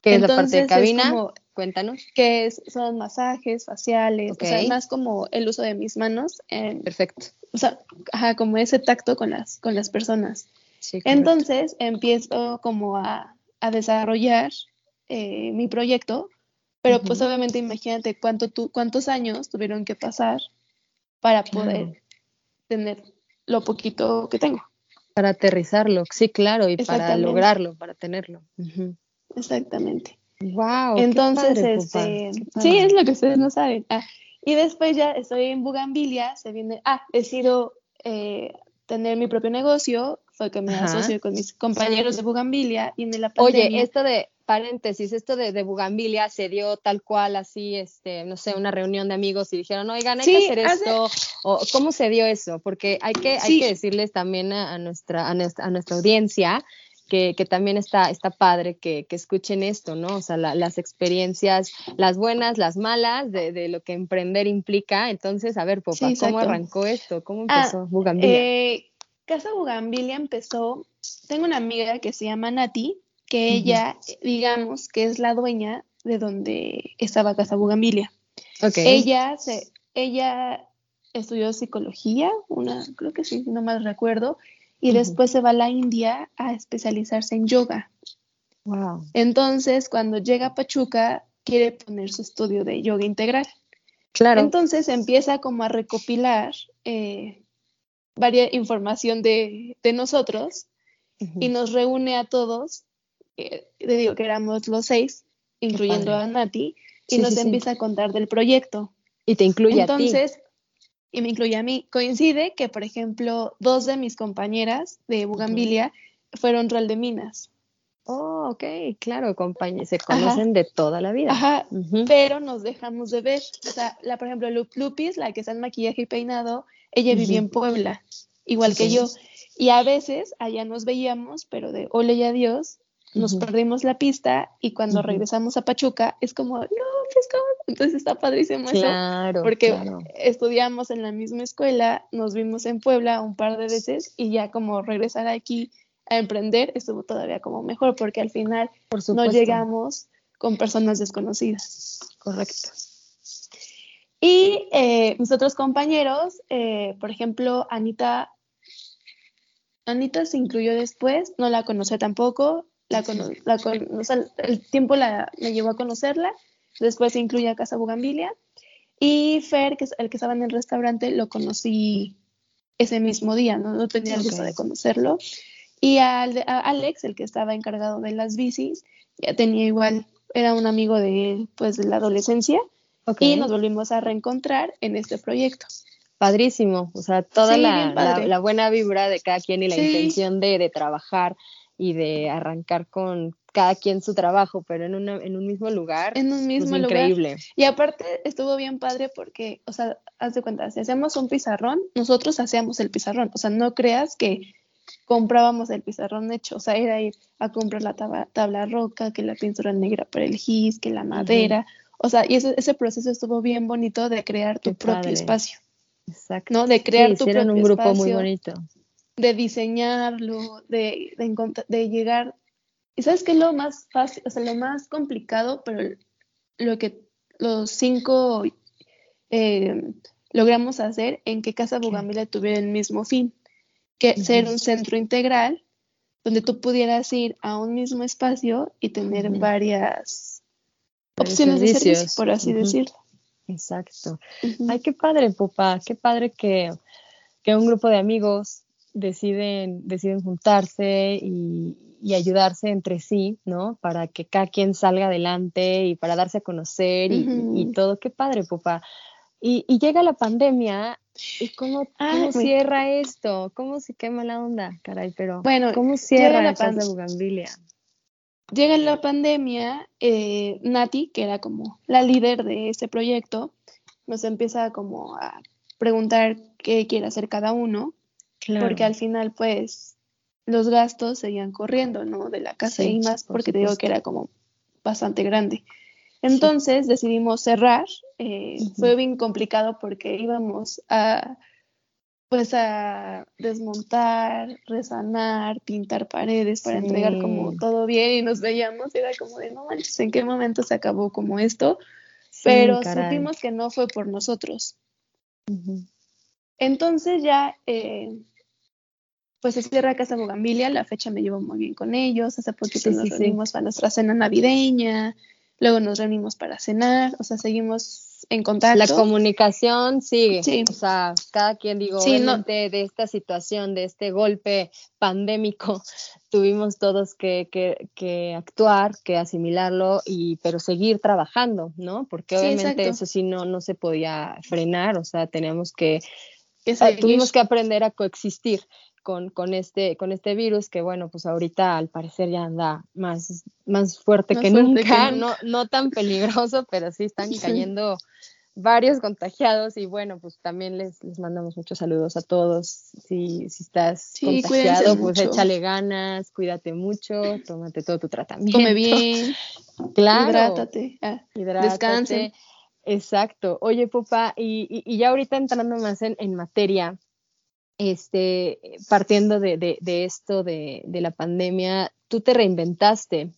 ¿Qué 0.00 0.14
es 0.14 0.20
la 0.20 0.28
parte 0.28 0.62
de 0.62 0.66
cabina? 0.66 1.14
Cuéntanos. 1.52 2.02
Que 2.14 2.46
es, 2.46 2.62
son 2.66 2.98
masajes 2.98 3.64
faciales, 3.64 4.32
o 4.32 4.44
sea, 4.44 4.66
más 4.66 4.88
como 4.88 5.28
el 5.30 5.48
uso 5.48 5.62
de 5.62 5.74
mis 5.74 5.96
manos. 5.96 6.42
Perfecto. 6.48 7.26
O 7.52 7.58
sea, 7.58 7.78
ajá, 8.12 8.34
como 8.34 8.56
ese 8.56 8.80
tacto 8.80 9.16
con 9.16 9.30
las, 9.30 9.58
con 9.58 9.74
las 9.74 9.88
personas. 9.88 10.48
Sí, 10.80 11.00
Entonces 11.04 11.76
empiezo 11.78 12.60
como 12.60 12.96
a, 12.96 13.36
a 13.60 13.70
desarrollar 13.70 14.52
eh, 15.08 15.52
mi 15.52 15.68
proyecto, 15.68 16.28
pero 16.82 17.00
pues 17.00 17.22
obviamente 17.22 17.58
imagínate 17.58 18.18
cuánto 18.18 18.50
tu, 18.50 18.70
cuántos 18.70 19.08
años 19.08 19.48
tuvieron 19.48 19.84
que 19.84 19.94
pasar 19.94 20.40
para 21.20 21.44
poder 21.44 22.02
tener 22.68 23.02
lo 23.46 23.64
poquito 23.64 24.28
que 24.28 24.38
tengo. 24.38 24.62
Para 25.14 25.30
aterrizarlo, 25.30 26.04
sí, 26.10 26.28
claro, 26.28 26.68
y 26.68 26.76
para 26.76 27.16
lograrlo, 27.16 27.76
para 27.76 27.94
tenerlo. 27.94 28.42
Exactamente. 29.36 30.18
Wow. 30.40 30.98
Entonces, 30.98 31.58
este, 31.58 32.32
sí, 32.60 32.78
es 32.78 32.92
lo 32.92 33.04
que 33.04 33.12
ustedes 33.12 33.38
no 33.38 33.50
saben. 33.50 33.86
Ah, 33.88 34.02
y 34.42 34.54
después 34.54 34.96
ya 34.96 35.12
estoy 35.12 35.46
en 35.46 35.62
Bugambilia, 35.62 36.36
se 36.36 36.52
viene, 36.52 36.82
ah, 36.84 37.02
he 37.12 37.24
sido 37.24 37.74
eh, 38.02 38.52
tener 38.86 39.16
mi 39.16 39.26
propio 39.26 39.50
negocio, 39.50 40.20
fue 40.32 40.50
que 40.50 40.60
me 40.60 40.74
asocio 40.74 41.20
con 41.20 41.32
mis 41.32 41.54
compañeros 41.54 42.16
de 42.16 42.22
Bugambilia 42.22 42.92
y 42.96 43.04
en 43.04 43.20
la 43.20 43.30
pandemia. 43.30 43.68
Oye, 43.68 43.82
esto 43.82 44.02
de 44.02 44.28
paréntesis, 44.44 45.12
esto 45.12 45.36
de, 45.36 45.52
de, 45.52 45.62
Bugambilia 45.62 46.28
se 46.28 46.48
dio 46.48 46.76
tal 46.76 47.02
cual, 47.02 47.36
así, 47.36 47.76
este, 47.76 48.24
no 48.24 48.36
sé, 48.36 48.54
una 48.56 48.70
reunión 48.70 49.08
de 49.08 49.14
amigos 49.14 49.52
y 49.52 49.58
dijeron, 49.58 49.88
oigan, 49.90 50.20
hay 50.20 50.26
que 50.26 50.36
hacer 50.36 50.58
esto, 50.58 51.08
o 51.42 51.60
cómo 51.72 51.92
se 51.92 52.08
dio 52.10 52.26
eso, 52.26 52.58
porque 52.58 52.98
hay 53.02 53.14
que, 53.14 53.38
hay 53.38 53.60
que 53.60 53.68
decirles 53.68 54.12
también 54.12 54.52
a, 54.52 54.78
nuestra, 54.78 55.28
a, 55.28 55.34
nuestra, 55.34 55.64
a 55.66 55.70
nuestra 55.70 55.96
audiencia 55.96 56.64
que, 57.08 57.34
que, 57.36 57.44
también 57.44 57.76
está, 57.76 58.10
está 58.10 58.30
padre 58.30 58.76
que, 58.78 59.06
que, 59.06 59.16
escuchen 59.16 59.62
esto, 59.62 59.94
¿no? 59.94 60.16
O 60.16 60.22
sea, 60.22 60.36
las 60.36 60.78
experiencias, 60.78 61.72
las 61.96 62.16
buenas, 62.16 62.56
las 62.56 62.76
malas, 62.76 63.30
de, 63.30 63.52
de, 63.52 63.68
lo 63.68 63.82
que 63.82 63.92
emprender 63.92 64.46
implica. 64.46 65.10
Entonces, 65.10 65.58
a 65.58 65.64
ver, 65.64 65.82
Popa, 65.82 66.08
¿cómo 66.18 66.38
arrancó 66.38 66.86
esto? 66.86 67.22
¿Cómo 67.22 67.44
ah, 67.48 67.58
empezó 67.58 67.86
Bugambilia? 67.86 68.36
Eh, 68.36 68.90
Casa 69.26 69.52
Bugambilia 69.54 70.16
empezó, 70.16 70.86
tengo 71.28 71.44
una 71.44 71.56
amiga 71.56 71.98
que 71.98 72.12
se 72.12 72.26
llama 72.26 72.50
Nati, 72.50 73.00
que 73.34 73.48
ella, 73.48 73.98
digamos, 74.22 74.86
que 74.86 75.02
es 75.02 75.18
la 75.18 75.34
dueña 75.34 75.84
de 76.04 76.18
donde 76.18 76.92
estaba 76.98 77.34
Casa 77.34 77.56
Bugambilia. 77.56 78.12
Okay. 78.62 78.86
Ella, 78.86 79.36
se, 79.38 79.72
ella 79.92 80.68
estudió 81.12 81.52
psicología, 81.52 82.30
una, 82.46 82.86
creo 82.94 83.12
que 83.12 83.24
sí, 83.24 83.42
no 83.48 83.60
mal 83.60 83.82
recuerdo, 83.82 84.38
y 84.80 84.92
después 84.92 85.32
se 85.32 85.40
va 85.40 85.50
a 85.50 85.52
la 85.52 85.68
India 85.68 86.30
a 86.36 86.52
especializarse 86.52 87.34
en 87.34 87.48
yoga. 87.48 87.90
Wow. 88.66 89.04
Entonces, 89.14 89.88
cuando 89.88 90.18
llega 90.18 90.46
a 90.46 90.54
Pachuca, 90.54 91.24
quiere 91.42 91.72
poner 91.72 92.12
su 92.12 92.22
estudio 92.22 92.62
de 92.62 92.82
yoga 92.82 93.04
integral. 93.04 93.48
Claro. 94.12 94.42
Entonces 94.42 94.88
empieza 94.88 95.38
como 95.38 95.64
a 95.64 95.68
recopilar 95.68 96.54
eh, 96.84 97.42
varias 98.14 98.54
información 98.54 99.22
de, 99.22 99.76
de 99.82 99.92
nosotros 99.92 100.68
y 101.18 101.48
nos 101.48 101.72
reúne 101.72 102.16
a 102.16 102.26
todos 102.26 102.84
eh, 103.36 103.66
le 103.78 103.96
digo 103.96 104.14
que 104.14 104.24
éramos 104.24 104.68
los 104.68 104.86
seis, 104.86 105.24
incluyendo 105.60 106.14
a 106.14 106.26
Nati, 106.26 106.76
y 107.08 107.18
nos 107.18 107.36
empieza 107.36 107.72
a 107.72 107.76
contar 107.76 108.12
del 108.12 108.28
proyecto. 108.28 108.92
Y 109.26 109.36
te 109.36 109.44
incluye 109.44 109.80
Entonces, 109.80 110.32
a 110.32 110.36
ti. 110.36 110.40
y 111.12 111.22
me 111.22 111.28
incluye 111.28 111.56
a 111.56 111.62
mí. 111.62 111.86
Coincide 111.90 112.54
que, 112.54 112.68
por 112.68 112.84
ejemplo, 112.84 113.56
dos 113.58 113.86
de 113.86 113.96
mis 113.96 114.16
compañeras 114.16 114.98
de 115.08 115.26
Bugambilia 115.26 115.92
fueron 116.32 116.68
rol 116.68 116.88
de 116.88 116.96
minas. 116.96 117.50
Oh, 118.06 118.50
ok, 118.50 118.64
claro, 118.98 119.34
compañeras, 119.34 119.88
se 119.88 119.98
conocen 119.98 120.52
de 120.52 120.64
toda 120.64 121.00
la 121.00 121.12
vida. 121.12 121.32
Ajá, 121.32 121.66
pero 122.06 122.38
nos 122.38 122.62
dejamos 122.62 123.10
de 123.10 123.22
ver. 123.22 123.42
O 123.66 123.70
sea, 123.70 123.96
la, 124.02 124.18
por 124.18 124.28
ejemplo, 124.28 124.48
Lupis, 124.74 125.16
la 125.16 125.32
que 125.32 125.40
está 125.40 125.52
en 125.52 125.60
maquillaje 125.60 126.02
y 126.02 126.06
peinado, 126.06 126.66
ella 126.92 127.14
vivía 127.14 127.38
en 127.38 127.48
Puebla, 127.48 128.02
igual 128.44 128.76
que 128.76 128.90
yo. 128.90 129.06
Y 129.56 129.70
a 129.70 129.82
veces 129.82 130.34
allá 130.38 130.66
nos 130.66 130.84
veíamos, 130.84 131.46
pero 131.46 131.72
de 131.72 131.88
ole 131.90 132.12
y 132.12 132.24
adiós, 132.24 132.78
nos 133.14 133.36
perdimos 133.36 133.84
la 133.84 133.96
pista 133.96 134.50
y 134.60 134.72
cuando 134.72 135.00
regresamos 135.00 135.56
a 135.56 135.62
Pachuca 135.62 136.16
es 136.20 136.34
como, 136.34 136.58
no, 136.58 136.66
pues 137.12 137.28
¿cómo? 137.30 137.44
Entonces 137.68 137.94
está 137.94 138.16
padrísimo 138.16 138.68
claro, 138.68 139.38
eso, 139.38 139.44
porque 139.44 139.78
estudiamos 140.16 140.90
en 140.90 141.02
la 141.02 141.12
misma 141.12 141.44
escuela, 141.44 142.06
nos 142.10 142.34
vimos 142.34 142.66
en 142.66 142.80
Puebla 142.80 143.22
un 143.22 143.36
par 143.36 143.56
de 143.56 143.68
veces 143.68 144.12
y 144.16 144.32
ya 144.32 144.50
como 144.50 144.82
regresar 144.82 145.28
aquí 145.28 145.70
a 146.06 146.18
emprender 146.18 146.72
estuvo 146.74 147.04
todavía 147.04 147.40
como 147.40 147.62
mejor 147.62 147.94
porque 147.94 148.20
al 148.20 148.30
final 148.30 148.70
no 149.08 149.26
llegamos 149.26 150.08
con 150.38 150.56
personas 150.56 150.98
desconocidas. 150.98 152.00
Correcto. 152.18 152.70
Y 154.20 154.68
eh, 154.72 155.16
mis 155.18 155.30
otros 155.30 155.54
compañeros, 155.54 156.40
eh, 156.48 156.96
por 156.98 157.10
ejemplo, 157.10 157.66
Anita, 157.70 158.32
Anita 159.86 160.26
se 160.26 160.38
incluyó 160.38 160.74
después, 160.74 161.34
no 161.38 161.48
la 161.50 161.62
conocí 161.64 161.96
tampoco, 161.98 162.66
la, 162.88 163.04
el 164.38 164.66
tiempo 164.70 164.96
la, 164.96 165.30
me 165.38 165.52
llevó 165.52 165.70
a 165.70 165.76
conocerla, 165.76 166.32
después 166.80 167.12
se 167.12 167.20
incluye 167.20 167.48
a 167.48 167.56
Casa 167.56 167.76
Bugambilia, 167.76 168.32
y 169.00 169.40
Fer, 169.42 169.76
que 169.76 169.84
es 169.84 169.94
el 169.98 170.10
que 170.10 170.16
estaba 170.16 170.34
en 170.34 170.42
el 170.42 170.50
restaurante, 170.50 171.10
lo 171.10 171.28
conocí 171.28 172.16
ese 172.78 173.00
mismo 173.00 173.34
día, 173.34 173.58
no, 173.58 173.72
no 173.72 173.88
tenía 173.88 174.14
el 174.14 174.22
gusto 174.22 174.42
de 174.42 174.54
conocerlo, 174.54 175.18
y 175.80 175.98
a 175.98 176.22
Alex, 176.22 177.04
el 177.04 177.14
que 177.14 177.24
estaba 177.24 177.54
encargado 177.54 178.00
de 178.00 178.12
las 178.12 178.36
bicis, 178.36 178.84
ya 179.18 179.34
tenía 179.34 179.66
igual, 179.66 180.06
era 180.32 180.54
un 180.54 180.66
amigo 180.66 180.98
de, 180.98 181.46
pues, 181.56 181.76
de 181.76 181.84
la 181.84 181.96
adolescencia 181.96 182.58
y 183.20 183.36
nos 183.36 183.50
volvimos 183.50 183.92
a 183.92 184.00
reencontrar 184.00 184.72
en 184.80 184.96
este 184.96 185.18
proyecto. 185.18 185.66
Padrísimo, 186.16 186.90
o 186.94 187.02
sea, 187.02 187.22
toda 187.22 187.58
la, 187.58 188.38
buena 188.38 188.70
vibra 188.70 189.08
de 189.08 189.20
cada 189.20 189.40
quien 189.40 189.62
y 189.62 189.68
la 189.68 189.76
intención 189.76 190.40
de, 190.40 190.58
de, 190.58 190.70
trabajar 190.70 191.36
y 191.76 191.92
de 191.92 192.30
arrancar 192.30 192.86
con 192.86 193.36
cada 193.52 193.74
quien 193.74 194.02
su 194.02 194.14
trabajo, 194.14 194.64
pero 194.66 194.84
en, 194.84 194.94
una, 194.94 195.16
en 195.16 195.36
un 195.36 195.46
mismo 195.46 195.70
lugar. 195.70 196.16
En 196.16 196.32
un 196.32 196.46
mismo 196.46 196.76
lugar. 196.76 196.90
Increíble. 196.90 197.36
Y 197.56 197.64
aparte 197.64 198.04
estuvo 198.24 198.56
bien 198.56 198.78
padre 198.78 199.10
porque, 199.14 199.60
o 199.66 199.72
sea, 199.72 199.98
haz 200.18 200.34
de 200.34 200.42
cuenta, 200.42 200.70
si 200.70 200.80
hacemos 200.80 201.16
un 201.16 201.28
pizarrón, 201.28 201.80
nosotros 201.94 202.40
hacíamos 202.40 202.80
el 202.80 202.90
pizarrón, 202.90 203.30
o 203.32 203.38
sea, 203.38 203.50
no 203.50 203.74
creas 203.74 204.16
que 204.16 204.52
comprábamos 205.04 205.70
el 205.70 205.82
pizarrón 205.82 206.32
hecho, 206.32 206.56
o 206.56 206.60
sea, 206.60 206.76
era 206.76 207.00
ir 207.00 207.14
a 207.38 207.52
comprar 207.52 207.82
la 207.82 207.94
tabla, 207.94 208.66
roca, 208.66 209.12
que 209.12 209.22
la 209.22 209.34
pintura 209.34 209.72
negra 209.72 210.04
para 210.04 210.24
el 210.24 210.36
gis, 210.36 210.78
que 210.78 210.90
la 210.90 211.04
madera, 211.04 211.66
o 211.98 212.08
sea, 212.08 212.24
y 212.28 212.36
ese, 212.36 212.54
ese 212.56 212.74
proceso 212.74 213.10
estuvo 213.10 213.40
bien 213.40 213.66
bonito 213.66 214.08
de 214.08 214.24
crear 214.24 214.58
tu 214.58 214.74
propio 214.74 215.10
espacio. 215.10 215.58
Exacto. 216.06 216.52
¿No? 216.52 216.66
De 216.66 216.82
crear 216.82 217.16
tu 217.16 217.24
propio 217.24 217.52
un 217.52 217.62
grupo 217.62 217.94
muy 217.94 218.12
bonito. 218.12 218.52
De 219.16 219.34
diseñarlo, 219.34 220.62
de, 220.68 221.14
de, 221.16 221.64
de 221.68 221.88
llegar. 221.88 222.34
¿Y 222.96 223.02
sabes 223.02 223.22
qué 223.22 223.32
es 223.32 223.38
lo 223.38 223.52
más 223.52 223.88
fácil, 223.90 224.22
o 224.26 224.30
sea, 224.30 224.42
lo 224.44 224.54
más 224.54 224.88
complicado, 224.88 225.62
pero 225.64 225.96
lo 226.58 226.78
que 226.78 227.02
los 227.38 227.70
cinco 227.70 228.44
eh, 229.30 229.82
logramos 230.32 230.80
hacer 230.80 231.20
en 231.24 231.42
que 231.42 231.54
Casa 231.54 231.78
Bugamila 231.78 232.26
tuviera 232.26 232.58
el 232.58 232.68
mismo 232.68 233.04
fin? 233.04 233.34
que 233.98 234.16
ser 234.22 234.48
un 234.48 234.58
centro 234.58 234.96
integral 234.96 235.62
donde 236.24 236.40
tú 236.40 236.60
pudieras 236.60 237.12
ir 237.12 237.36
a 237.42 237.58
un 237.58 237.74
mismo 237.74 238.02
espacio 238.02 238.72
y 238.80 238.90
tener 238.90 239.30
varias 239.30 240.42
opciones 241.16 241.60
de 241.60 241.74
servicio, 241.74 242.08
por 242.16 242.30
así 242.30 242.52
decirlo. 242.52 242.94
Exacto. 243.46 244.18
Ay, 244.68 244.80
qué 244.80 244.92
padre, 244.92 245.30
Pupa, 245.32 245.80
qué 245.84 245.94
padre 245.94 246.32
que, 246.32 246.70
que, 247.42 247.54
un 247.54 247.66
grupo 247.66 247.88
de 247.88 247.98
amigos 247.98 248.63
deciden, 248.94 249.86
deciden 249.86 250.22
juntarse 250.22 251.18
y, 251.20 251.76
ayudarse 252.14 252.68
entre 252.68 253.00
sí, 253.00 253.38
¿no? 253.44 253.78
Para 253.80 254.08
que 254.08 254.26
cada 254.26 254.46
quien 254.46 254.74
salga 254.74 255.06
adelante 255.06 255.86
y 255.86 255.96
para 255.96 256.16
darse 256.16 256.38
a 256.38 256.42
conocer 256.42 257.10
y, 257.12 257.26
y 257.56 257.72
todo. 257.72 257.98
Qué 257.98 258.10
padre, 258.10 258.44
Pupa. 258.44 258.82
Y, 259.40 259.64
llega 259.78 260.02
la 260.02 260.14
pandemia 260.14 260.98
¿Y 261.38 261.50
cómo, 261.50 261.86
cierra 262.32 262.90
esto? 262.90 263.52
¿Cómo 263.54 263.78
se 263.78 263.94
quema 263.94 264.24
la 264.24 264.40
onda? 264.40 264.72
Caray, 264.82 265.12
pero 265.16 265.42
bueno, 265.42 265.72
¿cómo 265.74 265.96
cierra 265.96 266.42
la 266.42 266.54
casa 266.54 266.80
de 266.80 266.86
Bugambilia? 266.86 267.50
Llega 268.52 268.76
la 268.78 269.00
pandemia, 269.00 269.88
eh, 270.00 270.58
Nati, 270.62 271.08
que 271.08 271.24
era 271.24 271.40
como 271.40 271.78
la 271.86 272.02
líder 272.02 272.44
de 272.44 272.70
ese 272.70 272.88
proyecto, 272.88 273.52
nos 274.06 274.24
empieza 274.24 274.70
como 274.70 275.16
a 275.16 275.40
preguntar 275.78 276.36
qué 276.58 276.86
quiere 276.86 277.06
hacer 277.06 277.28
cada 277.28 277.52
uno, 277.52 277.94
porque 278.60 278.84
al 278.84 278.94
final 278.94 279.32
pues 279.32 279.96
los 280.46 280.68
gastos 280.68 281.18
seguían 281.18 281.52
corriendo, 281.52 282.04
¿no? 282.04 282.30
De 282.30 282.40
la 282.40 282.54
casa 282.54 282.84
y 282.84 283.00
más, 283.00 283.24
porque 283.24 283.52
te 283.52 283.58
digo 283.58 283.76
que 283.76 283.86
era 283.86 284.00
como 284.00 284.28
bastante 284.82 285.22
grande. 285.22 285.64
Entonces 286.22 286.86
decidimos 286.86 287.42
cerrar. 287.42 287.86
Eh, 288.18 288.58
fue 288.76 288.96
bien 288.96 289.16
complicado 289.16 289.78
porque 289.80 290.16
íbamos 290.16 290.82
a 290.88 291.38
pues 292.28 292.52
a 292.52 293.26
desmontar, 293.38 294.58
resanar, 294.66 295.60
pintar 295.60 296.08
paredes 296.08 296.62
para 296.62 296.78
entregar 296.78 297.20
como 297.20 297.54
todo 297.56 297.86
bien 297.86 298.10
y 298.10 298.22
nos 298.22 298.40
veíamos 298.40 298.92
y 298.94 298.98
era 298.98 299.10
como 299.16 299.38
de 299.38 299.52
no 299.52 299.66
manches, 299.66 300.00
¿en 300.00 300.10
qué 300.10 300.24
momento 300.24 300.62
se 300.64 300.74
acabó 300.74 301.10
como 301.10 301.38
esto? 301.38 301.78
Pero 302.42 302.80
supimos 302.82 303.38
que 303.38 303.52
no 303.52 303.70
fue 303.70 303.86
por 303.86 304.08
nosotros. 304.08 304.76
Entonces 306.58 307.22
ya 307.22 307.56
eh, 307.66 308.18
pues 309.44 309.56
se 309.56 309.62
cierra 309.62 309.94
Casa 309.94 310.16
Bogambilia, 310.16 310.70
la 310.70 310.86
fecha 310.86 311.10
me 311.10 311.20
llevo 311.20 311.38
muy 311.38 311.58
bien 311.58 311.74
con 311.74 311.94
ellos, 311.94 312.38
hace 312.38 312.54
poquito 312.54 312.90
nos 312.92 313.10
reunimos 313.10 313.52
para 313.52 313.64
nuestra 313.64 313.90
cena 313.90 314.14
navideña, 314.14 315.14
luego 315.60 315.80
nos 315.80 315.98
reunimos 315.98 316.34
para 316.34 316.58
cenar, 316.58 317.14
o 317.18 317.24
sea, 317.24 317.36
seguimos 317.36 318.24
en 318.30 318.42
contacto. 318.42 318.78
La 318.78 318.86
comunicación 318.86 320.00
sigue, 320.00 320.42
sí. 320.42 320.64
o 320.66 320.72
sea, 320.72 321.14
cada 321.30 321.56
quien, 321.56 321.78
digo, 321.78 321.98
obviamente 321.98 322.70
de 322.70 322.80
esta 322.80 323.06
situación, 323.06 323.74
de 323.74 323.84
este 323.84 324.12
golpe 324.12 324.70
pandémico, 324.98 325.82
tuvimos 326.30 326.78
todos 326.78 327.14
que, 327.14 327.50
que, 327.52 327.90
que, 327.94 328.34
actuar, 328.34 328.92
que 329.04 329.18
asimilarlo, 329.18 330.00
y, 330.06 330.36
pero 330.36 330.58
seguir 330.58 331.00
trabajando, 331.00 331.74
¿no? 331.76 332.06
Porque 332.08 332.38
obviamente 332.38 332.88
eso 332.88 333.04
sí 333.04 333.22
no, 333.22 333.44
no 333.44 333.60
se 333.60 333.74
podía 333.74 334.38
frenar, 334.48 334.96
o 334.96 335.04
sea, 335.04 335.26
teníamos 335.26 335.74
que, 335.74 335.98
que 336.64 336.74
tuvimos 336.98 337.30
que 337.30 337.40
aprender 337.40 337.84
a 337.84 337.90
coexistir 337.90 338.62
con, 339.04 339.28
con, 339.28 339.54
este, 339.54 339.96
con 339.96 340.10
este 340.10 340.34
virus 340.34 340.68
que, 340.68 340.82
bueno, 340.82 341.08
pues 341.08 341.26
ahorita 341.26 341.76
al 341.76 341.88
parecer 341.88 342.30
ya 342.30 342.42
anda 342.42 342.84
más, 342.94 343.44
más 343.66 344.00
fuerte, 344.00 344.34
que, 344.34 344.50
nunca, 344.50 345.12
No, 345.12 345.34
no 345.44 345.68
tan 345.68 345.90
peligroso, 345.90 346.66
pero 346.70 346.90
sí 346.90 347.04
están 347.04 347.30
cayendo 347.36 347.98
varios 348.56 349.00
contagiados 349.00 349.76
y 349.76 349.86
bueno, 349.86 350.18
pues 350.18 350.38
también 350.40 350.78
les, 350.78 351.02
les 351.04 351.18
mandamos 351.18 351.56
muchos 351.56 351.78
saludos 351.78 352.16
a 352.16 352.22
todos. 352.22 352.68
Si, 353.06 353.48
si 353.50 353.62
estás 353.62 354.14
contagiado, 354.20 354.98
pues 354.98 355.20
échale 355.20 355.60
ganas, 355.60 356.30
cuídate 356.30 356.72
mucho, 356.72 357.14
tómate 357.46 357.82
todo 357.82 357.98
tu 357.98 358.08
tratamiento. 358.08 358.56
Come 358.56 358.74
bien, 358.74 359.34
claro. 359.94 360.30
hidrátate, 360.30 360.98
ah, 361.02 361.22
descanse. 361.34 362.32
Exacto. 362.86 363.58
Oye, 363.60 363.88
papá, 363.88 364.34
y, 364.36 364.82
y, 364.84 364.98
ya 364.98 365.10
ahorita 365.10 365.36
entrando 365.36 365.76
más 365.76 366.02
en, 366.02 366.16
en 366.18 366.34
materia, 366.34 366.98
este, 367.78 368.58
partiendo 368.88 369.40
de, 369.40 369.56
de, 369.80 370.04
esto 370.04 370.44
de, 370.44 370.82
de, 370.84 371.00
la 371.00 371.10
pandemia, 371.10 371.92
tú 372.08 372.20
te 372.20 372.34
reinventaste. 372.34 373.30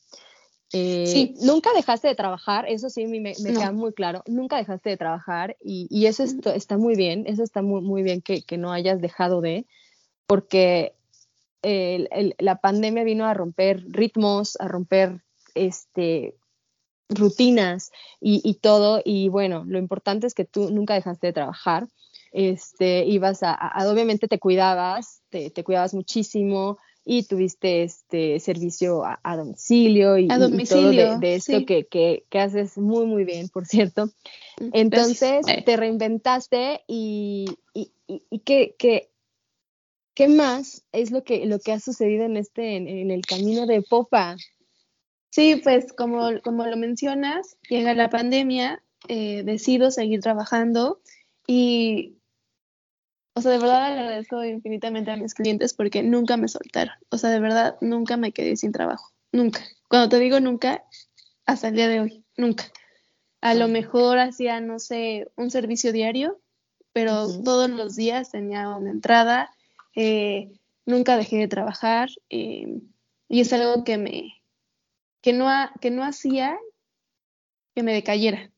Eh, 0.72 1.06
sí. 1.06 1.34
Nunca 1.42 1.70
dejaste 1.74 2.08
de 2.08 2.14
trabajar, 2.14 2.66
eso 2.68 2.90
sí 2.90 3.06
me, 3.06 3.20
me 3.20 3.34
queda 3.34 3.72
muy 3.72 3.92
claro, 3.92 4.22
nunca 4.26 4.56
dejaste 4.56 4.90
de 4.90 4.96
trabajar 4.96 5.56
y, 5.62 5.86
y 5.90 6.06
eso 6.06 6.24
está 6.24 6.76
muy 6.76 6.96
bien, 6.96 7.24
eso 7.26 7.44
está 7.44 7.62
muy, 7.62 7.82
muy 7.82 8.02
bien 8.02 8.20
que, 8.20 8.42
que 8.42 8.58
no 8.58 8.72
hayas 8.72 9.00
dejado 9.00 9.40
de, 9.40 9.64
porque 10.26 10.92
el, 11.62 12.08
el, 12.10 12.34
la 12.38 12.60
pandemia 12.60 13.04
vino 13.04 13.26
a 13.26 13.34
romper 13.34 13.84
ritmos, 13.88 14.56
a 14.60 14.66
romper 14.66 15.22
este, 15.54 16.34
rutinas 17.08 17.92
y, 18.20 18.40
y, 18.44 18.54
todo, 18.54 19.00
y 19.04 19.28
bueno, 19.28 19.64
lo 19.66 19.78
importante 19.78 20.26
es 20.26 20.34
que 20.34 20.44
tú 20.44 20.70
nunca 20.70 20.94
dejaste 20.94 21.28
de 21.28 21.32
trabajar 21.32 21.88
este, 22.36 23.06
ibas 23.06 23.42
a, 23.42 23.56
obviamente 23.90 24.28
te 24.28 24.38
cuidabas, 24.38 25.22
te, 25.30 25.50
cuidabas 25.64 25.94
muchísimo 25.94 26.76
y 27.02 27.22
tuviste 27.22 27.82
este 27.82 28.38
servicio 28.40 29.04
a, 29.06 29.36
domicilio 29.36 30.18
y, 30.18 30.28
todo 30.28 30.50
de, 31.18 31.34
esto 31.34 31.64
que, 31.64 31.86
que, 31.86 32.38
haces 32.38 32.76
muy, 32.76 33.06
muy 33.06 33.24
bien, 33.24 33.48
por 33.48 33.64
cierto. 33.64 34.06
Mm, 34.60 34.68
Entonces, 34.74 35.46
te 35.64 35.76
reinventaste 35.78 36.82
y, 36.86 37.46
y, 37.72 37.90
y 38.06 38.38
¿qué, 38.40 38.74
qué, 38.78 39.08
qué, 40.12 40.28
más 40.28 40.84
es 40.92 41.12
lo 41.12 41.24
que, 41.24 41.46
lo 41.46 41.58
que 41.58 41.72
ha 41.72 41.80
sucedido 41.80 42.24
en, 42.24 42.36
este, 42.36 42.76
en, 42.76 43.10
el 43.10 43.24
camino 43.24 43.64
de 43.64 43.80
Popa? 43.80 44.36
Sí, 45.30 45.56
pues 45.64 45.90
como, 45.94 46.28
como 46.44 46.66
lo 46.66 46.76
mencionas, 46.76 47.56
llega 47.70 47.94
la 47.94 48.10
pandemia, 48.10 48.82
eh, 49.08 49.42
decido 49.42 49.90
seguir 49.90 50.20
trabajando 50.20 51.00
y 51.46 52.16
o 53.36 53.42
sea, 53.42 53.52
de 53.52 53.58
verdad 53.58 53.84
agradezco 53.84 54.42
infinitamente 54.42 55.10
a 55.10 55.16
mis 55.18 55.34
clientes 55.34 55.74
porque 55.74 56.02
nunca 56.02 56.38
me 56.38 56.48
soltaron. 56.48 56.94
O 57.10 57.18
sea, 57.18 57.28
de 57.28 57.38
verdad 57.38 57.76
nunca 57.82 58.16
me 58.16 58.32
quedé 58.32 58.56
sin 58.56 58.72
trabajo. 58.72 59.12
Nunca. 59.30 59.60
Cuando 59.90 60.08
te 60.08 60.18
digo 60.18 60.40
nunca, 60.40 60.84
hasta 61.44 61.68
el 61.68 61.74
día 61.74 61.88
de 61.88 62.00
hoy, 62.00 62.24
nunca. 62.38 62.64
A 63.42 63.52
lo 63.52 63.68
mejor 63.68 64.18
hacía, 64.18 64.60
no 64.60 64.78
sé, 64.78 65.30
un 65.36 65.50
servicio 65.50 65.92
diario, 65.92 66.40
pero 66.94 67.26
todos 67.42 67.68
los 67.68 67.94
días 67.94 68.30
tenía 68.30 68.70
una 68.70 68.90
entrada. 68.90 69.50
Eh, 69.94 70.50
nunca 70.86 71.18
dejé 71.18 71.36
de 71.36 71.48
trabajar 71.48 72.08
eh, 72.30 72.80
y 73.28 73.40
es 73.42 73.52
algo 73.52 73.84
que 73.84 73.98
me 73.98 74.32
que 75.20 75.34
no, 75.34 75.46
que 75.82 75.90
no 75.90 76.04
hacía 76.04 76.56
que 77.74 77.82
me 77.82 77.92
decayera. 77.92 78.50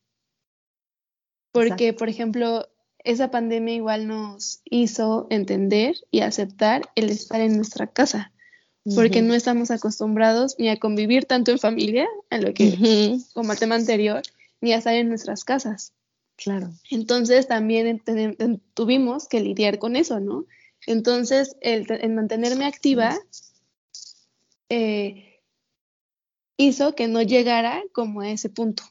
Porque, 1.50 1.92
por 1.94 2.08
ejemplo, 2.08 2.68
esa 3.04 3.30
pandemia 3.30 3.74
igual 3.74 4.06
nos 4.06 4.60
hizo 4.64 5.26
entender 5.30 5.96
y 6.10 6.20
aceptar 6.20 6.90
el 6.94 7.10
estar 7.10 7.40
en 7.40 7.56
nuestra 7.56 7.86
casa, 7.86 8.32
porque 8.94 9.22
no 9.22 9.34
estamos 9.34 9.70
acostumbrados 9.70 10.56
ni 10.58 10.68
a 10.68 10.78
convivir 10.78 11.26
tanto 11.26 11.50
en 11.50 11.58
familia, 11.58 12.06
en 12.30 12.44
lo 12.44 12.54
que, 12.54 13.18
como 13.34 13.52
el 13.52 13.58
tema 13.58 13.74
anterior, 13.74 14.22
ni 14.60 14.72
a 14.72 14.78
estar 14.78 14.94
en 14.94 15.08
nuestras 15.08 15.44
casas. 15.44 15.92
Claro. 16.36 16.70
Entonces 16.90 17.48
también 17.48 18.00
tuvimos 18.74 19.28
que 19.28 19.40
lidiar 19.40 19.78
con 19.78 19.96
eso, 19.96 20.20
¿no? 20.20 20.46
Entonces, 20.86 21.56
el, 21.60 21.86
mantenerme 22.10 22.64
activa, 22.64 23.18
eh, 24.68 25.40
hizo 26.56 26.94
que 26.94 27.08
no 27.08 27.22
llegara 27.22 27.82
como 27.92 28.20
a 28.20 28.30
ese 28.30 28.48
punto. 28.48 28.84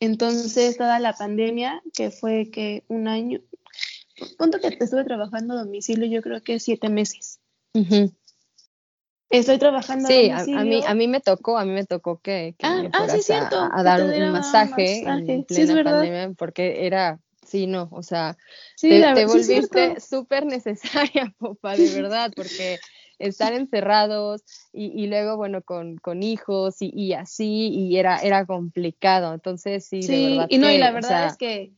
Entonces, 0.00 0.76
toda 0.76 0.98
la 0.98 1.14
pandemia, 1.14 1.82
que 1.94 2.10
fue 2.10 2.50
que 2.50 2.84
un 2.88 3.08
año, 3.08 3.40
punto 4.38 4.60
que 4.60 4.68
estuve 4.68 5.04
trabajando 5.04 5.54
a 5.54 5.64
domicilio, 5.64 6.06
yo 6.06 6.22
creo 6.22 6.42
que 6.42 6.60
siete 6.60 6.88
meses. 6.88 7.40
Estoy 9.28 9.58
trabajando 9.58 10.06
sí, 10.06 10.30
a, 10.30 10.44
mí, 10.44 10.82
a 10.86 10.94
mí 10.94 11.08
me 11.08 11.20
tocó, 11.20 11.58
a 11.58 11.64
mí 11.64 11.72
me 11.72 11.84
tocó 11.84 12.20
que, 12.20 12.54
ah, 12.62 12.84
ah 12.92 13.08
sí, 13.08 13.22
cierto, 13.22 13.58
a, 13.60 13.82
dar 13.82 14.02
un 14.02 14.32
masaje, 14.32 15.00
en 15.00 15.44
plena 15.44 15.82
pandemia 15.82 16.32
porque 16.38 16.86
era, 16.86 17.18
sí, 17.44 17.66
no, 17.66 17.88
o 17.90 18.02
sea, 18.02 18.36
te, 18.80 19.26
volviste 19.26 20.00
súper 20.00 20.46
necesaria, 20.46 21.34
popa, 21.38 21.74
de 21.76 21.90
verdad, 21.90 22.32
porque 22.36 22.78
estar 23.18 23.52
encerrados 23.52 24.42
y, 24.72 25.06
luego, 25.06 25.36
bueno, 25.36 25.62
con, 25.62 25.96
con 25.98 26.22
hijos 26.22 26.76
y, 26.80 26.90
y, 26.94 27.12
así, 27.14 27.68
y 27.68 27.96
era, 27.96 28.18
era 28.18 28.44
complicado, 28.46 29.34
entonces 29.34 29.86
sí, 29.86 30.00
de 30.06 30.30
verdad. 30.30 30.46
Y 30.50 30.58
no, 30.58 30.70
y 30.70 30.78
la 30.78 30.90
verdad 30.90 31.26
es 31.26 31.36
que 31.36 31.72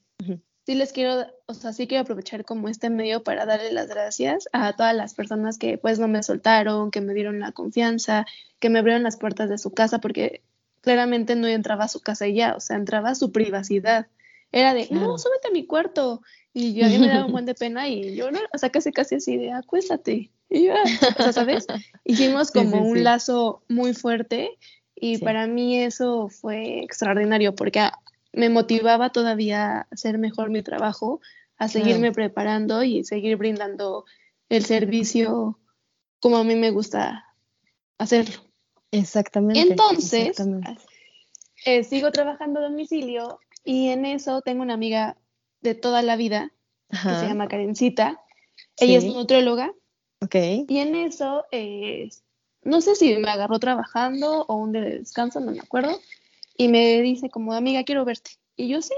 sí 0.68 0.74
les 0.74 0.92
quiero, 0.92 1.26
o 1.46 1.54
sea, 1.54 1.72
sí 1.72 1.86
quiero 1.86 2.02
aprovechar 2.02 2.44
como 2.44 2.68
este 2.68 2.90
medio 2.90 3.22
para 3.22 3.46
darle 3.46 3.72
las 3.72 3.88
gracias 3.88 4.48
a 4.52 4.74
todas 4.74 4.94
las 4.94 5.14
personas 5.14 5.56
que 5.56 5.78
pues 5.78 5.98
no 5.98 6.08
me 6.08 6.22
soltaron, 6.22 6.90
que 6.90 7.00
me 7.00 7.14
dieron 7.14 7.40
la 7.40 7.52
confianza, 7.52 8.26
que 8.58 8.68
me 8.68 8.80
abrieron 8.80 9.02
las 9.02 9.16
puertas 9.16 9.48
de 9.48 9.56
su 9.56 9.72
casa, 9.72 9.98
porque 9.98 10.42
claramente 10.82 11.36
no 11.36 11.46
entraba 11.46 11.84
a 11.84 11.88
su 11.88 12.00
casa 12.00 12.26
y 12.26 12.34
ya, 12.34 12.54
o 12.54 12.60
sea, 12.60 12.76
entraba 12.76 13.10
a 13.10 13.14
su 13.14 13.32
privacidad. 13.32 14.08
Era 14.52 14.74
de, 14.74 14.88
no, 14.90 15.18
súbete 15.18 15.48
a 15.48 15.52
mi 15.52 15.66
cuarto. 15.66 16.22
Y 16.60 16.74
yo 16.74 16.86
a 16.86 16.88
mí 16.88 16.98
me 16.98 17.06
daba 17.06 17.26
un 17.26 17.32
buen 17.32 17.46
de 17.46 17.54
pena 17.54 17.88
y 17.88 18.16
yo, 18.16 18.32
no, 18.32 18.40
o 18.52 18.58
sea, 18.58 18.70
casi 18.70 18.90
casi 18.90 19.14
así 19.14 19.36
de, 19.36 19.52
acuéstate. 19.52 20.32
Y 20.50 20.66
yo, 20.66 20.74
o 20.74 21.22
sea, 21.22 21.32
¿sabes? 21.32 21.66
Hicimos 22.04 22.50
como 22.50 22.82
un 22.82 23.04
lazo 23.04 23.62
muy 23.68 23.94
fuerte 23.94 24.58
y 24.96 25.18
para 25.18 25.46
mí 25.46 25.78
eso 25.78 26.28
fue 26.28 26.82
extraordinario 26.82 27.54
porque 27.54 27.88
me 28.32 28.50
motivaba 28.50 29.10
todavía 29.10 29.66
a 29.66 29.86
hacer 29.92 30.18
mejor 30.18 30.50
mi 30.50 30.62
trabajo, 30.62 31.20
a 31.58 31.68
seguirme 31.68 32.10
preparando 32.10 32.82
y 32.82 33.04
seguir 33.04 33.36
brindando 33.36 34.04
el 34.48 34.64
servicio 34.64 35.60
como 36.18 36.38
a 36.38 36.44
mí 36.44 36.56
me 36.56 36.72
gusta 36.72 37.24
hacerlo. 37.98 38.40
Exactamente. 38.90 39.60
Entonces, 39.60 40.36
eh, 41.64 41.84
sigo 41.84 42.10
trabajando 42.10 42.58
a 42.58 42.64
domicilio 42.64 43.38
y 43.64 43.90
en 43.90 44.06
eso 44.06 44.40
tengo 44.40 44.62
una 44.62 44.74
amiga 44.74 45.16
de 45.60 45.74
toda 45.74 46.02
la 46.02 46.16
vida 46.16 46.52
que 46.90 46.96
se 46.96 47.26
llama 47.26 47.48
Karencita. 47.48 48.22
Ella 48.78 48.98
es 48.98 49.04
nutrióloga. 49.04 49.72
Ok. 50.20 50.34
Y 50.68 50.78
en 50.78 50.94
eso, 50.94 51.44
eh, 51.52 52.08
no 52.62 52.80
sé 52.80 52.94
si 52.94 53.16
me 53.16 53.30
agarró 53.30 53.58
trabajando 53.58 54.44
o 54.48 54.56
un 54.56 54.72
día 54.72 54.82
de 54.82 54.98
descanso, 54.98 55.40
no 55.40 55.52
me 55.52 55.60
acuerdo 55.60 55.98
y 56.58 56.68
me 56.68 57.00
dice 57.00 57.30
como, 57.30 57.54
amiga, 57.54 57.84
quiero 57.84 58.04
verte. 58.04 58.32
Y 58.56 58.68
yo 58.68 58.82
sí, 58.82 58.92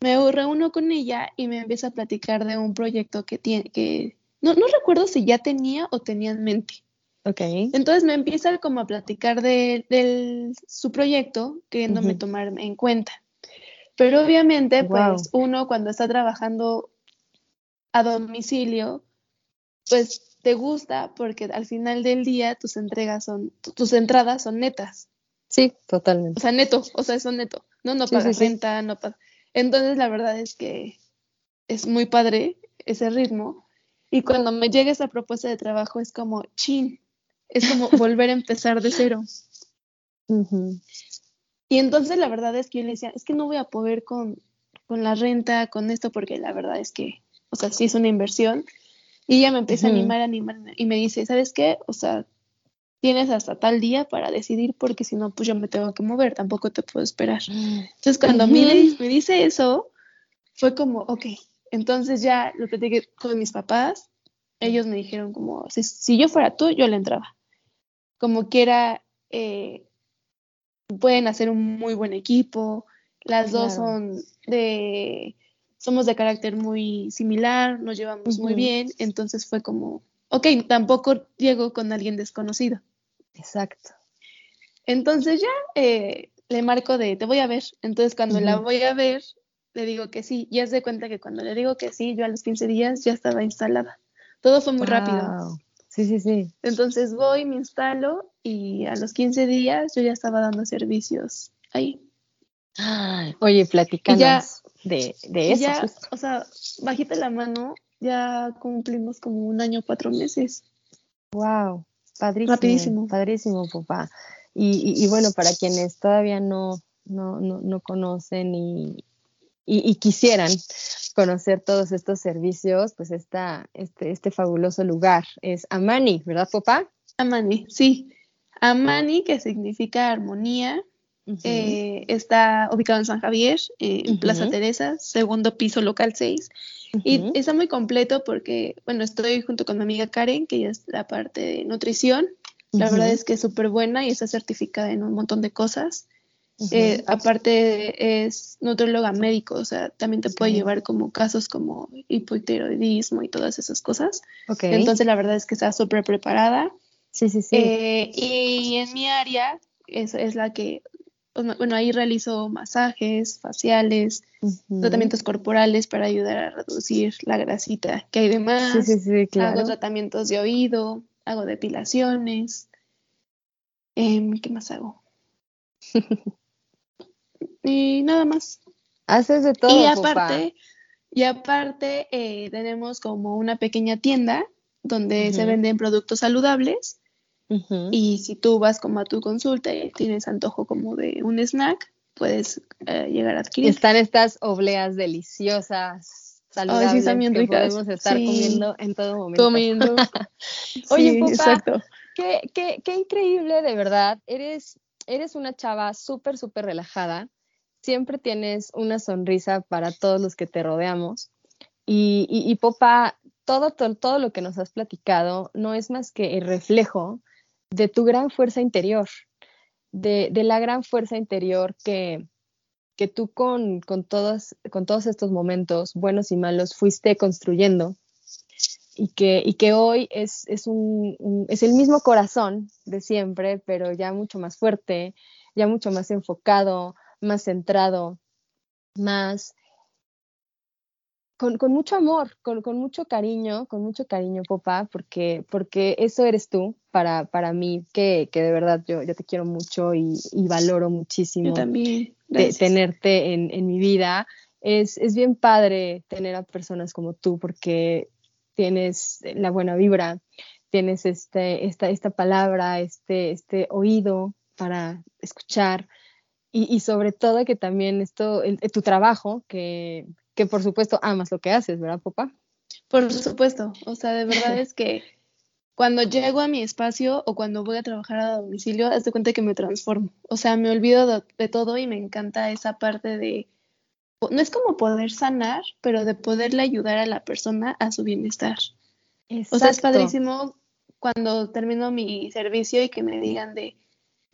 me 0.00 0.32
reúno 0.32 0.72
con 0.72 0.90
ella 0.90 1.30
y 1.36 1.46
me 1.46 1.58
empieza 1.58 1.86
a 1.86 1.92
platicar 1.92 2.44
de 2.44 2.58
un 2.58 2.74
proyecto 2.74 3.24
que 3.24 3.38
tiene, 3.38 3.70
que 3.70 4.16
no, 4.42 4.52
no 4.54 4.66
recuerdo 4.66 5.06
si 5.06 5.24
ya 5.24 5.38
tenía 5.38 5.88
o 5.92 6.00
tenía 6.00 6.32
en 6.32 6.42
mente. 6.42 6.82
Ok. 7.24 7.40
Entonces 7.40 8.02
me 8.02 8.14
empieza 8.14 8.58
como 8.58 8.80
a 8.80 8.86
platicar 8.86 9.40
de, 9.40 10.52
su 10.66 10.90
proyecto, 10.90 11.60
queriéndome 11.68 12.16
tomar 12.16 12.52
en 12.58 12.74
cuenta. 12.74 13.12
Pero 13.98 14.22
obviamente, 14.22 14.84
pues 14.84 15.28
uno 15.32 15.66
cuando 15.66 15.90
está 15.90 16.06
trabajando 16.06 16.88
a 17.90 18.04
domicilio, 18.04 19.04
pues 19.90 20.36
te 20.40 20.54
gusta 20.54 21.12
porque 21.16 21.46
al 21.46 21.66
final 21.66 22.04
del 22.04 22.24
día 22.24 22.54
tus 22.54 22.76
entregas 22.76 23.24
son, 23.24 23.52
tus 23.74 23.92
entradas 23.92 24.44
son 24.44 24.60
netas. 24.60 25.08
Sí, 25.48 25.74
totalmente. 25.88 26.38
O 26.38 26.40
sea, 26.40 26.52
neto, 26.52 26.84
o 26.94 27.02
sea, 27.02 27.16
eso 27.16 27.32
neto. 27.32 27.64
No, 27.82 27.96
no 27.96 28.06
pagas 28.06 28.38
renta, 28.38 28.80
no 28.82 28.94
pagas. 29.00 29.18
Entonces, 29.52 29.96
la 29.96 30.08
verdad 30.08 30.38
es 30.38 30.54
que 30.54 31.00
es 31.66 31.88
muy 31.88 32.06
padre 32.06 32.56
ese 32.86 33.10
ritmo. 33.10 33.66
Y 34.12 34.22
cuando 34.22 34.52
me 34.52 34.70
llega 34.70 34.92
esa 34.92 35.08
propuesta 35.08 35.48
de 35.48 35.56
trabajo 35.56 35.98
es 35.98 36.12
como, 36.12 36.44
chin, 36.54 37.00
es 37.48 37.68
como 37.68 37.88
volver 37.98 38.30
a 38.30 38.34
empezar 38.34 38.80
de 38.80 38.92
cero. 38.92 39.24
Y 41.68 41.78
entonces 41.78 42.18
la 42.18 42.28
verdad 42.28 42.54
es 42.56 42.70
que 42.70 42.78
yo 42.78 42.84
le 42.84 42.92
decía, 42.92 43.12
es 43.14 43.24
que 43.24 43.34
no 43.34 43.46
voy 43.46 43.56
a 43.56 43.64
poder 43.64 44.04
con, 44.04 44.38
con 44.86 45.02
la 45.02 45.14
renta, 45.14 45.66
con 45.66 45.90
esto, 45.90 46.10
porque 46.10 46.38
la 46.38 46.52
verdad 46.52 46.78
es 46.78 46.92
que, 46.92 47.22
o 47.50 47.56
sea, 47.56 47.70
sí 47.70 47.84
es 47.84 47.94
una 47.94 48.08
inversión. 48.08 48.64
Y 49.26 49.40
ella 49.40 49.52
me 49.52 49.58
empieza 49.58 49.88
a 49.88 49.90
animar, 49.90 50.22
a 50.22 50.24
animar, 50.24 50.56
y 50.76 50.86
me 50.86 50.96
dice, 50.96 51.26
¿sabes 51.26 51.52
qué? 51.52 51.78
O 51.86 51.92
sea, 51.92 52.24
tienes 53.00 53.30
hasta 53.30 53.58
tal 53.58 53.80
día 53.80 54.04
para 54.04 54.30
decidir 54.30 54.74
porque 54.76 55.04
si 55.04 55.16
no, 55.16 55.30
pues 55.30 55.46
yo 55.46 55.54
me 55.54 55.68
tengo 55.68 55.92
que 55.94 56.02
mover, 56.02 56.34
tampoco 56.34 56.70
te 56.70 56.82
puedo 56.82 57.04
esperar. 57.04 57.42
Mm. 57.48 57.80
Entonces, 57.80 58.18
cuando 58.18 58.44
uh 58.44 58.48
me, 58.48 59.08
dice 59.08 59.44
eso, 59.44 59.90
fue 60.54 60.74
como, 60.74 61.00
ok, 61.00 61.26
entonces 61.70 62.22
ya 62.22 62.52
lo 62.56 62.66
platiqué 62.68 63.08
con 63.16 63.38
mis 63.38 63.52
papás, 63.52 64.10
ellos 64.60 64.86
me 64.86 64.96
dijeron 64.96 65.32
como, 65.32 65.66
si, 65.68 66.18
yo 66.18 66.28
fuera 66.28 66.56
tú, 66.56 66.70
yo 66.70 66.88
le 66.88 66.96
entraba. 66.96 67.36
Como 68.18 68.48
quiera, 68.48 69.04
eh, 69.30 69.87
pueden 70.98 71.28
hacer 71.28 71.50
un 71.50 71.78
muy 71.78 71.94
buen 71.94 72.12
equipo, 72.12 72.86
las 73.22 73.52
dos 73.52 73.74
son 73.74 74.22
de, 74.46 75.36
somos 75.76 76.06
de 76.06 76.16
carácter 76.16 76.56
muy 76.56 77.10
similar, 77.10 77.78
nos 77.80 77.98
llevamos 77.98 78.38
muy 78.38 78.54
bien, 78.54 78.88
entonces 78.98 79.46
fue 79.46 79.60
como, 79.60 80.02
ok, 80.28 80.46
tampoco 80.66 81.26
llego 81.36 81.72
con 81.72 81.92
alguien 81.92 82.16
desconocido. 82.16 82.80
Exacto. 83.34 83.90
Entonces 84.86 85.42
ya 85.42 85.48
eh, 85.74 86.30
le 86.48 86.62
marco 86.62 86.96
de, 86.96 87.16
te 87.16 87.26
voy 87.26 87.40
a 87.40 87.46
ver. 87.46 87.64
Entonces 87.82 88.14
cuando 88.14 88.40
la 88.40 88.56
voy 88.56 88.82
a 88.82 88.94
ver, 88.94 89.22
le 89.74 89.84
digo 89.84 90.10
que 90.10 90.22
sí. 90.22 90.48
Y 90.50 90.60
haz 90.60 90.70
de 90.70 90.82
cuenta 90.82 91.08
que 91.08 91.20
cuando 91.20 91.44
le 91.44 91.54
digo 91.54 91.76
que 91.76 91.92
sí, 91.92 92.16
yo 92.16 92.24
a 92.24 92.28
los 92.28 92.42
15 92.42 92.66
días 92.66 93.04
ya 93.04 93.12
estaba 93.12 93.42
instalada. 93.42 94.00
Todo 94.40 94.60
fue 94.60 94.72
muy 94.72 94.86
rápido. 94.86 95.58
Sí, 95.88 96.06
sí, 96.06 96.20
sí. 96.20 96.52
Entonces 96.62 97.14
voy, 97.14 97.44
me 97.44 97.56
instalo 97.56 98.32
y 98.48 98.86
a 98.86 98.94
los 98.96 99.12
15 99.12 99.46
días 99.46 99.92
yo 99.94 100.02
ya 100.02 100.12
estaba 100.12 100.40
dando 100.40 100.64
servicios 100.64 101.52
ahí. 101.72 102.00
oye, 103.40 103.66
platicamos 103.66 104.62
de, 104.84 105.14
de 105.28 105.52
eso. 105.52 105.62
Ya, 105.62 105.84
o 106.10 106.16
sea, 106.16 106.46
bajita 106.82 107.14
la 107.14 107.30
mano, 107.30 107.74
ya 108.00 108.54
cumplimos 108.60 109.20
como 109.20 109.46
un 109.46 109.60
año, 109.60 109.82
cuatro 109.84 110.10
meses. 110.10 110.64
Wow. 111.32 111.84
Padrísimo. 112.18 113.06
Padrísimo, 113.06 113.68
papá. 113.68 114.10
Y, 114.54 115.06
bueno, 115.08 115.30
para 115.30 115.54
quienes 115.54 116.00
todavía 116.00 116.40
no, 116.40 116.80
no, 117.04 117.38
no, 117.40 117.80
conocen 117.80 118.56
y, 118.56 119.04
y, 119.64 119.94
quisieran 119.96 120.50
conocer 121.14 121.60
todos 121.60 121.92
estos 121.92 122.18
servicios, 122.18 122.92
pues 122.94 123.12
esta, 123.12 123.70
este, 123.72 124.10
este 124.10 124.32
fabuloso 124.32 124.82
lugar 124.82 125.24
es 125.42 125.64
Amani, 125.70 126.24
¿verdad, 126.26 126.48
papá? 126.50 126.90
Amani, 127.18 127.66
sí. 127.68 128.08
Amani, 128.60 129.24
que 129.24 129.40
significa 129.40 130.10
armonía, 130.10 130.82
eh, 131.44 132.04
está 132.08 132.70
ubicado 132.72 133.00
en 133.00 133.04
San 133.04 133.20
Javier, 133.20 133.60
en 133.78 134.18
Plaza 134.18 134.48
Teresa, 134.48 134.96
segundo 134.98 135.56
piso, 135.56 135.80
local 135.80 136.14
6. 136.14 136.48
Y 137.04 137.22
está 137.34 137.52
muy 137.52 137.68
completo 137.68 138.24
porque, 138.24 138.76
bueno, 138.86 139.04
estoy 139.04 139.42
junto 139.42 139.64
con 139.64 139.76
mi 139.76 139.82
amiga 139.82 140.06
Karen, 140.06 140.46
que 140.46 140.56
ella 140.56 140.70
es 140.70 140.84
la 140.86 141.06
parte 141.06 141.40
de 141.40 141.64
nutrición. 141.64 142.26
La 142.72 142.90
verdad 142.90 143.10
es 143.10 143.24
que 143.24 143.34
es 143.34 143.40
súper 143.40 143.68
buena 143.68 144.06
y 144.06 144.10
está 144.10 144.26
certificada 144.26 144.90
en 144.90 145.02
un 145.02 145.12
montón 145.12 145.42
de 145.42 145.50
cosas. 145.50 146.06
Eh, 146.72 147.04
aparte 147.06 148.24
es 148.24 148.58
nutrióloga 148.60 149.12
médico, 149.12 149.54
o 149.54 149.64
sea, 149.64 149.90
también 149.90 150.22
te 150.22 150.30
puede 150.30 150.52
llevar 150.52 150.82
como 150.82 151.12
casos 151.12 151.48
como 151.48 151.88
hipotiroidismo 152.08 153.22
y 153.22 153.28
todas 153.28 153.60
esas 153.60 153.80
cosas. 153.80 154.22
Entonces 154.60 155.06
la 155.06 155.14
verdad 155.14 155.36
es 155.36 155.46
que 155.46 155.54
está 155.54 155.72
súper 155.72 156.02
preparada. 156.02 156.72
Sí, 157.18 157.28
sí, 157.28 157.42
sí. 157.42 157.56
Eh, 157.56 158.12
y 158.14 158.76
en 158.76 158.92
mi 158.92 159.08
área 159.08 159.58
es, 159.88 160.14
es 160.14 160.36
la 160.36 160.52
que 160.52 160.82
bueno, 161.34 161.74
ahí 161.74 161.90
realizo 161.90 162.48
masajes 162.48 163.40
faciales, 163.40 164.22
tratamientos 164.80 165.24
corporales 165.24 165.88
para 165.88 166.06
ayudar 166.06 166.36
a 166.36 166.50
reducir 166.50 167.14
la 167.22 167.36
grasita 167.36 168.06
que 168.12 168.20
hay 168.20 168.28
de 168.28 168.38
más. 168.38 168.72
Sí, 168.72 168.82
sí, 168.82 169.00
sí, 169.00 169.26
claro. 169.26 169.58
Hago 169.58 169.66
tratamientos 169.66 170.28
de 170.28 170.38
oído, 170.38 171.02
hago 171.24 171.44
depilaciones. 171.44 172.68
Em, 173.96 174.38
¿Qué 174.40 174.50
más 174.50 174.70
hago? 174.70 175.02
y 177.64 178.04
nada 178.04 178.26
más. 178.26 178.60
Haces 179.08 179.42
de 179.42 179.54
todo. 179.54 179.82
Y 179.82 179.86
aparte, 179.86 180.54
y 181.10 181.24
aparte 181.24 182.06
eh, 182.12 182.48
tenemos 182.50 183.00
como 183.00 183.36
una 183.36 183.56
pequeña 183.56 183.96
tienda 183.96 184.46
donde 184.84 185.32
se 185.32 185.44
venden 185.44 185.78
productos 185.78 186.20
saludables 186.20 187.00
y 187.90 188.18
si 188.18 188.36
tú 188.36 188.58
vas 188.58 188.78
como 188.78 189.00
a 189.00 189.04
tu 189.04 189.20
consulta 189.20 189.74
y 189.74 189.90
tienes 189.92 190.28
antojo 190.28 190.66
como 190.66 190.96
de 190.96 191.20
un 191.22 191.38
snack, 191.38 191.92
puedes 192.14 192.60
eh, 192.86 193.08
llegar 193.10 193.36
a 193.36 193.40
adquirir. 193.40 193.70
Están 193.70 193.96
estas 193.96 194.38
obleas 194.40 194.96
deliciosas, 194.96 196.42
saludables, 196.50 197.04
que 197.04 197.46
podemos 197.46 197.88
estar 197.88 198.14
comiendo 198.14 198.74
en 198.78 198.94
todo 198.94 199.16
momento. 199.16 199.44
Comiendo. 199.44 199.96
Oye, 200.90 201.20
papá, 201.20 201.82
qué, 202.14 202.42
qué, 202.52 202.82
qué 202.84 202.96
increíble, 202.96 203.62
de 203.62 203.74
verdad. 203.74 204.18
Eres 204.26 204.78
eres 205.08 205.34
una 205.34 205.54
chava 205.54 205.94
súper, 205.94 206.38
súper 206.38 206.66
relajada, 206.66 207.28
siempre 207.82 208.18
tienes 208.18 208.70
una 208.74 208.98
sonrisa 208.98 209.62
para 209.62 209.90
todos 209.90 210.20
los 210.20 210.36
que 210.36 210.46
te 210.46 210.62
rodeamos. 210.62 211.30
Y, 211.86 212.26
y, 212.28 212.54
Popa, 212.56 213.18
todo, 213.46 213.70
todo, 213.70 213.94
todo 213.94 214.18
lo 214.18 214.30
que 214.30 214.42
nos 214.42 214.58
has 214.58 214.70
platicado 214.70 215.50
no 215.54 215.72
es 215.72 215.90
más 215.90 216.12
que 216.12 216.36
el 216.36 216.46
reflejo 216.46 217.20
de 217.70 217.88
tu 217.88 218.04
gran 218.04 218.30
fuerza 218.30 218.60
interior, 218.60 219.08
de, 219.92 220.28
de 220.32 220.44
la 220.44 220.58
gran 220.60 220.82
fuerza 220.82 221.16
interior 221.16 221.74
que, 221.84 222.26
que 222.96 223.08
tú 223.08 223.28
con, 223.28 223.80
con, 223.80 224.04
todos, 224.04 224.56
con 224.70 224.86
todos 224.86 225.06
estos 225.06 225.30
momentos, 225.30 225.94
buenos 225.94 226.32
y 226.32 226.36
malos, 226.36 226.74
fuiste 226.74 227.16
construyendo 227.16 227.96
y 228.96 229.08
que, 229.08 229.42
y 229.44 229.54
que 229.54 229.72
hoy 229.72 230.08
es, 230.10 230.42
es, 230.48 230.66
un, 230.66 231.46
es 231.48 231.62
el 231.62 231.74
mismo 231.74 232.00
corazón 232.00 232.68
de 232.84 233.00
siempre, 233.00 233.60
pero 233.60 233.92
ya 233.92 234.12
mucho 234.12 234.40
más 234.40 234.58
fuerte, 234.58 235.14
ya 235.54 235.68
mucho 235.68 235.92
más 235.92 236.10
enfocado, 236.10 236.96
más 237.20 237.44
centrado, 237.44 238.18
más 238.96 239.54
con, 241.38 241.56
con 241.56 241.72
mucho 241.72 241.96
amor, 241.96 242.36
con, 242.42 242.62
con, 242.62 242.76
mucho 242.76 243.04
cariño, 243.04 243.66
con 243.66 243.80
mucho 243.82 244.06
cariño, 244.06 244.42
papá, 244.42 244.88
porque, 244.90 245.44
porque 245.48 245.94
eso 245.98 246.26
eres 246.26 246.48
tú 246.48 246.74
para, 246.90 247.26
para 247.26 247.52
mí, 247.52 247.86
que, 247.92 248.28
que 248.30 248.42
de 248.42 248.52
verdad 248.52 248.82
yo, 248.86 249.04
yo 249.04 249.14
te 249.14 249.22
quiero 249.22 249.44
mucho 249.44 249.94
y, 249.94 250.18
y 250.32 250.48
valoro 250.48 250.90
muchísimo 250.90 251.54
también. 251.54 252.14
tenerte 252.58 253.32
en, 253.32 253.50
en, 253.52 253.66
mi 253.66 253.78
vida. 253.78 254.26
Es, 254.60 254.98
es 254.98 255.14
bien 255.14 255.36
padre 255.36 256.02
tener 256.08 256.34
a 256.34 256.42
personas 256.42 256.92
como 256.92 257.14
tú 257.14 257.38
porque 257.38 258.08
tienes 258.54 259.20
la 259.22 259.52
buena 259.52 259.76
vibra, 259.76 260.18
tienes 260.70 261.06
este, 261.06 261.66
esta, 261.66 261.88
esta 261.88 262.10
palabra, 262.10 262.80
este, 262.80 263.30
este 263.30 263.68
oído 263.70 264.34
para 264.56 265.04
escuchar 265.20 265.88
y, 266.50 266.80
sobre 266.80 267.12
todo 267.12 267.44
que 267.44 267.56
también 267.56 268.00
esto, 268.00 268.42
tu 268.72 268.82
trabajo, 268.82 269.44
que, 269.46 270.06
que 270.38 270.46
por 270.46 270.62
supuesto 270.62 271.00
amas 271.02 271.32
lo 271.32 271.40
que 271.40 271.50
haces, 271.50 271.80
¿verdad, 271.80 272.00
papá? 272.00 272.32
Por 272.86 273.12
supuesto, 273.12 273.72
o 273.86 273.96
sea, 273.96 274.12
de 274.12 274.24
verdad 274.24 274.56
es 274.60 274.72
que 274.72 275.02
cuando 275.74 276.04
llego 276.04 276.38
a 276.38 276.46
mi 276.46 276.62
espacio 276.62 277.24
o 277.26 277.34
cuando 277.34 277.64
voy 277.64 277.76
a 277.76 277.82
trabajar 277.82 278.20
a 278.20 278.36
domicilio, 278.36 278.86
haz 278.86 279.02
de 279.02 279.10
cuenta 279.10 279.32
que 279.32 279.42
me 279.42 279.56
transformo. 279.56 280.10
O 280.28 280.36
sea, 280.36 280.56
me 280.56 280.70
olvido 280.70 281.24
de, 281.38 281.48
todo 281.48 281.76
y 281.76 281.88
me 281.88 281.96
encanta 281.96 282.52
esa 282.52 282.78
parte 282.78 283.18
de, 283.18 283.48
no 284.30 284.40
es 284.40 284.50
como 284.50 284.76
poder 284.76 285.10
sanar, 285.10 285.62
pero 285.80 286.04
de 286.04 286.14
poderle 286.14 286.62
ayudar 286.62 286.98
a 286.98 287.06
la 287.06 287.24
persona 287.24 287.76
a 287.80 287.90
su 287.90 288.04
bienestar. 288.04 288.58
O 289.50 289.58
sea, 289.58 289.70
es 289.70 289.80
padrísimo 289.80 290.56
cuando 291.00 291.50
termino 291.50 291.90
mi 291.90 292.30
servicio 292.30 292.80
y 292.80 292.90
que 292.90 293.02
me 293.02 293.20
digan 293.20 293.56
de, 293.56 293.76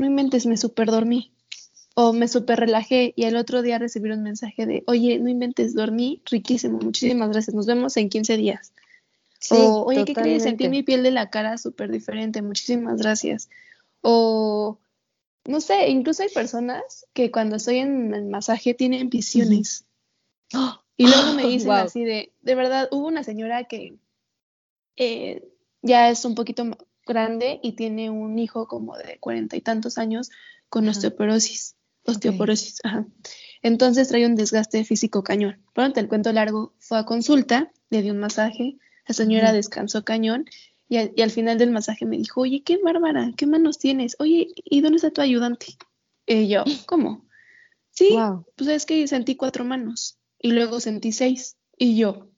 no 0.00 0.06
inventes, 0.06 0.44
me 0.44 0.58
super 0.58 0.90
dormí 0.90 1.33
o 1.94 2.12
me 2.12 2.26
super 2.28 2.58
relajé 2.58 3.14
y 3.16 3.24
el 3.24 3.36
otro 3.36 3.62
día 3.62 3.78
recibí 3.78 4.10
un 4.10 4.22
mensaje 4.22 4.66
de, 4.66 4.82
oye, 4.86 5.18
no 5.20 5.28
inventes, 5.28 5.74
dormí 5.74 6.20
riquísimo, 6.26 6.78
muchísimas 6.78 7.30
gracias, 7.30 7.54
nos 7.54 7.66
vemos 7.66 7.96
en 7.96 8.08
15 8.08 8.36
días. 8.36 8.72
o, 9.50 9.84
oye, 9.84 10.04
¿qué 10.04 10.12
crees? 10.12 10.42
Sentí 10.42 10.68
mi 10.68 10.82
piel 10.82 11.04
de 11.04 11.12
la 11.12 11.30
cara 11.30 11.56
súper 11.56 11.90
diferente, 11.90 12.42
muchísimas 12.42 13.00
gracias. 13.00 13.48
O, 14.00 14.78
no 15.44 15.60
sé, 15.60 15.88
incluso 15.88 16.24
hay 16.24 16.30
personas 16.30 17.06
que 17.12 17.30
cuando 17.30 17.56
estoy 17.56 17.78
en 17.78 18.12
el 18.12 18.26
masaje 18.26 18.74
tienen 18.74 19.08
visiones. 19.08 19.86
Y 20.96 21.08
luego 21.08 21.34
me 21.34 21.44
dicen 21.48 21.72
así 21.72 22.04
de, 22.04 22.32
de 22.42 22.54
verdad, 22.54 22.88
hubo 22.92 23.08
una 23.08 23.24
señora 23.24 23.64
que 23.64 23.98
eh, 24.94 25.42
ya 25.82 26.08
es 26.08 26.24
un 26.24 26.36
poquito 26.36 26.64
grande 27.04 27.58
y 27.64 27.72
tiene 27.72 28.10
un 28.10 28.38
hijo 28.38 28.68
como 28.68 28.96
de 28.96 29.18
cuarenta 29.18 29.56
y 29.56 29.60
tantos 29.60 29.98
años 29.98 30.30
con 30.68 30.88
osteoporosis 30.88 31.74
osteoporosis. 32.04 32.80
Ajá. 32.84 33.06
Entonces 33.62 34.08
trae 34.08 34.26
un 34.26 34.34
desgaste 34.34 34.84
físico 34.84 35.22
cañón. 35.22 35.58
Pronto 35.72 35.98
el 35.98 36.08
cuento 36.08 36.32
largo 36.32 36.74
fue 36.78 36.98
a 36.98 37.04
consulta, 37.04 37.72
le 37.88 38.02
dio 38.02 38.12
un 38.12 38.18
masaje, 38.18 38.76
la 39.08 39.14
señora 39.14 39.52
descansó 39.52 40.04
cañón 40.04 40.44
y, 40.88 40.98
al 40.98 41.30
final 41.30 41.58
del 41.58 41.70
masaje 41.70 42.04
me 42.04 42.18
dijo, 42.18 42.42
oye, 42.42 42.62
qué 42.62 42.76
bárbara, 42.76 43.32
qué 43.36 43.46
manos 43.46 43.78
tienes, 43.78 44.16
oye, 44.18 44.48
¿y 44.54 44.80
dónde 44.82 44.96
está 44.96 45.10
tu 45.10 45.22
ayudante? 45.22 45.78
Y 46.26 46.48
yo, 46.48 46.64
¿cómo? 46.86 47.24
Sí, 47.90 48.16
pues 48.56 48.68
es 48.68 48.86
que 48.86 49.06
sentí 49.08 49.36
cuatro 49.36 49.64
manos 49.64 50.18
y 50.38 50.50
luego 50.50 50.80
sentí 50.80 51.12
seis 51.12 51.56
y 51.78 51.96
yo. 51.96 52.28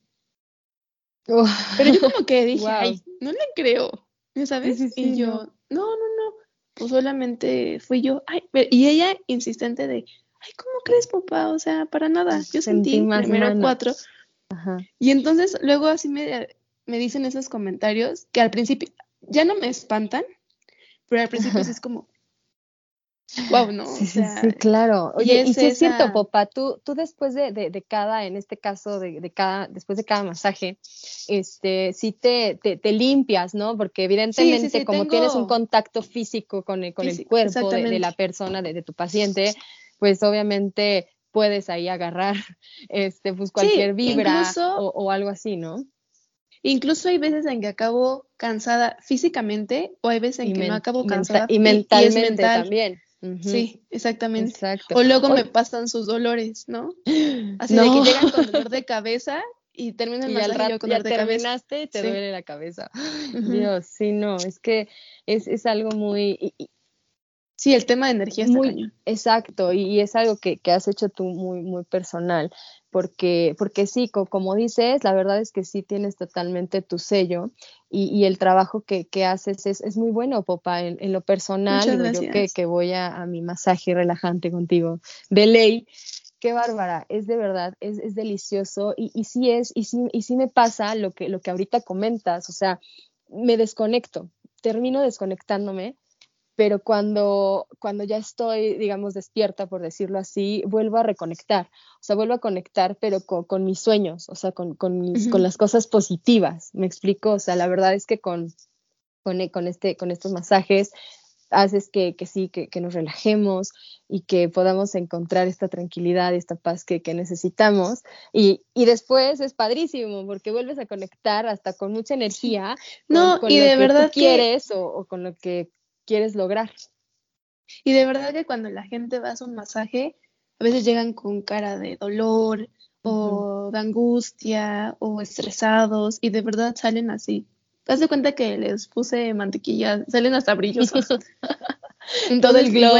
Pero 1.25 1.93
yo 1.93 1.99
como 1.99 2.25
que 2.25 2.45
dije, 2.45 2.67
ay, 2.67 3.03
no 3.19 3.31
le 3.31 3.39
creo, 3.55 4.07
¿sabes? 4.45 4.93
y 4.95 5.17
yo, 5.17 5.51
no, 5.69 5.81
no, 5.81 6.15
no 6.16 6.16
pues 6.77 6.91
solamente 6.91 7.79
fui 7.79 8.01
yo, 8.01 8.23
ay, 8.27 8.43
y 8.69 8.87
ella 8.87 9.17
insistente 9.27 9.87
de, 9.87 9.95
ay, 9.95 10.51
¿cómo 10.57 10.79
crees, 10.83 11.07
papá? 11.07 11.49
O 11.49 11.59
sea, 11.59 11.85
para 11.85 12.09
nada, 12.09 12.41
yo 12.51 12.61
sentí, 12.61 13.01
primero 13.01 13.59
cuatro. 13.59 13.93
Y 14.99 15.11
entonces 15.11 15.57
luego 15.61 15.87
así 15.87 16.07
me, 16.07 16.47
me 16.85 16.99
dicen 16.99 17.25
esos 17.25 17.49
comentarios 17.49 18.27
que 18.31 18.41
al 18.41 18.51
principio 18.51 18.89
ya 19.21 19.45
no 19.45 19.55
me 19.55 19.67
espantan, 19.67 20.23
pero 21.07 21.21
al 21.21 21.29
principio 21.29 21.63
sí 21.63 21.71
es 21.71 21.81
como, 21.81 22.07
Wow, 23.49 23.71
¿no? 23.73 23.85
Sí, 23.85 24.05
sí, 24.05 24.21
claro. 24.57 25.11
Oye, 25.15 25.43
y, 25.45 25.53
si 25.53 25.65
es 25.65 25.77
cierto, 25.77 26.13
papá, 26.13 26.45
tú, 26.45 26.81
tú 26.83 26.95
después 26.95 27.33
de, 27.33 27.51
de, 27.51 27.81
cada, 27.83 28.25
en 28.25 28.37
este 28.37 28.57
caso, 28.57 28.99
de, 28.99 29.19
de, 29.19 29.31
cada, 29.31 29.67
después 29.67 29.97
de 29.97 30.05
cada 30.05 30.23
masaje, 30.23 30.79
este, 31.27 31.91
sí 31.93 32.13
te, 32.13 32.55
te, 32.55 32.91
limpias, 32.93 33.53
¿no? 33.53 33.75
Porque 33.77 34.05
evidentemente, 34.05 34.85
como 34.85 35.07
tienes 35.07 35.35
un 35.35 35.45
contacto 35.45 36.01
físico 36.01 36.63
con 36.63 36.85
el, 36.85 36.93
con 36.93 37.07
el 37.07 37.25
cuerpo 37.25 37.69
de, 37.69 37.99
la 37.99 38.13
persona, 38.13 38.61
de, 38.61 38.81
tu 38.81 38.93
paciente, 38.93 39.53
pues 39.99 40.23
obviamente 40.23 41.09
puedes 41.31 41.69
ahí 41.69 41.89
agarrar, 41.89 42.35
este, 42.89 43.33
pues 43.33 43.51
cualquier 43.51 43.93
vibra 43.93 44.49
o, 44.79 44.87
o 44.95 45.11
algo 45.11 45.29
así, 45.29 45.57
¿no? 45.57 45.83
Incluso 46.63 47.09
hay 47.09 47.17
veces 47.17 47.45
en 47.45 47.61
que 47.61 47.67
acabo 47.67 48.27
cansada 48.35 48.97
físicamente 49.01 49.93
o 50.01 50.09
hay 50.09 50.19
veces 50.19 50.47
en 50.47 50.53
que 50.53 50.67
no 50.67 50.73
acabo 50.73 51.05
cansada. 51.05 51.45
Y, 51.49 51.59
mentalmente 51.59 52.41
también. 52.41 53.01
Sí, 53.41 53.81
exactamente. 53.89 54.59
O 54.93 55.01
luego 55.01 55.29
me 55.29 55.45
pasan 55.45 55.87
sus 55.87 56.05
dolores, 56.05 56.65
¿no? 56.67 56.89
Así 57.59 57.75
de 57.75 57.81
que 57.81 58.01
llegan 58.03 58.29
con 58.29 58.45
dolor 58.45 58.69
de 58.69 58.85
cabeza 58.85 59.41
y 59.73 59.93
terminan 59.93 60.29
el 60.29 60.37
y 60.37 60.53
rato 60.53 60.79
con 60.79 60.89
dolor 60.89 61.03
de 61.03 61.09
terminaste 61.09 61.83
y 61.83 61.87
te 61.87 62.01
duele 62.01 62.31
la 62.31 62.43
cabeza. 62.43 62.91
Dios, 63.33 63.85
sí, 63.87 64.11
no, 64.11 64.37
es 64.37 64.59
que 64.59 64.87
es, 65.25 65.47
es 65.47 65.65
algo 65.65 65.91
muy... 65.91 66.53
Sí, 67.55 67.73
el 67.73 67.87
tema 67.87 68.05
de 68.05 68.11
energía 68.11 68.45
está 68.45 68.55
muy, 68.55 68.91
Exacto, 69.05 69.73
y, 69.73 69.99
es 69.99 70.15
algo 70.15 70.37
que, 70.37 70.57
que, 70.57 70.71
has 70.71 70.87
hecho 70.87 71.09
tú 71.09 71.23
muy, 71.23 71.61
muy 71.63 71.83
personal, 71.85 72.51
porque, 72.89 73.55
porque 73.57 73.85
sí, 73.85 74.09
como 74.09 74.55
dices, 74.55 75.03
la 75.03 75.13
verdad 75.13 75.39
es 75.39 75.51
que 75.51 75.63
sí 75.63 75.83
tienes 75.83 76.15
totalmente 76.15 76.81
tu 76.81 76.99
sello 76.99 77.51
y, 77.89 78.05
y 78.05 78.25
el 78.25 78.37
trabajo 78.37 78.81
que, 78.81 79.05
que 79.07 79.25
haces 79.25 79.65
es, 79.65 79.81
es, 79.81 79.97
muy 79.97 80.11
bueno, 80.11 80.43
Popa, 80.43 80.81
en, 80.81 80.97
en 80.99 81.11
lo 81.11 81.21
personal, 81.21 82.13
yo 82.13 82.21
que, 82.31 82.47
que 82.53 82.65
voy 82.65 82.93
a, 82.93 83.07
a, 83.07 83.25
mi 83.25 83.41
masaje 83.41 83.93
relajante 83.93 84.51
contigo, 84.51 84.99
de 85.29 85.47
ley, 85.47 85.87
qué 86.39 86.53
bárbara, 86.53 87.05
es 87.09 87.27
de 87.27 87.35
verdad, 87.35 87.73
es, 87.79 87.99
es 87.99 88.15
delicioso 88.15 88.93
y, 88.95 89.11
y, 89.13 89.25
sí 89.25 89.51
es, 89.51 89.71
y 89.75 89.83
sí, 89.83 90.07
y 90.11 90.21
sí 90.21 90.35
me 90.35 90.47
pasa 90.47 90.95
lo 90.95 91.11
que, 91.11 91.29
lo 91.29 91.41
que 91.41 91.51
ahorita 91.51 91.81
comentas, 91.81 92.49
o 92.49 92.53
sea, 92.53 92.79
me 93.29 93.57
desconecto, 93.57 94.29
termino 94.61 95.01
desconectándome 95.01 95.97
pero 96.57 96.79
cuando, 96.79 97.67
cuando 97.77 98.03
ya 98.03 98.17
estoy, 98.17 98.77
digamos, 98.79 99.13
despierta, 99.13 99.67
por 99.67 99.81
decirlo 99.81 100.17
así, 100.17 100.63
vuelvo 100.65 100.97
a 100.97 101.03
reconectar, 101.03 101.67
o 101.67 102.03
sea, 102.03 102.15
vuelvo 102.15 102.33
a 102.33 102.39
conectar, 102.39 102.97
pero 102.99 103.19
con, 103.21 103.63
mis 103.63 103.79
sueños, 103.79 104.27
o 104.27 104.33
sea, 104.33 104.51
con, 104.51 104.73
con, 104.73 104.99
mis, 104.99 105.29
con 105.29 105.43
las 105.43 105.55
cosas 105.55 105.85
positivas, 105.85 106.71
me 106.73 106.87
explico, 106.87 107.33
o 107.33 107.39
sea, 107.39 107.55
la 107.55 107.67
verdad 107.67 107.93
es 107.93 108.07
que 108.07 108.19
con, 108.19 108.51
con, 109.21 109.47
con, 109.49 109.67
este, 109.67 109.95
con 109.97 110.09
estos 110.09 110.31
masajes 110.31 110.91
haces 111.51 111.89
que, 111.89 112.15
que 112.15 112.25
sí, 112.25 112.49
que, 112.49 112.69
que, 112.69 112.81
nos 112.81 112.95
relajemos 112.95 113.69
y 114.09 114.21
que 114.21 114.49
podamos 114.49 114.95
encontrar 114.95 115.47
esta 115.47 115.67
tranquilidad 115.67 116.33
y 116.33 116.37
esta 116.37 116.55
paz 116.55 116.83
que, 116.83 117.03
que 117.03 117.13
necesitamos. 117.13 118.01
Y, 118.33 118.63
y, 118.73 118.85
después 118.85 119.39
es 119.41 119.53
padrísimo 119.53 120.25
porque 120.25 120.51
vuelves 120.51 120.79
a 120.79 120.87
conectar 120.87 121.45
hasta 121.45 121.73
con 121.73 121.93
mucha 121.93 122.15
energía. 122.15 122.75
No, 123.07 123.39
y 123.47 123.59
de 123.59 123.77
verdad 123.77 124.11
quieres 124.11 124.71
o, 124.71 124.87
o, 124.87 125.05
con 125.05 125.23
lo 125.23 125.35
que 125.35 125.69
quieres 126.07 126.33
lograr. 126.35 126.71
Y 127.83 127.93
de 127.93 128.05
verdad 128.05 128.33
que 128.33 128.45
cuando 128.45 128.69
la 128.69 128.83
gente 128.83 129.19
va 129.19 129.31
a 129.31 129.43
un 129.43 129.53
masaje, 129.53 130.15
a 130.59 130.63
veces 130.63 130.85
llegan 130.85 131.13
con 131.13 131.43
cara 131.43 131.77
de 131.77 131.97
dolor 131.97 132.69
o 133.03 133.69
de 133.71 133.77
angustia 133.77 134.95
o 134.99 135.21
estresados 135.21 136.17
y 136.21 136.31
de 136.31 136.41
verdad 136.41 136.75
salen 136.75 137.11
así. 137.11 137.45
Te 137.83 137.95
das 137.95 138.07
cuenta 138.07 138.33
que 138.33 138.57
les 138.57 138.87
puse 138.87 139.33
mantequilla, 139.33 140.03
salen 140.07 140.33
hasta 140.33 140.55
brillosos. 140.55 141.07
Todo 142.41 142.57
el 142.57 142.71
glow. 142.71 142.91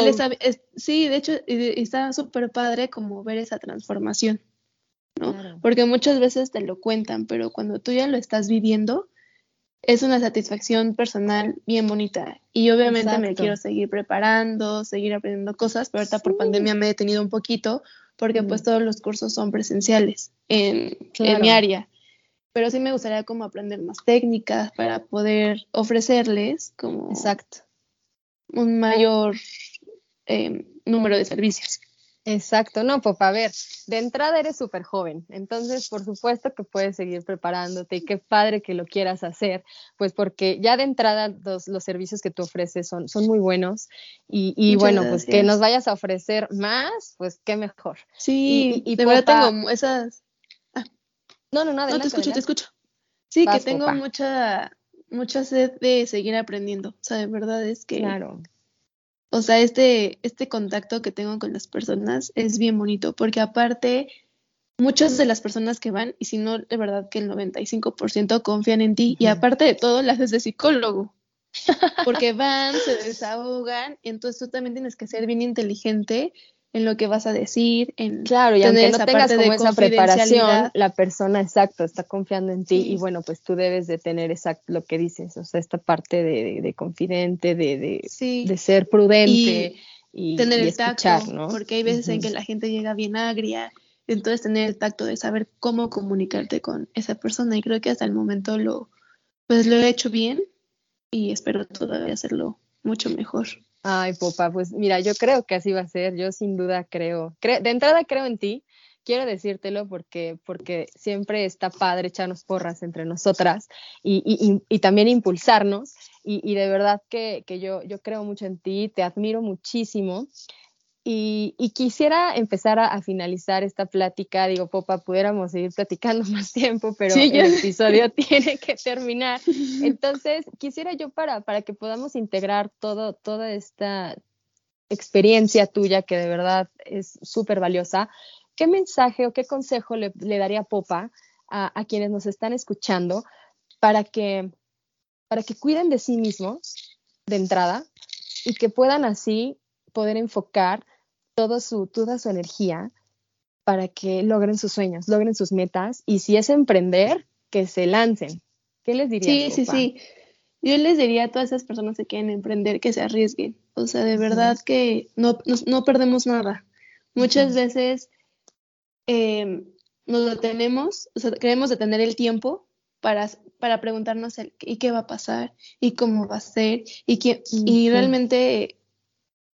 sí, 0.75 1.07
de 1.07 1.15
hecho, 1.15 1.33
está 1.47 2.13
súper 2.13 2.49
padre 2.51 2.89
como 2.89 3.23
ver 3.23 3.37
esa 3.37 3.57
transformación, 3.57 4.41
¿no? 5.19 5.59
Porque 5.61 5.85
muchas 5.85 6.19
veces 6.19 6.51
te 6.51 6.61
lo 6.61 6.79
cuentan, 6.79 7.25
pero 7.25 7.51
cuando 7.51 7.79
tú 7.79 7.91
ya 7.91 8.07
lo 8.07 8.17
estás 8.17 8.49
viviendo, 8.49 9.07
es 9.81 10.03
una 10.03 10.19
satisfacción 10.19 10.95
personal 10.95 11.55
bien 11.65 11.87
bonita. 11.87 12.39
Y 12.53 12.71
obviamente 12.71 13.17
me 13.17 13.35
quiero 13.35 13.55
seguir 13.57 13.89
preparando, 13.89 14.83
seguir 14.83 15.13
aprendiendo 15.13 15.55
cosas, 15.55 15.89
pero 15.89 16.01
ahorita 16.01 16.19
por 16.19 16.37
pandemia 16.37 16.75
me 16.75 16.85
he 16.85 16.89
detenido 16.89 17.21
un 17.21 17.29
poquito 17.29 17.83
porque 18.17 18.43
pues 18.43 18.63
todos 18.63 18.81
los 18.81 18.99
cursos 18.99 19.33
son 19.33 19.51
presenciales 19.51 20.31
en, 20.49 20.97
en, 21.19 21.41
mi 21.41 21.49
área. 21.49 21.87
Pero 22.51 22.71
sí 22.71 22.79
me 22.79 22.91
gustaría 22.91 23.23
como 23.23 23.43
aprender 23.43 23.79
más 23.81 23.97
técnicas 24.03 24.71
para 24.71 25.05
poder 25.05 25.67
ofrecerles 25.71 26.73
como 26.75 27.11
Exacto. 27.11 27.59
un 28.47 28.79
mayor 28.79 29.35
eh, 30.25 30.65
número 30.85 31.15
de 31.15 31.25
servicios. 31.25 31.79
Exacto, 32.29 32.83
no, 32.83 32.99
pues 32.99 33.15
a 33.21 33.31
ver, 33.31 33.53
de 33.87 33.99
entrada 33.99 34.37
eres 34.37 34.57
súper 34.57 34.83
joven, 34.83 35.25
entonces 35.29 35.87
por 35.87 36.03
supuesto 36.03 36.53
que 36.53 36.65
puedes 36.65 36.97
seguir 36.97 37.23
preparándote 37.23 37.95
y 37.95 38.05
qué 38.05 38.17
padre 38.17 38.61
que 38.61 38.73
lo 38.73 38.85
quieras 38.85 39.23
hacer, 39.23 39.63
pues 39.95 40.11
porque 40.11 40.59
ya 40.59 40.75
de 40.75 40.83
entrada 40.83 41.29
los, 41.29 41.69
los 41.69 41.85
servicios 41.85 42.19
que 42.19 42.29
tú 42.29 42.43
ofreces 42.43 42.89
son, 42.89 43.07
son 43.07 43.27
muy 43.27 43.39
buenos 43.39 43.87
y, 44.27 44.75
bueno, 44.75 45.05
pues 45.07 45.25
que 45.25 45.41
nos 45.41 45.61
vayas 45.61 45.87
a 45.87 45.93
ofrecer 45.93 46.49
más, 46.51 47.15
pues 47.17 47.39
qué 47.45 47.55
mejor. 47.55 47.97
Sí, 48.17 48.83
y, 48.85 48.97
de 48.97 49.05
verdad 49.05 49.49
tengo 49.49 49.69
esas... 49.69 50.21
Ah. 50.73 50.83
No, 51.53 51.63
no, 51.63 51.71
no, 51.71 51.87
no, 51.87 51.97
te 51.97 52.07
escucho, 52.07 52.33
te 52.33 52.39
escucho. 52.39 52.65
Sí, 53.29 53.45
que 53.45 53.61
tengo 53.61 53.89
mucha, 53.93 54.71
mucha 55.09 55.45
sed 55.45 55.79
de 55.79 56.05
seguir 56.07 56.35
aprendiendo, 56.35 56.89
o 56.89 56.99
sea, 56.99 57.15
de 57.19 57.27
verdad 57.27 57.65
es 57.65 57.85
que... 57.85 57.99
Claro 57.99 58.41
o 59.29 59.41
sea, 59.41 59.59
este, 59.59 60.19
este 60.23 60.47
contacto 60.47 61.01
que 61.01 61.11
tengo 61.11 61.37
con 61.39 61.53
las 61.53 61.67
personas 61.67 62.31
es 62.35 62.57
bien 62.57 62.77
bonito, 62.77 63.13
porque 63.13 63.39
aparte, 63.39 64.07
muchas 64.77 65.17
de 65.17 65.25
las 65.25 65.41
personas 65.41 65.79
que 65.79 65.91
van, 65.91 66.15
y 66.19 66.25
si 66.25 66.37
no, 66.37 66.59
de 66.59 66.77
verdad 66.77 67.09
que 67.09 67.19
el 67.19 67.29
95% 67.29 68.41
confían 68.41 68.81
en 68.81 68.95
ti, 68.95 69.15
y 69.19 69.27
aparte 69.27 69.65
de 69.65 69.75
todo, 69.75 70.01
las 70.01 70.15
haces 70.15 70.31
de 70.31 70.39
psicólogo, 70.39 71.13
porque 72.05 72.33
van, 72.33 72.75
se 72.75 72.95
desahogan, 72.97 73.97
entonces 74.03 74.39
tú 74.39 74.47
también 74.49 74.73
tienes 74.73 74.95
que 74.95 75.07
ser 75.07 75.25
bien 75.25 75.41
inteligente 75.41 76.33
en 76.77 76.85
lo 76.85 76.95
que 76.95 77.07
vas 77.07 77.27
a 77.27 77.33
decir, 77.33 77.93
en 77.97 78.23
claro, 78.23 78.55
y 78.55 78.63
aunque 78.63 78.89
no 78.89 79.05
tengas 79.05 79.33
como 79.33 79.53
esa 79.53 79.73
preparación, 79.73 80.71
la 80.73 80.93
persona 80.93 81.41
exacto 81.41 81.83
está 81.83 82.03
confiando 82.03 82.51
en 82.53 82.65
ti 82.65 82.83
y 82.87 82.97
bueno, 82.97 83.21
pues 83.21 83.41
tú 83.41 83.55
debes 83.55 83.87
de 83.87 83.97
tener 83.97 84.31
exacto 84.31 84.63
lo 84.67 84.83
que 84.83 84.97
dices, 84.97 85.35
o 85.37 85.43
sea, 85.43 85.59
esta 85.59 85.77
parte 85.77 86.23
de, 86.23 86.73
confidente, 86.73 87.55
de, 87.55 87.77
de, 87.77 88.57
ser 88.57 88.87
prudente 88.87 89.75
y, 90.13 90.35
tener 90.35 90.61
el 90.61 90.75
tacto, 90.75 91.33
¿no? 91.33 91.47
Porque 91.49 91.75
hay 91.75 91.83
veces 91.83 92.07
en 92.07 92.21
que 92.21 92.29
la 92.29 92.43
gente 92.43 92.69
llega 92.69 92.93
bien 92.93 93.15
agria, 93.15 93.71
entonces 94.07 94.43
tener 94.43 94.67
el 94.67 94.77
tacto 94.77 95.05
de 95.05 95.17
saber 95.17 95.49
cómo 95.59 95.89
comunicarte 95.89 96.61
con 96.61 96.89
esa 96.93 97.15
persona 97.15 97.57
y 97.57 97.61
creo 97.61 97.81
que 97.81 97.89
hasta 97.89 98.05
el 98.05 98.13
momento 98.13 98.57
lo 98.57 98.89
pues 99.47 99.65
lo 99.65 99.77
he 99.77 99.87
hecho 99.87 100.09
bien 100.09 100.41
y 101.09 101.31
espero 101.31 101.65
todavía 101.65 102.13
hacerlo 102.13 102.59
mucho 102.83 103.09
mejor. 103.09 103.47
Ay, 103.89 104.15
popa, 104.15 104.51
pues 104.51 104.73
mira, 104.73 104.99
yo 104.99 105.13
creo 105.13 105.45
que 105.45 105.55
así 105.55 105.71
va 105.71 105.79
a 105.79 105.87
ser, 105.87 106.13
yo 106.17 106.33
sin 106.33 106.57
duda 106.57 106.83
creo, 106.83 107.37
de 107.41 107.69
entrada 107.69 108.03
creo 108.03 108.25
en 108.25 108.37
ti, 108.37 108.65
quiero 109.05 109.25
decírtelo 109.25 109.87
porque, 109.87 110.37
porque 110.45 110.87
siempre 110.93 111.45
está 111.45 111.69
padre 111.69 112.09
echarnos 112.09 112.43
porras 112.43 112.83
entre 112.83 113.05
nosotras 113.05 113.69
y, 114.03 114.61
y, 114.67 114.79
también 114.79 115.07
impulsarnos 115.07 115.93
y, 116.21 116.53
de 116.53 116.67
verdad 116.67 117.01
que, 117.07 117.45
que, 117.47 117.61
yo, 117.61 117.81
yo 117.83 117.99
creo 117.99 118.25
mucho 118.25 118.45
en 118.45 118.59
ti, 118.59 118.91
te 118.93 119.03
admiro 119.03 119.41
muchísimo 119.41 120.27
y, 121.09 121.71
quisiera 121.73 122.35
empezar 122.35 122.79
a, 122.79 123.01
finalizar 123.01 123.63
esta 123.63 123.85
plática. 123.85 124.45
Digo, 124.47 124.67
Popa, 124.67 124.97
pudiéramos 124.97 125.51
seguir 125.51 125.71
platicando 125.71 126.25
más 126.31 126.51
tiempo, 126.51 126.95
pero 126.97 127.15
el 127.15 127.33
episodio 127.33 128.09
tiene 128.11 128.57
que 128.57 128.75
terminar. 128.83 129.39
Entonces, 129.81 130.45
quisiera 130.57 130.91
yo 130.91 131.09
para, 131.09 131.39
para 131.39 131.61
que 131.61 131.73
podamos 131.73 132.17
integrar 132.17 132.69
todo, 132.79 133.13
toda 133.13 133.53
esta 133.53 134.17
experiencia 134.89 135.65
tuya, 135.65 136.01
que 136.01 136.17
de 136.17 136.27
verdad 136.27 136.69
es 136.83 137.17
súper 137.21 137.61
valiosa, 137.61 138.09
¿qué 138.57 138.67
mensaje 138.67 139.27
o 139.27 139.31
qué 139.31 139.45
consejo 139.45 139.95
le, 139.95 140.11
daría 140.13 140.63
Popa 140.63 141.11
a, 141.49 141.71
a, 141.79 141.85
quienes 141.85 142.11
nos 142.11 142.25
están 142.25 142.51
escuchando 142.51 143.23
para 143.79 144.03
que, 144.03 144.51
para 145.29 145.41
que 145.43 145.55
cuiden 145.55 145.89
de 145.89 145.99
sí 145.99 146.17
mismos 146.17 146.97
de 147.27 147.37
entrada 147.37 147.85
y 148.43 148.55
que 148.55 148.67
puedan 148.67 149.05
así 149.05 149.57
poder 149.93 150.17
enfocar 150.17 150.85
todo 151.37 151.59
su, 151.59 151.85
toda 151.85 152.17
su 152.17 152.29
energía 152.29 152.91
para 153.63 153.87
que 153.87 154.23
logren 154.23 154.57
sus 154.57 154.73
sueños, 154.73 155.07
logren 155.07 155.35
sus 155.35 155.51
metas 155.51 156.01
y 156.07 156.19
si 156.19 156.35
es 156.35 156.49
emprender, 156.49 157.27
que 157.51 157.67
se 157.67 157.85
lancen. 157.85 158.41
¿Qué 158.83 158.95
les 158.95 159.11
dirías? 159.11 159.53
Sí, 159.53 159.65
sí, 159.65 159.71
sí. 159.71 159.95
Yo 160.63 160.75
les 160.77 160.97
diría 160.97 161.25
a 161.25 161.27
todas 161.27 161.49
esas 161.49 161.63
personas 161.63 161.95
que 161.95 162.07
quieren 162.07 162.31
emprender 162.31 162.79
que 162.79 162.91
se 162.91 163.01
arriesguen. 163.01 163.55
O 163.75 163.85
sea, 163.85 164.03
de 164.03 164.17
verdad 164.17 164.57
que 164.65 165.09
no, 165.15 165.37
no, 165.67 165.83
perdemos 165.83 166.25
nada. 166.25 166.65
Muchas 167.13 167.53
veces 167.53 168.09
eh, 169.05 169.63
nos 170.07 170.25
detenemos, 170.25 171.09
o 171.13 171.19
sea, 171.19 171.31
queremos 171.31 171.69
detener 171.69 172.01
el 172.01 172.15
tiempo 172.15 172.67
para, 172.99 173.29
para 173.59 173.79
preguntarnos 173.79 174.39
el, 174.39 174.53
¿y 174.59 174.77
qué 174.77 174.91
va 174.91 174.99
a 174.99 175.07
pasar? 175.07 175.53
¿Y 175.79 175.91
cómo 175.91 176.27
va 176.27 176.37
a 176.37 176.41
ser? 176.41 176.83
Y, 177.05 177.19
qué, 177.19 177.43
y 177.51 177.91
realmente 177.91 178.76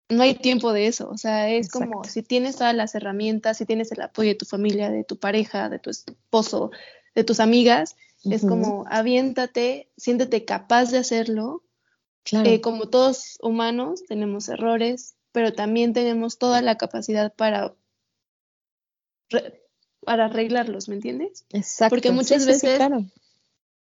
no 0.09 0.23
hay 0.23 0.35
tiempo 0.35 0.73
de 0.73 0.87
eso, 0.87 1.09
o 1.09 1.17
sea, 1.17 1.49
es 1.49 1.69
como 1.69 2.03
si 2.03 2.23
tienes 2.23 2.57
todas 2.57 2.75
las 2.75 2.95
herramientas, 2.95 3.57
si 3.57 3.65
tienes 3.65 3.91
el 3.91 4.01
apoyo 4.01 4.29
de 4.29 4.35
tu 4.35 4.45
familia, 4.45 4.89
de 4.89 5.03
tu 5.03 5.17
pareja, 5.17 5.69
de 5.69 5.79
tu 5.79 5.89
esposo, 5.89 6.71
de 7.15 7.23
tus 7.23 7.39
amigas, 7.39 7.95
es 8.23 8.41
como 8.41 8.85
aviéntate, 8.87 9.89
siéntete 9.97 10.45
capaz 10.45 10.91
de 10.91 10.99
hacerlo. 10.99 11.63
Claro. 12.23 12.49
Eh, 12.49 12.61
como 12.61 12.87
todos 12.87 13.37
humanos 13.41 14.03
tenemos 14.07 14.47
errores, 14.47 15.15
pero 15.33 15.51
también 15.51 15.91
tenemos 15.91 16.37
toda 16.37 16.61
la 16.61 16.77
capacidad 16.77 17.33
para, 17.33 17.75
para 20.05 20.25
arreglarlos, 20.25 20.87
¿me 20.87 20.95
entiendes? 20.95 21.45
Exacto. 21.51 21.95
Porque 21.95 22.11
muchas 22.11 22.45
veces 22.45 22.79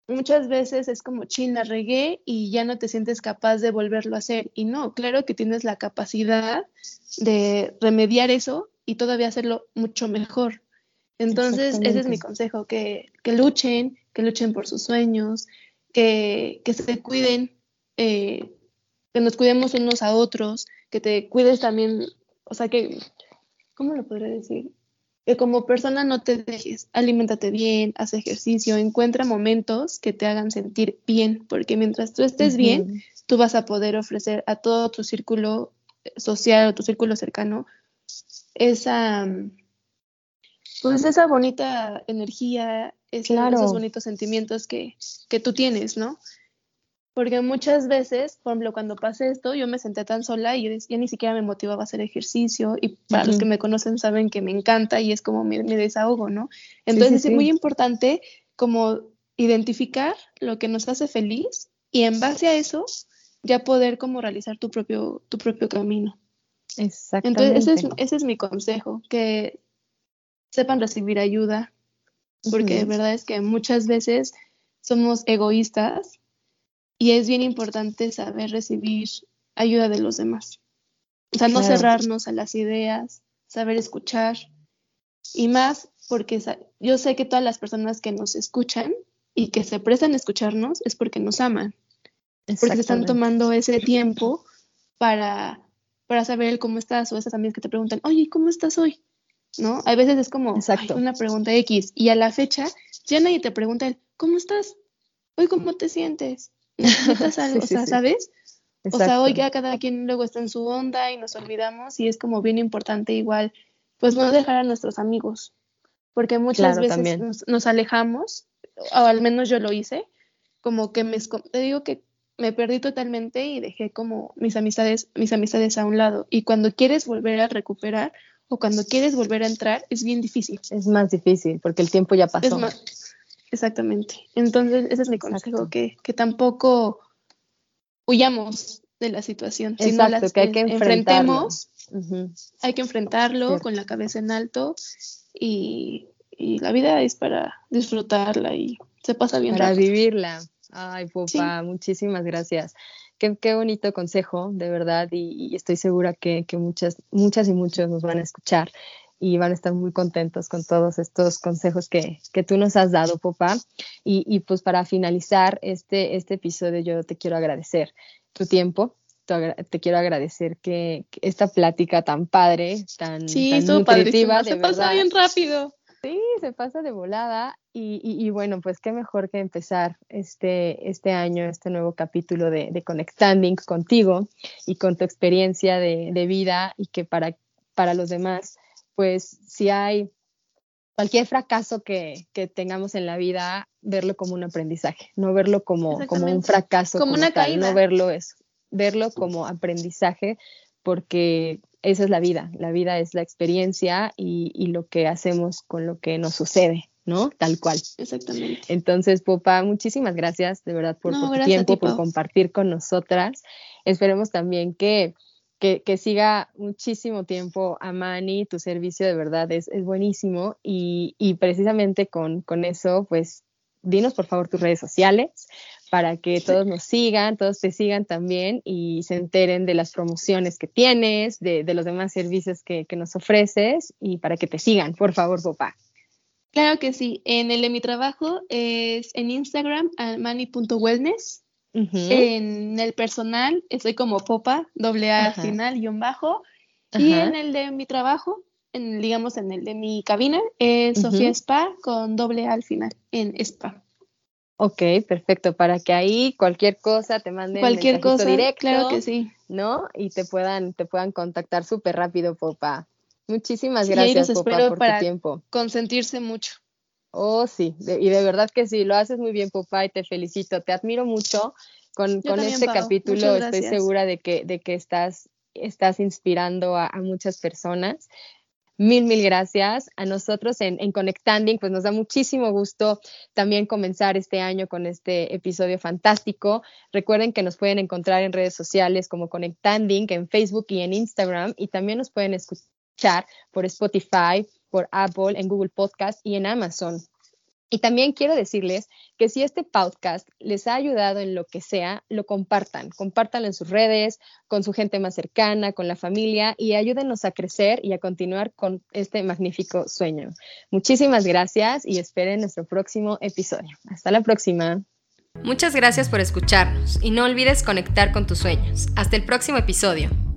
muchas 0.08 0.48
veces 0.48 0.88
es 0.88 1.02
como, 1.02 1.26
chin, 1.26 1.54
la 1.54 1.64
regué 1.64 2.20
y 2.24 2.50
ya 2.50 2.64
no 2.64 2.78
te 2.78 2.88
sientes 2.88 3.20
capaz 3.20 3.58
de 3.58 3.70
volverlo 3.70 4.16
a 4.16 4.18
hacer. 4.18 4.50
Y 4.54 4.64
no, 4.64 4.94
claro 4.94 5.24
que 5.24 5.34
tienes 5.34 5.64
la 5.64 5.76
capacidad 5.76 6.66
de 7.18 7.76
remediar 7.80 8.30
eso 8.30 8.70
y 8.86 8.96
todavía 8.96 9.28
hacerlo 9.28 9.66
mucho 9.74 10.08
mejor. 10.08 10.62
Entonces, 11.18 11.78
ese 11.82 12.00
es 12.00 12.06
mi 12.08 12.18
consejo, 12.18 12.64
que, 12.64 13.12
que, 13.22 13.32
luchen, 13.32 13.98
que 14.12 14.22
luchen 14.22 14.52
por 14.52 14.66
sus 14.66 14.82
sueños, 14.82 15.46
que, 15.92 16.62
que 16.64 16.72
se 16.72 17.02
cuiden, 17.02 17.52
eh, 17.96 18.54
que 19.12 19.20
nos 19.20 19.36
cuidemos 19.36 19.74
unos 19.74 20.02
a 20.02 20.14
otros, 20.14 20.66
que 20.90 21.00
te 21.00 21.28
cuides 21.28 21.60
también, 21.60 22.06
o 22.44 22.54
sea, 22.54 22.68
que, 22.68 22.98
¿cómo 23.74 23.94
lo 23.94 24.04
podría 24.06 24.28
decir? 24.28 24.70
Que 25.28 25.36
como 25.36 25.66
persona 25.66 26.04
no 26.04 26.22
te 26.22 26.38
dejes, 26.38 26.88
aliméntate 26.94 27.50
bien, 27.50 27.92
haz 27.98 28.14
ejercicio, 28.14 28.78
encuentra 28.78 29.26
momentos 29.26 29.98
que 29.98 30.14
te 30.14 30.24
hagan 30.24 30.50
sentir 30.50 31.00
bien, 31.06 31.44
porque 31.46 31.76
mientras 31.76 32.14
tú 32.14 32.22
estés 32.22 32.56
bien, 32.56 33.02
tú 33.26 33.36
vas 33.36 33.54
a 33.54 33.66
poder 33.66 33.96
ofrecer 33.96 34.42
a 34.46 34.56
todo 34.56 34.90
tu 34.90 35.04
círculo 35.04 35.74
social 36.16 36.68
o 36.68 36.74
tu 36.74 36.82
círculo 36.82 37.14
cercano 37.14 37.66
esa, 38.54 39.28
pues 40.80 41.04
esa 41.04 41.26
bonita 41.26 42.02
energía, 42.06 42.94
esos 43.10 43.74
bonitos 43.74 44.04
sentimientos 44.04 44.66
que, 44.66 44.96
que 45.28 45.40
tú 45.40 45.52
tienes, 45.52 45.98
¿no? 45.98 46.18
Porque 47.18 47.40
muchas 47.40 47.88
veces, 47.88 48.38
por 48.44 48.52
ejemplo, 48.52 48.72
cuando 48.72 48.94
pasé 48.94 49.28
esto, 49.30 49.52
yo 49.52 49.66
me 49.66 49.80
senté 49.80 50.04
tan 50.04 50.22
sola 50.22 50.56
y 50.56 50.62
yo 50.62 50.86
ya 50.88 50.98
ni 50.98 51.08
siquiera 51.08 51.34
me 51.34 51.42
motivaba 51.42 51.82
a 51.82 51.82
hacer 51.82 52.00
ejercicio 52.00 52.76
y 52.80 52.90
para 53.08 53.24
los 53.24 53.38
que 53.38 53.44
me 53.44 53.58
conocen 53.58 53.98
saben 53.98 54.30
que 54.30 54.40
me 54.40 54.52
encanta 54.52 55.00
y 55.00 55.10
es 55.10 55.20
como 55.20 55.42
mi, 55.42 55.58
desahogo, 55.58 56.30
¿no? 56.30 56.48
Entonces 56.86 57.24
es 57.24 57.32
muy 57.32 57.48
importante 57.48 58.22
como 58.54 59.00
identificar 59.36 60.14
lo 60.38 60.60
que 60.60 60.68
nos 60.68 60.88
hace 60.88 61.08
feliz 61.08 61.70
y 61.90 62.04
en 62.04 62.20
base 62.20 62.46
a 62.46 62.54
eso 62.54 62.86
ya 63.42 63.64
poder 63.64 63.98
como 63.98 64.20
realizar 64.20 64.56
tu 64.56 64.70
propio, 64.70 65.20
tu 65.28 65.38
propio 65.38 65.68
camino. 65.68 66.20
Exactamente. 66.76 67.42
Entonces 67.42 67.78
ese 67.78 67.88
es, 67.88 67.92
ese 67.96 68.14
es 68.14 68.22
mi 68.22 68.36
consejo, 68.36 69.02
que 69.10 69.58
sepan 70.52 70.78
recibir 70.78 71.18
ayuda, 71.18 71.72
porque 72.48 72.76
de 72.76 72.84
verdad 72.84 73.12
es 73.12 73.24
que 73.24 73.40
muchas 73.40 73.88
veces 73.88 74.34
somos 74.82 75.24
egoístas 75.26 76.17
y 76.98 77.12
es 77.12 77.28
bien 77.28 77.42
importante 77.42 78.10
saber 78.12 78.50
recibir 78.50 79.08
ayuda 79.54 79.88
de 79.88 80.00
los 80.00 80.16
demás. 80.16 80.60
O 81.34 81.38
sea, 81.38 81.48
no 81.48 81.62
cerrarnos 81.62 82.26
a 82.26 82.32
las 82.32 82.54
ideas, 82.54 83.22
saber 83.46 83.76
escuchar. 83.76 84.36
Y 85.34 85.48
más 85.48 85.90
porque 86.08 86.42
yo 86.80 86.98
sé 86.98 87.14
que 87.14 87.24
todas 87.24 87.44
las 87.44 87.58
personas 87.58 88.00
que 88.00 88.12
nos 88.12 88.34
escuchan 88.34 88.94
y 89.34 89.48
que 89.48 89.62
se 89.62 89.78
prestan 89.78 90.14
a 90.14 90.16
escucharnos 90.16 90.80
es 90.84 90.96
porque 90.96 91.20
nos 91.20 91.40
aman. 91.40 91.74
Porque 92.46 92.76
se 92.76 92.80
están 92.80 93.04
tomando 93.04 93.52
ese 93.52 93.78
tiempo 93.78 94.44
para, 94.96 95.60
para 96.06 96.24
saber 96.24 96.58
cómo 96.58 96.78
estás. 96.78 97.12
O 97.12 97.18
esas 97.18 97.34
amigas 97.34 97.54
que 97.54 97.60
te 97.60 97.68
preguntan, 97.68 98.00
oye, 98.04 98.28
¿cómo 98.30 98.48
estás 98.48 98.78
hoy? 98.78 99.02
¿No? 99.58 99.82
A 99.84 99.94
veces 99.94 100.18
es 100.18 100.30
como 100.30 100.58
una 100.94 101.12
pregunta 101.12 101.52
X. 101.52 101.92
Y 101.94 102.08
a 102.08 102.14
la 102.14 102.32
fecha 102.32 102.66
ya 103.06 103.20
nadie 103.20 103.40
te 103.40 103.50
pregunta, 103.50 103.94
¿cómo 104.16 104.38
estás? 104.38 104.76
hoy 105.38 105.46
cómo 105.46 105.74
te 105.74 105.88
sientes, 105.88 106.50
necesitas 106.78 107.38
algo, 107.38 107.58
o 107.58 107.66
sea, 107.66 107.86
¿sabes? 107.86 108.30
O 108.90 108.96
sea, 108.96 109.20
hoy 109.20 109.34
ya 109.34 109.50
cada 109.50 109.78
quien 109.78 110.06
luego 110.06 110.24
está 110.24 110.38
en 110.38 110.48
su 110.48 110.66
onda 110.66 111.12
y 111.12 111.18
nos 111.18 111.34
olvidamos 111.36 111.98
y 112.00 112.08
es 112.08 112.16
como 112.16 112.42
bien 112.42 112.58
importante 112.58 113.12
igual, 113.12 113.52
pues 113.98 114.14
no 114.14 114.30
dejar 114.30 114.56
a 114.56 114.62
nuestros 114.62 114.98
amigos, 114.98 115.52
porque 116.14 116.38
muchas 116.38 116.78
veces 116.78 117.46
nos, 117.46 117.66
alejamos, 117.66 118.46
o 118.76 118.98
al 118.98 119.20
menos 119.20 119.48
yo 119.48 119.58
lo 119.58 119.72
hice, 119.72 120.06
como 120.60 120.92
que 120.92 121.04
me, 121.04 121.18
te 121.18 121.58
digo 121.58 121.82
que 121.82 122.02
me 122.38 122.52
perdí 122.52 122.78
totalmente 122.78 123.46
y 123.46 123.60
dejé 123.60 123.90
como 123.90 124.32
mis 124.36 124.56
amistades, 124.56 125.08
mis 125.14 125.32
amistades 125.32 125.76
a 125.76 125.84
un 125.84 125.98
lado. 125.98 126.26
Y 126.30 126.44
cuando 126.44 126.72
quieres 126.72 127.06
volver 127.06 127.40
a 127.40 127.48
recuperar 127.48 128.12
o 128.46 128.58
cuando 128.58 128.84
quieres 128.84 129.14
volver 129.14 129.42
a 129.42 129.48
entrar, 129.48 129.84
es 129.90 130.04
bien 130.04 130.20
difícil. 130.20 130.60
Es 130.70 130.86
más 130.86 131.10
difícil 131.10 131.58
porque 131.60 131.82
el 131.82 131.90
tiempo 131.90 132.14
ya 132.14 132.28
pasó. 132.28 132.60
Exactamente. 133.50 134.26
Entonces, 134.34 134.86
ese 134.90 135.02
es 135.02 135.08
mi 135.08 135.18
consejo, 135.18 135.68
que, 135.68 135.96
que 136.02 136.12
tampoco 136.12 137.00
huyamos 138.06 138.82
de 139.00 139.10
la 139.10 139.22
situación, 139.22 139.76
sino 139.78 140.08
las 140.08 140.32
que 140.32 140.40
hay 140.40 140.52
que 140.52 140.60
enfrentemos, 140.60 141.70
hay 142.62 142.74
que 142.74 142.82
enfrentarlo 142.82 143.60
con 143.60 143.76
la 143.76 143.84
cabeza 143.84 144.18
en 144.18 144.30
alto 144.30 144.74
y, 145.32 146.08
y, 146.30 146.58
la 146.58 146.72
vida 146.72 147.02
es 147.02 147.14
para 147.14 147.54
disfrutarla 147.70 148.54
y 148.54 148.76
se 149.02 149.14
pasa 149.14 149.38
bien. 149.38 149.56
Para 149.56 149.74
vivirla. 149.74 150.40
Ay, 150.70 151.06
Popa, 151.06 151.62
muchísimas 151.62 152.24
gracias. 152.24 152.74
Qué, 153.18 153.36
qué, 153.36 153.54
bonito 153.54 153.92
consejo, 153.92 154.50
de 154.52 154.70
verdad, 154.70 155.08
y, 155.10 155.54
estoy 155.54 155.76
segura 155.76 156.12
que, 156.12 156.44
que, 156.44 156.56
muchas, 156.56 156.96
muchas 157.10 157.48
y 157.48 157.52
muchos 157.52 157.88
nos 157.88 158.02
van 158.02 158.18
a 158.18 158.22
escuchar 158.22 158.70
y 159.20 159.38
van 159.38 159.50
a 159.50 159.54
estar 159.54 159.74
muy 159.74 159.92
contentos 159.92 160.48
con 160.48 160.64
todos 160.64 160.98
estos 160.98 161.38
consejos 161.38 161.88
que, 161.88 162.18
que 162.32 162.42
tú 162.42 162.56
nos 162.56 162.76
has 162.76 162.92
dado, 162.92 163.18
Popa. 163.18 163.56
Y, 164.04 164.24
y, 164.26 164.40
pues 164.40 164.62
para 164.62 164.84
finalizar 164.84 165.58
este, 165.62 166.16
este 166.16 166.34
episodio, 166.34 166.80
yo 166.80 167.02
te 167.02 167.16
quiero 167.16 167.36
agradecer 167.36 167.94
tu 168.32 168.46
tiempo, 168.46 168.96
te 169.26 169.80
quiero 169.80 169.98
agradecer 169.98 170.56
que, 170.58 171.06
esta 171.20 171.48
plática 171.48 172.02
tan 172.02 172.26
padre, 172.26 172.84
tan, 172.96 173.28
sí, 173.28 173.50
tan 173.50 173.78
nutritiva, 173.78 174.42
se 174.44 174.56
pasa 174.56 174.92
bien 174.92 175.10
rápido. 175.10 175.74
Sí, 176.00 176.20
se 176.40 176.52
pasa 176.52 176.80
de 176.80 176.92
volada 176.92 177.58
y, 177.72 178.00
y, 178.02 178.30
bueno, 178.30 178.60
pues 178.60 178.78
qué 178.78 178.92
mejor 178.92 179.28
que 179.30 179.40
empezar 179.40 179.96
este, 180.08 180.88
este 180.88 181.10
año, 181.10 181.44
este 181.44 181.70
nuevo 181.70 181.92
capítulo 181.92 182.50
de, 182.50 182.68
de 182.70 182.82
Connectanding 182.84 183.56
contigo 183.56 184.28
y 184.64 184.76
con 184.76 184.96
tu 184.96 185.04
experiencia 185.04 185.78
de, 185.78 186.10
de, 186.12 186.26
vida 186.26 186.72
y 186.76 186.86
que 186.86 187.04
para, 187.04 187.36
para 187.74 187.94
los 187.94 188.10
demás, 188.10 188.58
pues 188.98 189.38
si 189.46 189.70
hay 189.70 190.10
cualquier 190.96 191.24
fracaso 191.24 191.84
que, 191.84 192.26
que, 192.32 192.48
tengamos 192.48 192.96
en 192.96 193.06
la 193.06 193.16
vida, 193.16 193.68
verlo 193.80 194.16
como 194.16 194.34
un 194.34 194.42
aprendizaje, 194.42 195.12
no 195.14 195.32
verlo 195.32 195.62
como, 195.62 196.04
como 196.08 196.26
un 196.26 196.42
fracaso, 196.42 196.98
como, 196.98 197.12
una 197.12 197.30
caída. 197.30 197.68
no 197.68 197.74
verlo 197.76 198.10
eso, 198.10 198.34
verlo 198.72 199.12
como 199.12 199.46
aprendizaje, 199.46 200.36
porque 200.82 201.60
esa 201.82 202.02
es 202.02 202.10
la 202.10 202.18
vida, 202.18 202.50
la 202.58 202.72
vida 202.72 202.98
es 202.98 203.14
la 203.14 203.22
experiencia 203.22 204.12
y, 204.16 204.50
y, 204.52 204.66
lo 204.66 204.88
que 204.88 205.06
hacemos 205.06 205.62
con 205.62 205.86
lo 205.86 206.00
que 206.00 206.18
nos 206.18 206.34
sucede, 206.34 206.90
¿no? 207.04 207.30
Tal 207.30 207.60
cual. 207.60 207.80
Exactamente. 207.98 208.62
Entonces, 208.66 209.22
Popa, 209.22 209.62
muchísimas 209.62 210.16
gracias 210.16 210.64
de 210.64 210.72
verdad 210.72 210.98
por, 210.98 211.12
tu 211.12 211.30
tiempo, 211.44 211.78
por 211.78 211.94
compartir 211.94 212.50
con 212.50 212.68
nosotras. 212.68 213.44
Esperemos 213.84 214.32
también 214.32 214.74
que, 214.74 215.14
que, 215.58 215.82
que, 215.82 215.96
siga 215.96 216.50
muchísimo 216.56 217.24
tiempo 217.24 217.78
a 217.80 217.92
Mani, 217.92 218.46
tu 218.46 218.58
servicio 218.58 219.06
de 219.06 219.14
verdad 219.14 219.50
es, 219.52 219.68
es 219.68 219.84
buenísimo 219.84 220.56
y, 220.62 221.14
y 221.18 221.34
precisamente 221.34 222.06
con, 222.06 222.42
con 222.42 222.64
eso, 222.64 223.06
pues 223.08 223.44
dinos 223.82 224.14
por 224.14 224.26
favor 224.26 224.48
tus 224.48 224.60
redes 224.60 224.80
sociales 224.80 225.46
para 225.90 226.16
que 226.16 226.40
todos 226.40 226.66
nos 226.66 226.82
sigan, 226.82 227.36
todos 227.36 227.60
te 227.60 227.72
sigan 227.72 228.04
también 228.04 228.60
y 228.64 229.02
se 229.04 229.16
enteren 229.16 229.66
de 229.66 229.74
las 229.74 229.92
promociones 229.92 230.58
que 230.58 230.66
tienes, 230.66 231.38
de, 231.40 231.64
los 231.74 231.84
demás 231.84 232.12
servicios 232.12 232.62
que, 232.62 232.86
nos 232.96 233.16
ofreces 233.16 233.94
y 234.00 234.18
para 234.18 234.36
que 234.36 234.46
te 234.46 234.58
sigan, 234.58 234.94
por 234.94 235.12
favor, 235.12 235.42
papá. 235.42 235.76
Claro 236.50 236.78
que 236.78 236.92
sí. 236.92 237.22
En 237.24 237.50
el 237.50 237.62
de 237.62 237.70
mi 237.70 237.80
trabajo 237.80 238.40
es 238.48 239.10
en 239.14 239.30
Instagram, 239.30 239.90
En 241.72 242.78
el 242.78 242.92
personal 242.92 243.64
estoy 243.68 243.94
como 243.94 244.18
popa, 244.18 244.66
doble 244.74 245.10
A 245.12 245.32
final, 245.32 245.78
guion 245.78 246.00
bajo. 246.00 246.42
Y 246.96 247.12
en 247.12 247.34
el 247.34 247.52
de 247.52 247.70
mi 247.70 247.86
trabajo, 247.86 248.42
en, 248.72 249.00
digamos 249.00 249.36
en 249.36 249.52
el 249.52 249.64
de 249.64 249.74
mi 249.74 250.02
cabina, 250.02 250.40
es 250.58 251.00
Sofía 251.00 251.30
Spa 251.30 251.68
con 251.82 252.16
doble 252.16 252.46
A 252.46 252.54
al 252.54 252.62
final, 252.62 252.90
en 253.12 253.34
Spa. 253.40 253.84
Ok, 254.56 254.82
perfecto, 255.06 255.54
para 255.54 255.78
que 255.78 255.92
ahí 255.92 256.34
cualquier 256.36 256.78
cosa 256.78 257.20
te 257.20 257.30
manden 257.30 257.60
cualquier 257.60 258.00
cosa 258.00 258.24
directo, 258.24 258.60
claro 258.60 258.88
que 258.88 259.02
sí, 259.02 259.30
¿no? 259.46 259.86
Y 259.94 260.10
te 260.10 260.24
puedan 260.24 260.72
te 260.74 260.84
puedan 260.84 261.12
contactar 261.12 261.64
súper 261.64 261.94
rápido, 261.94 262.34
Popa. 262.34 262.88
Muchísimas 263.28 263.88
gracias, 263.88 264.30
Popa, 264.30 264.68
por 264.68 264.78
tu 264.78 264.98
tiempo. 264.98 265.42
Consentirse 265.50 266.18
mucho. 266.18 266.54
Oh, 267.10 267.46
sí, 267.46 267.74
y 267.80 268.08
de 268.10 268.22
verdad 268.22 268.50
que 268.54 268.66
sí, 268.66 268.84
lo 268.84 268.94
haces 268.94 269.18
muy 269.18 269.32
bien, 269.32 269.50
Popa, 269.50 269.84
y 269.84 269.88
te 269.88 270.04
felicito. 270.04 270.60
Te 270.60 270.72
admiro 270.72 271.06
mucho 271.06 271.54
con, 271.94 272.20
con 272.22 272.38
este 272.40 272.66
capítulo. 272.66 273.36
Estoy 273.36 273.62
segura 273.62 274.04
de 274.04 274.18
que, 274.18 274.44
de 274.44 274.60
que 274.60 274.74
estás, 274.74 275.28
estás 275.54 276.00
inspirando 276.00 276.76
a, 276.76 276.86
a 276.86 277.00
muchas 277.00 277.38
personas. 277.38 278.08
Mil, 278.76 279.04
mil 279.06 279.24
gracias. 279.24 279.90
A 279.96 280.04
nosotros 280.04 280.60
en, 280.60 280.78
en 280.80 280.92
Conectanding, 280.92 281.58
pues 281.58 281.72
nos 281.72 281.82
da 281.82 281.90
muchísimo 281.90 282.52
gusto 282.52 283.00
también 283.34 283.66
comenzar 283.66 284.16
este 284.16 284.40
año 284.40 284.68
con 284.68 284.86
este 284.86 285.34
episodio 285.34 285.80
fantástico. 285.80 286.62
Recuerden 286.92 287.32
que 287.32 287.42
nos 287.42 287.56
pueden 287.56 287.80
encontrar 287.80 288.22
en 288.22 288.32
redes 288.32 288.54
sociales 288.54 289.08
como 289.08 289.28
Conectanding, 289.28 290.06
en 290.10 290.28
Facebook 290.28 290.66
y 290.68 290.82
en 290.82 290.92
Instagram, 290.92 291.54
y 291.56 291.68
también 291.68 291.98
nos 291.98 292.10
pueden 292.10 292.34
escuchar 292.34 293.26
por 293.50 293.64
Spotify, 293.64 294.46
por 294.70 294.88
Apple, 294.92 295.38
en 295.38 295.48
Google 295.48 295.70
Podcast 295.70 296.20
y 296.24 296.36
en 296.36 296.46
Amazon. 296.46 297.00
Y 297.70 297.78
también 297.80 298.12
quiero 298.12 298.34
decirles 298.34 298.88
que 299.18 299.28
si 299.28 299.42
este 299.42 299.62
podcast 299.62 300.26
les 300.38 300.66
ha 300.66 300.74
ayudado 300.74 301.20
en 301.20 301.34
lo 301.34 301.44
que 301.44 301.60
sea, 301.60 302.02
lo 302.08 302.24
compartan, 302.24 302.88
compártanlo 302.88 303.46
en 303.46 303.52
sus 303.52 303.68
redes, 303.68 304.18
con 304.46 304.62
su 304.62 304.72
gente 304.72 304.98
más 305.00 305.14
cercana, 305.14 305.72
con 305.72 305.86
la 305.86 305.96
familia 305.96 306.54
y 306.56 306.74
ayúdenos 306.74 307.26
a 307.26 307.30
crecer 307.30 307.80
y 307.82 307.92
a 307.92 307.98
continuar 307.98 308.52
con 308.54 308.82
este 308.92 309.22
magnífico 309.22 309.86
sueño. 309.86 310.30
Muchísimas 310.70 311.26
gracias 311.26 311.84
y 311.84 311.98
esperen 311.98 312.40
nuestro 312.40 312.64
próximo 312.64 313.18
episodio. 313.20 313.76
Hasta 313.90 314.10
la 314.10 314.22
próxima. 314.22 314.82
Muchas 315.44 315.74
gracias 315.74 316.08
por 316.08 316.20
escucharnos 316.20 316.98
y 317.02 317.10
no 317.10 317.24
olvides 317.24 317.62
conectar 317.62 318.12
con 318.12 318.26
tus 318.26 318.38
sueños. 318.38 318.88
Hasta 318.96 319.16
el 319.16 319.24
próximo 319.24 319.58
episodio. 319.58 320.27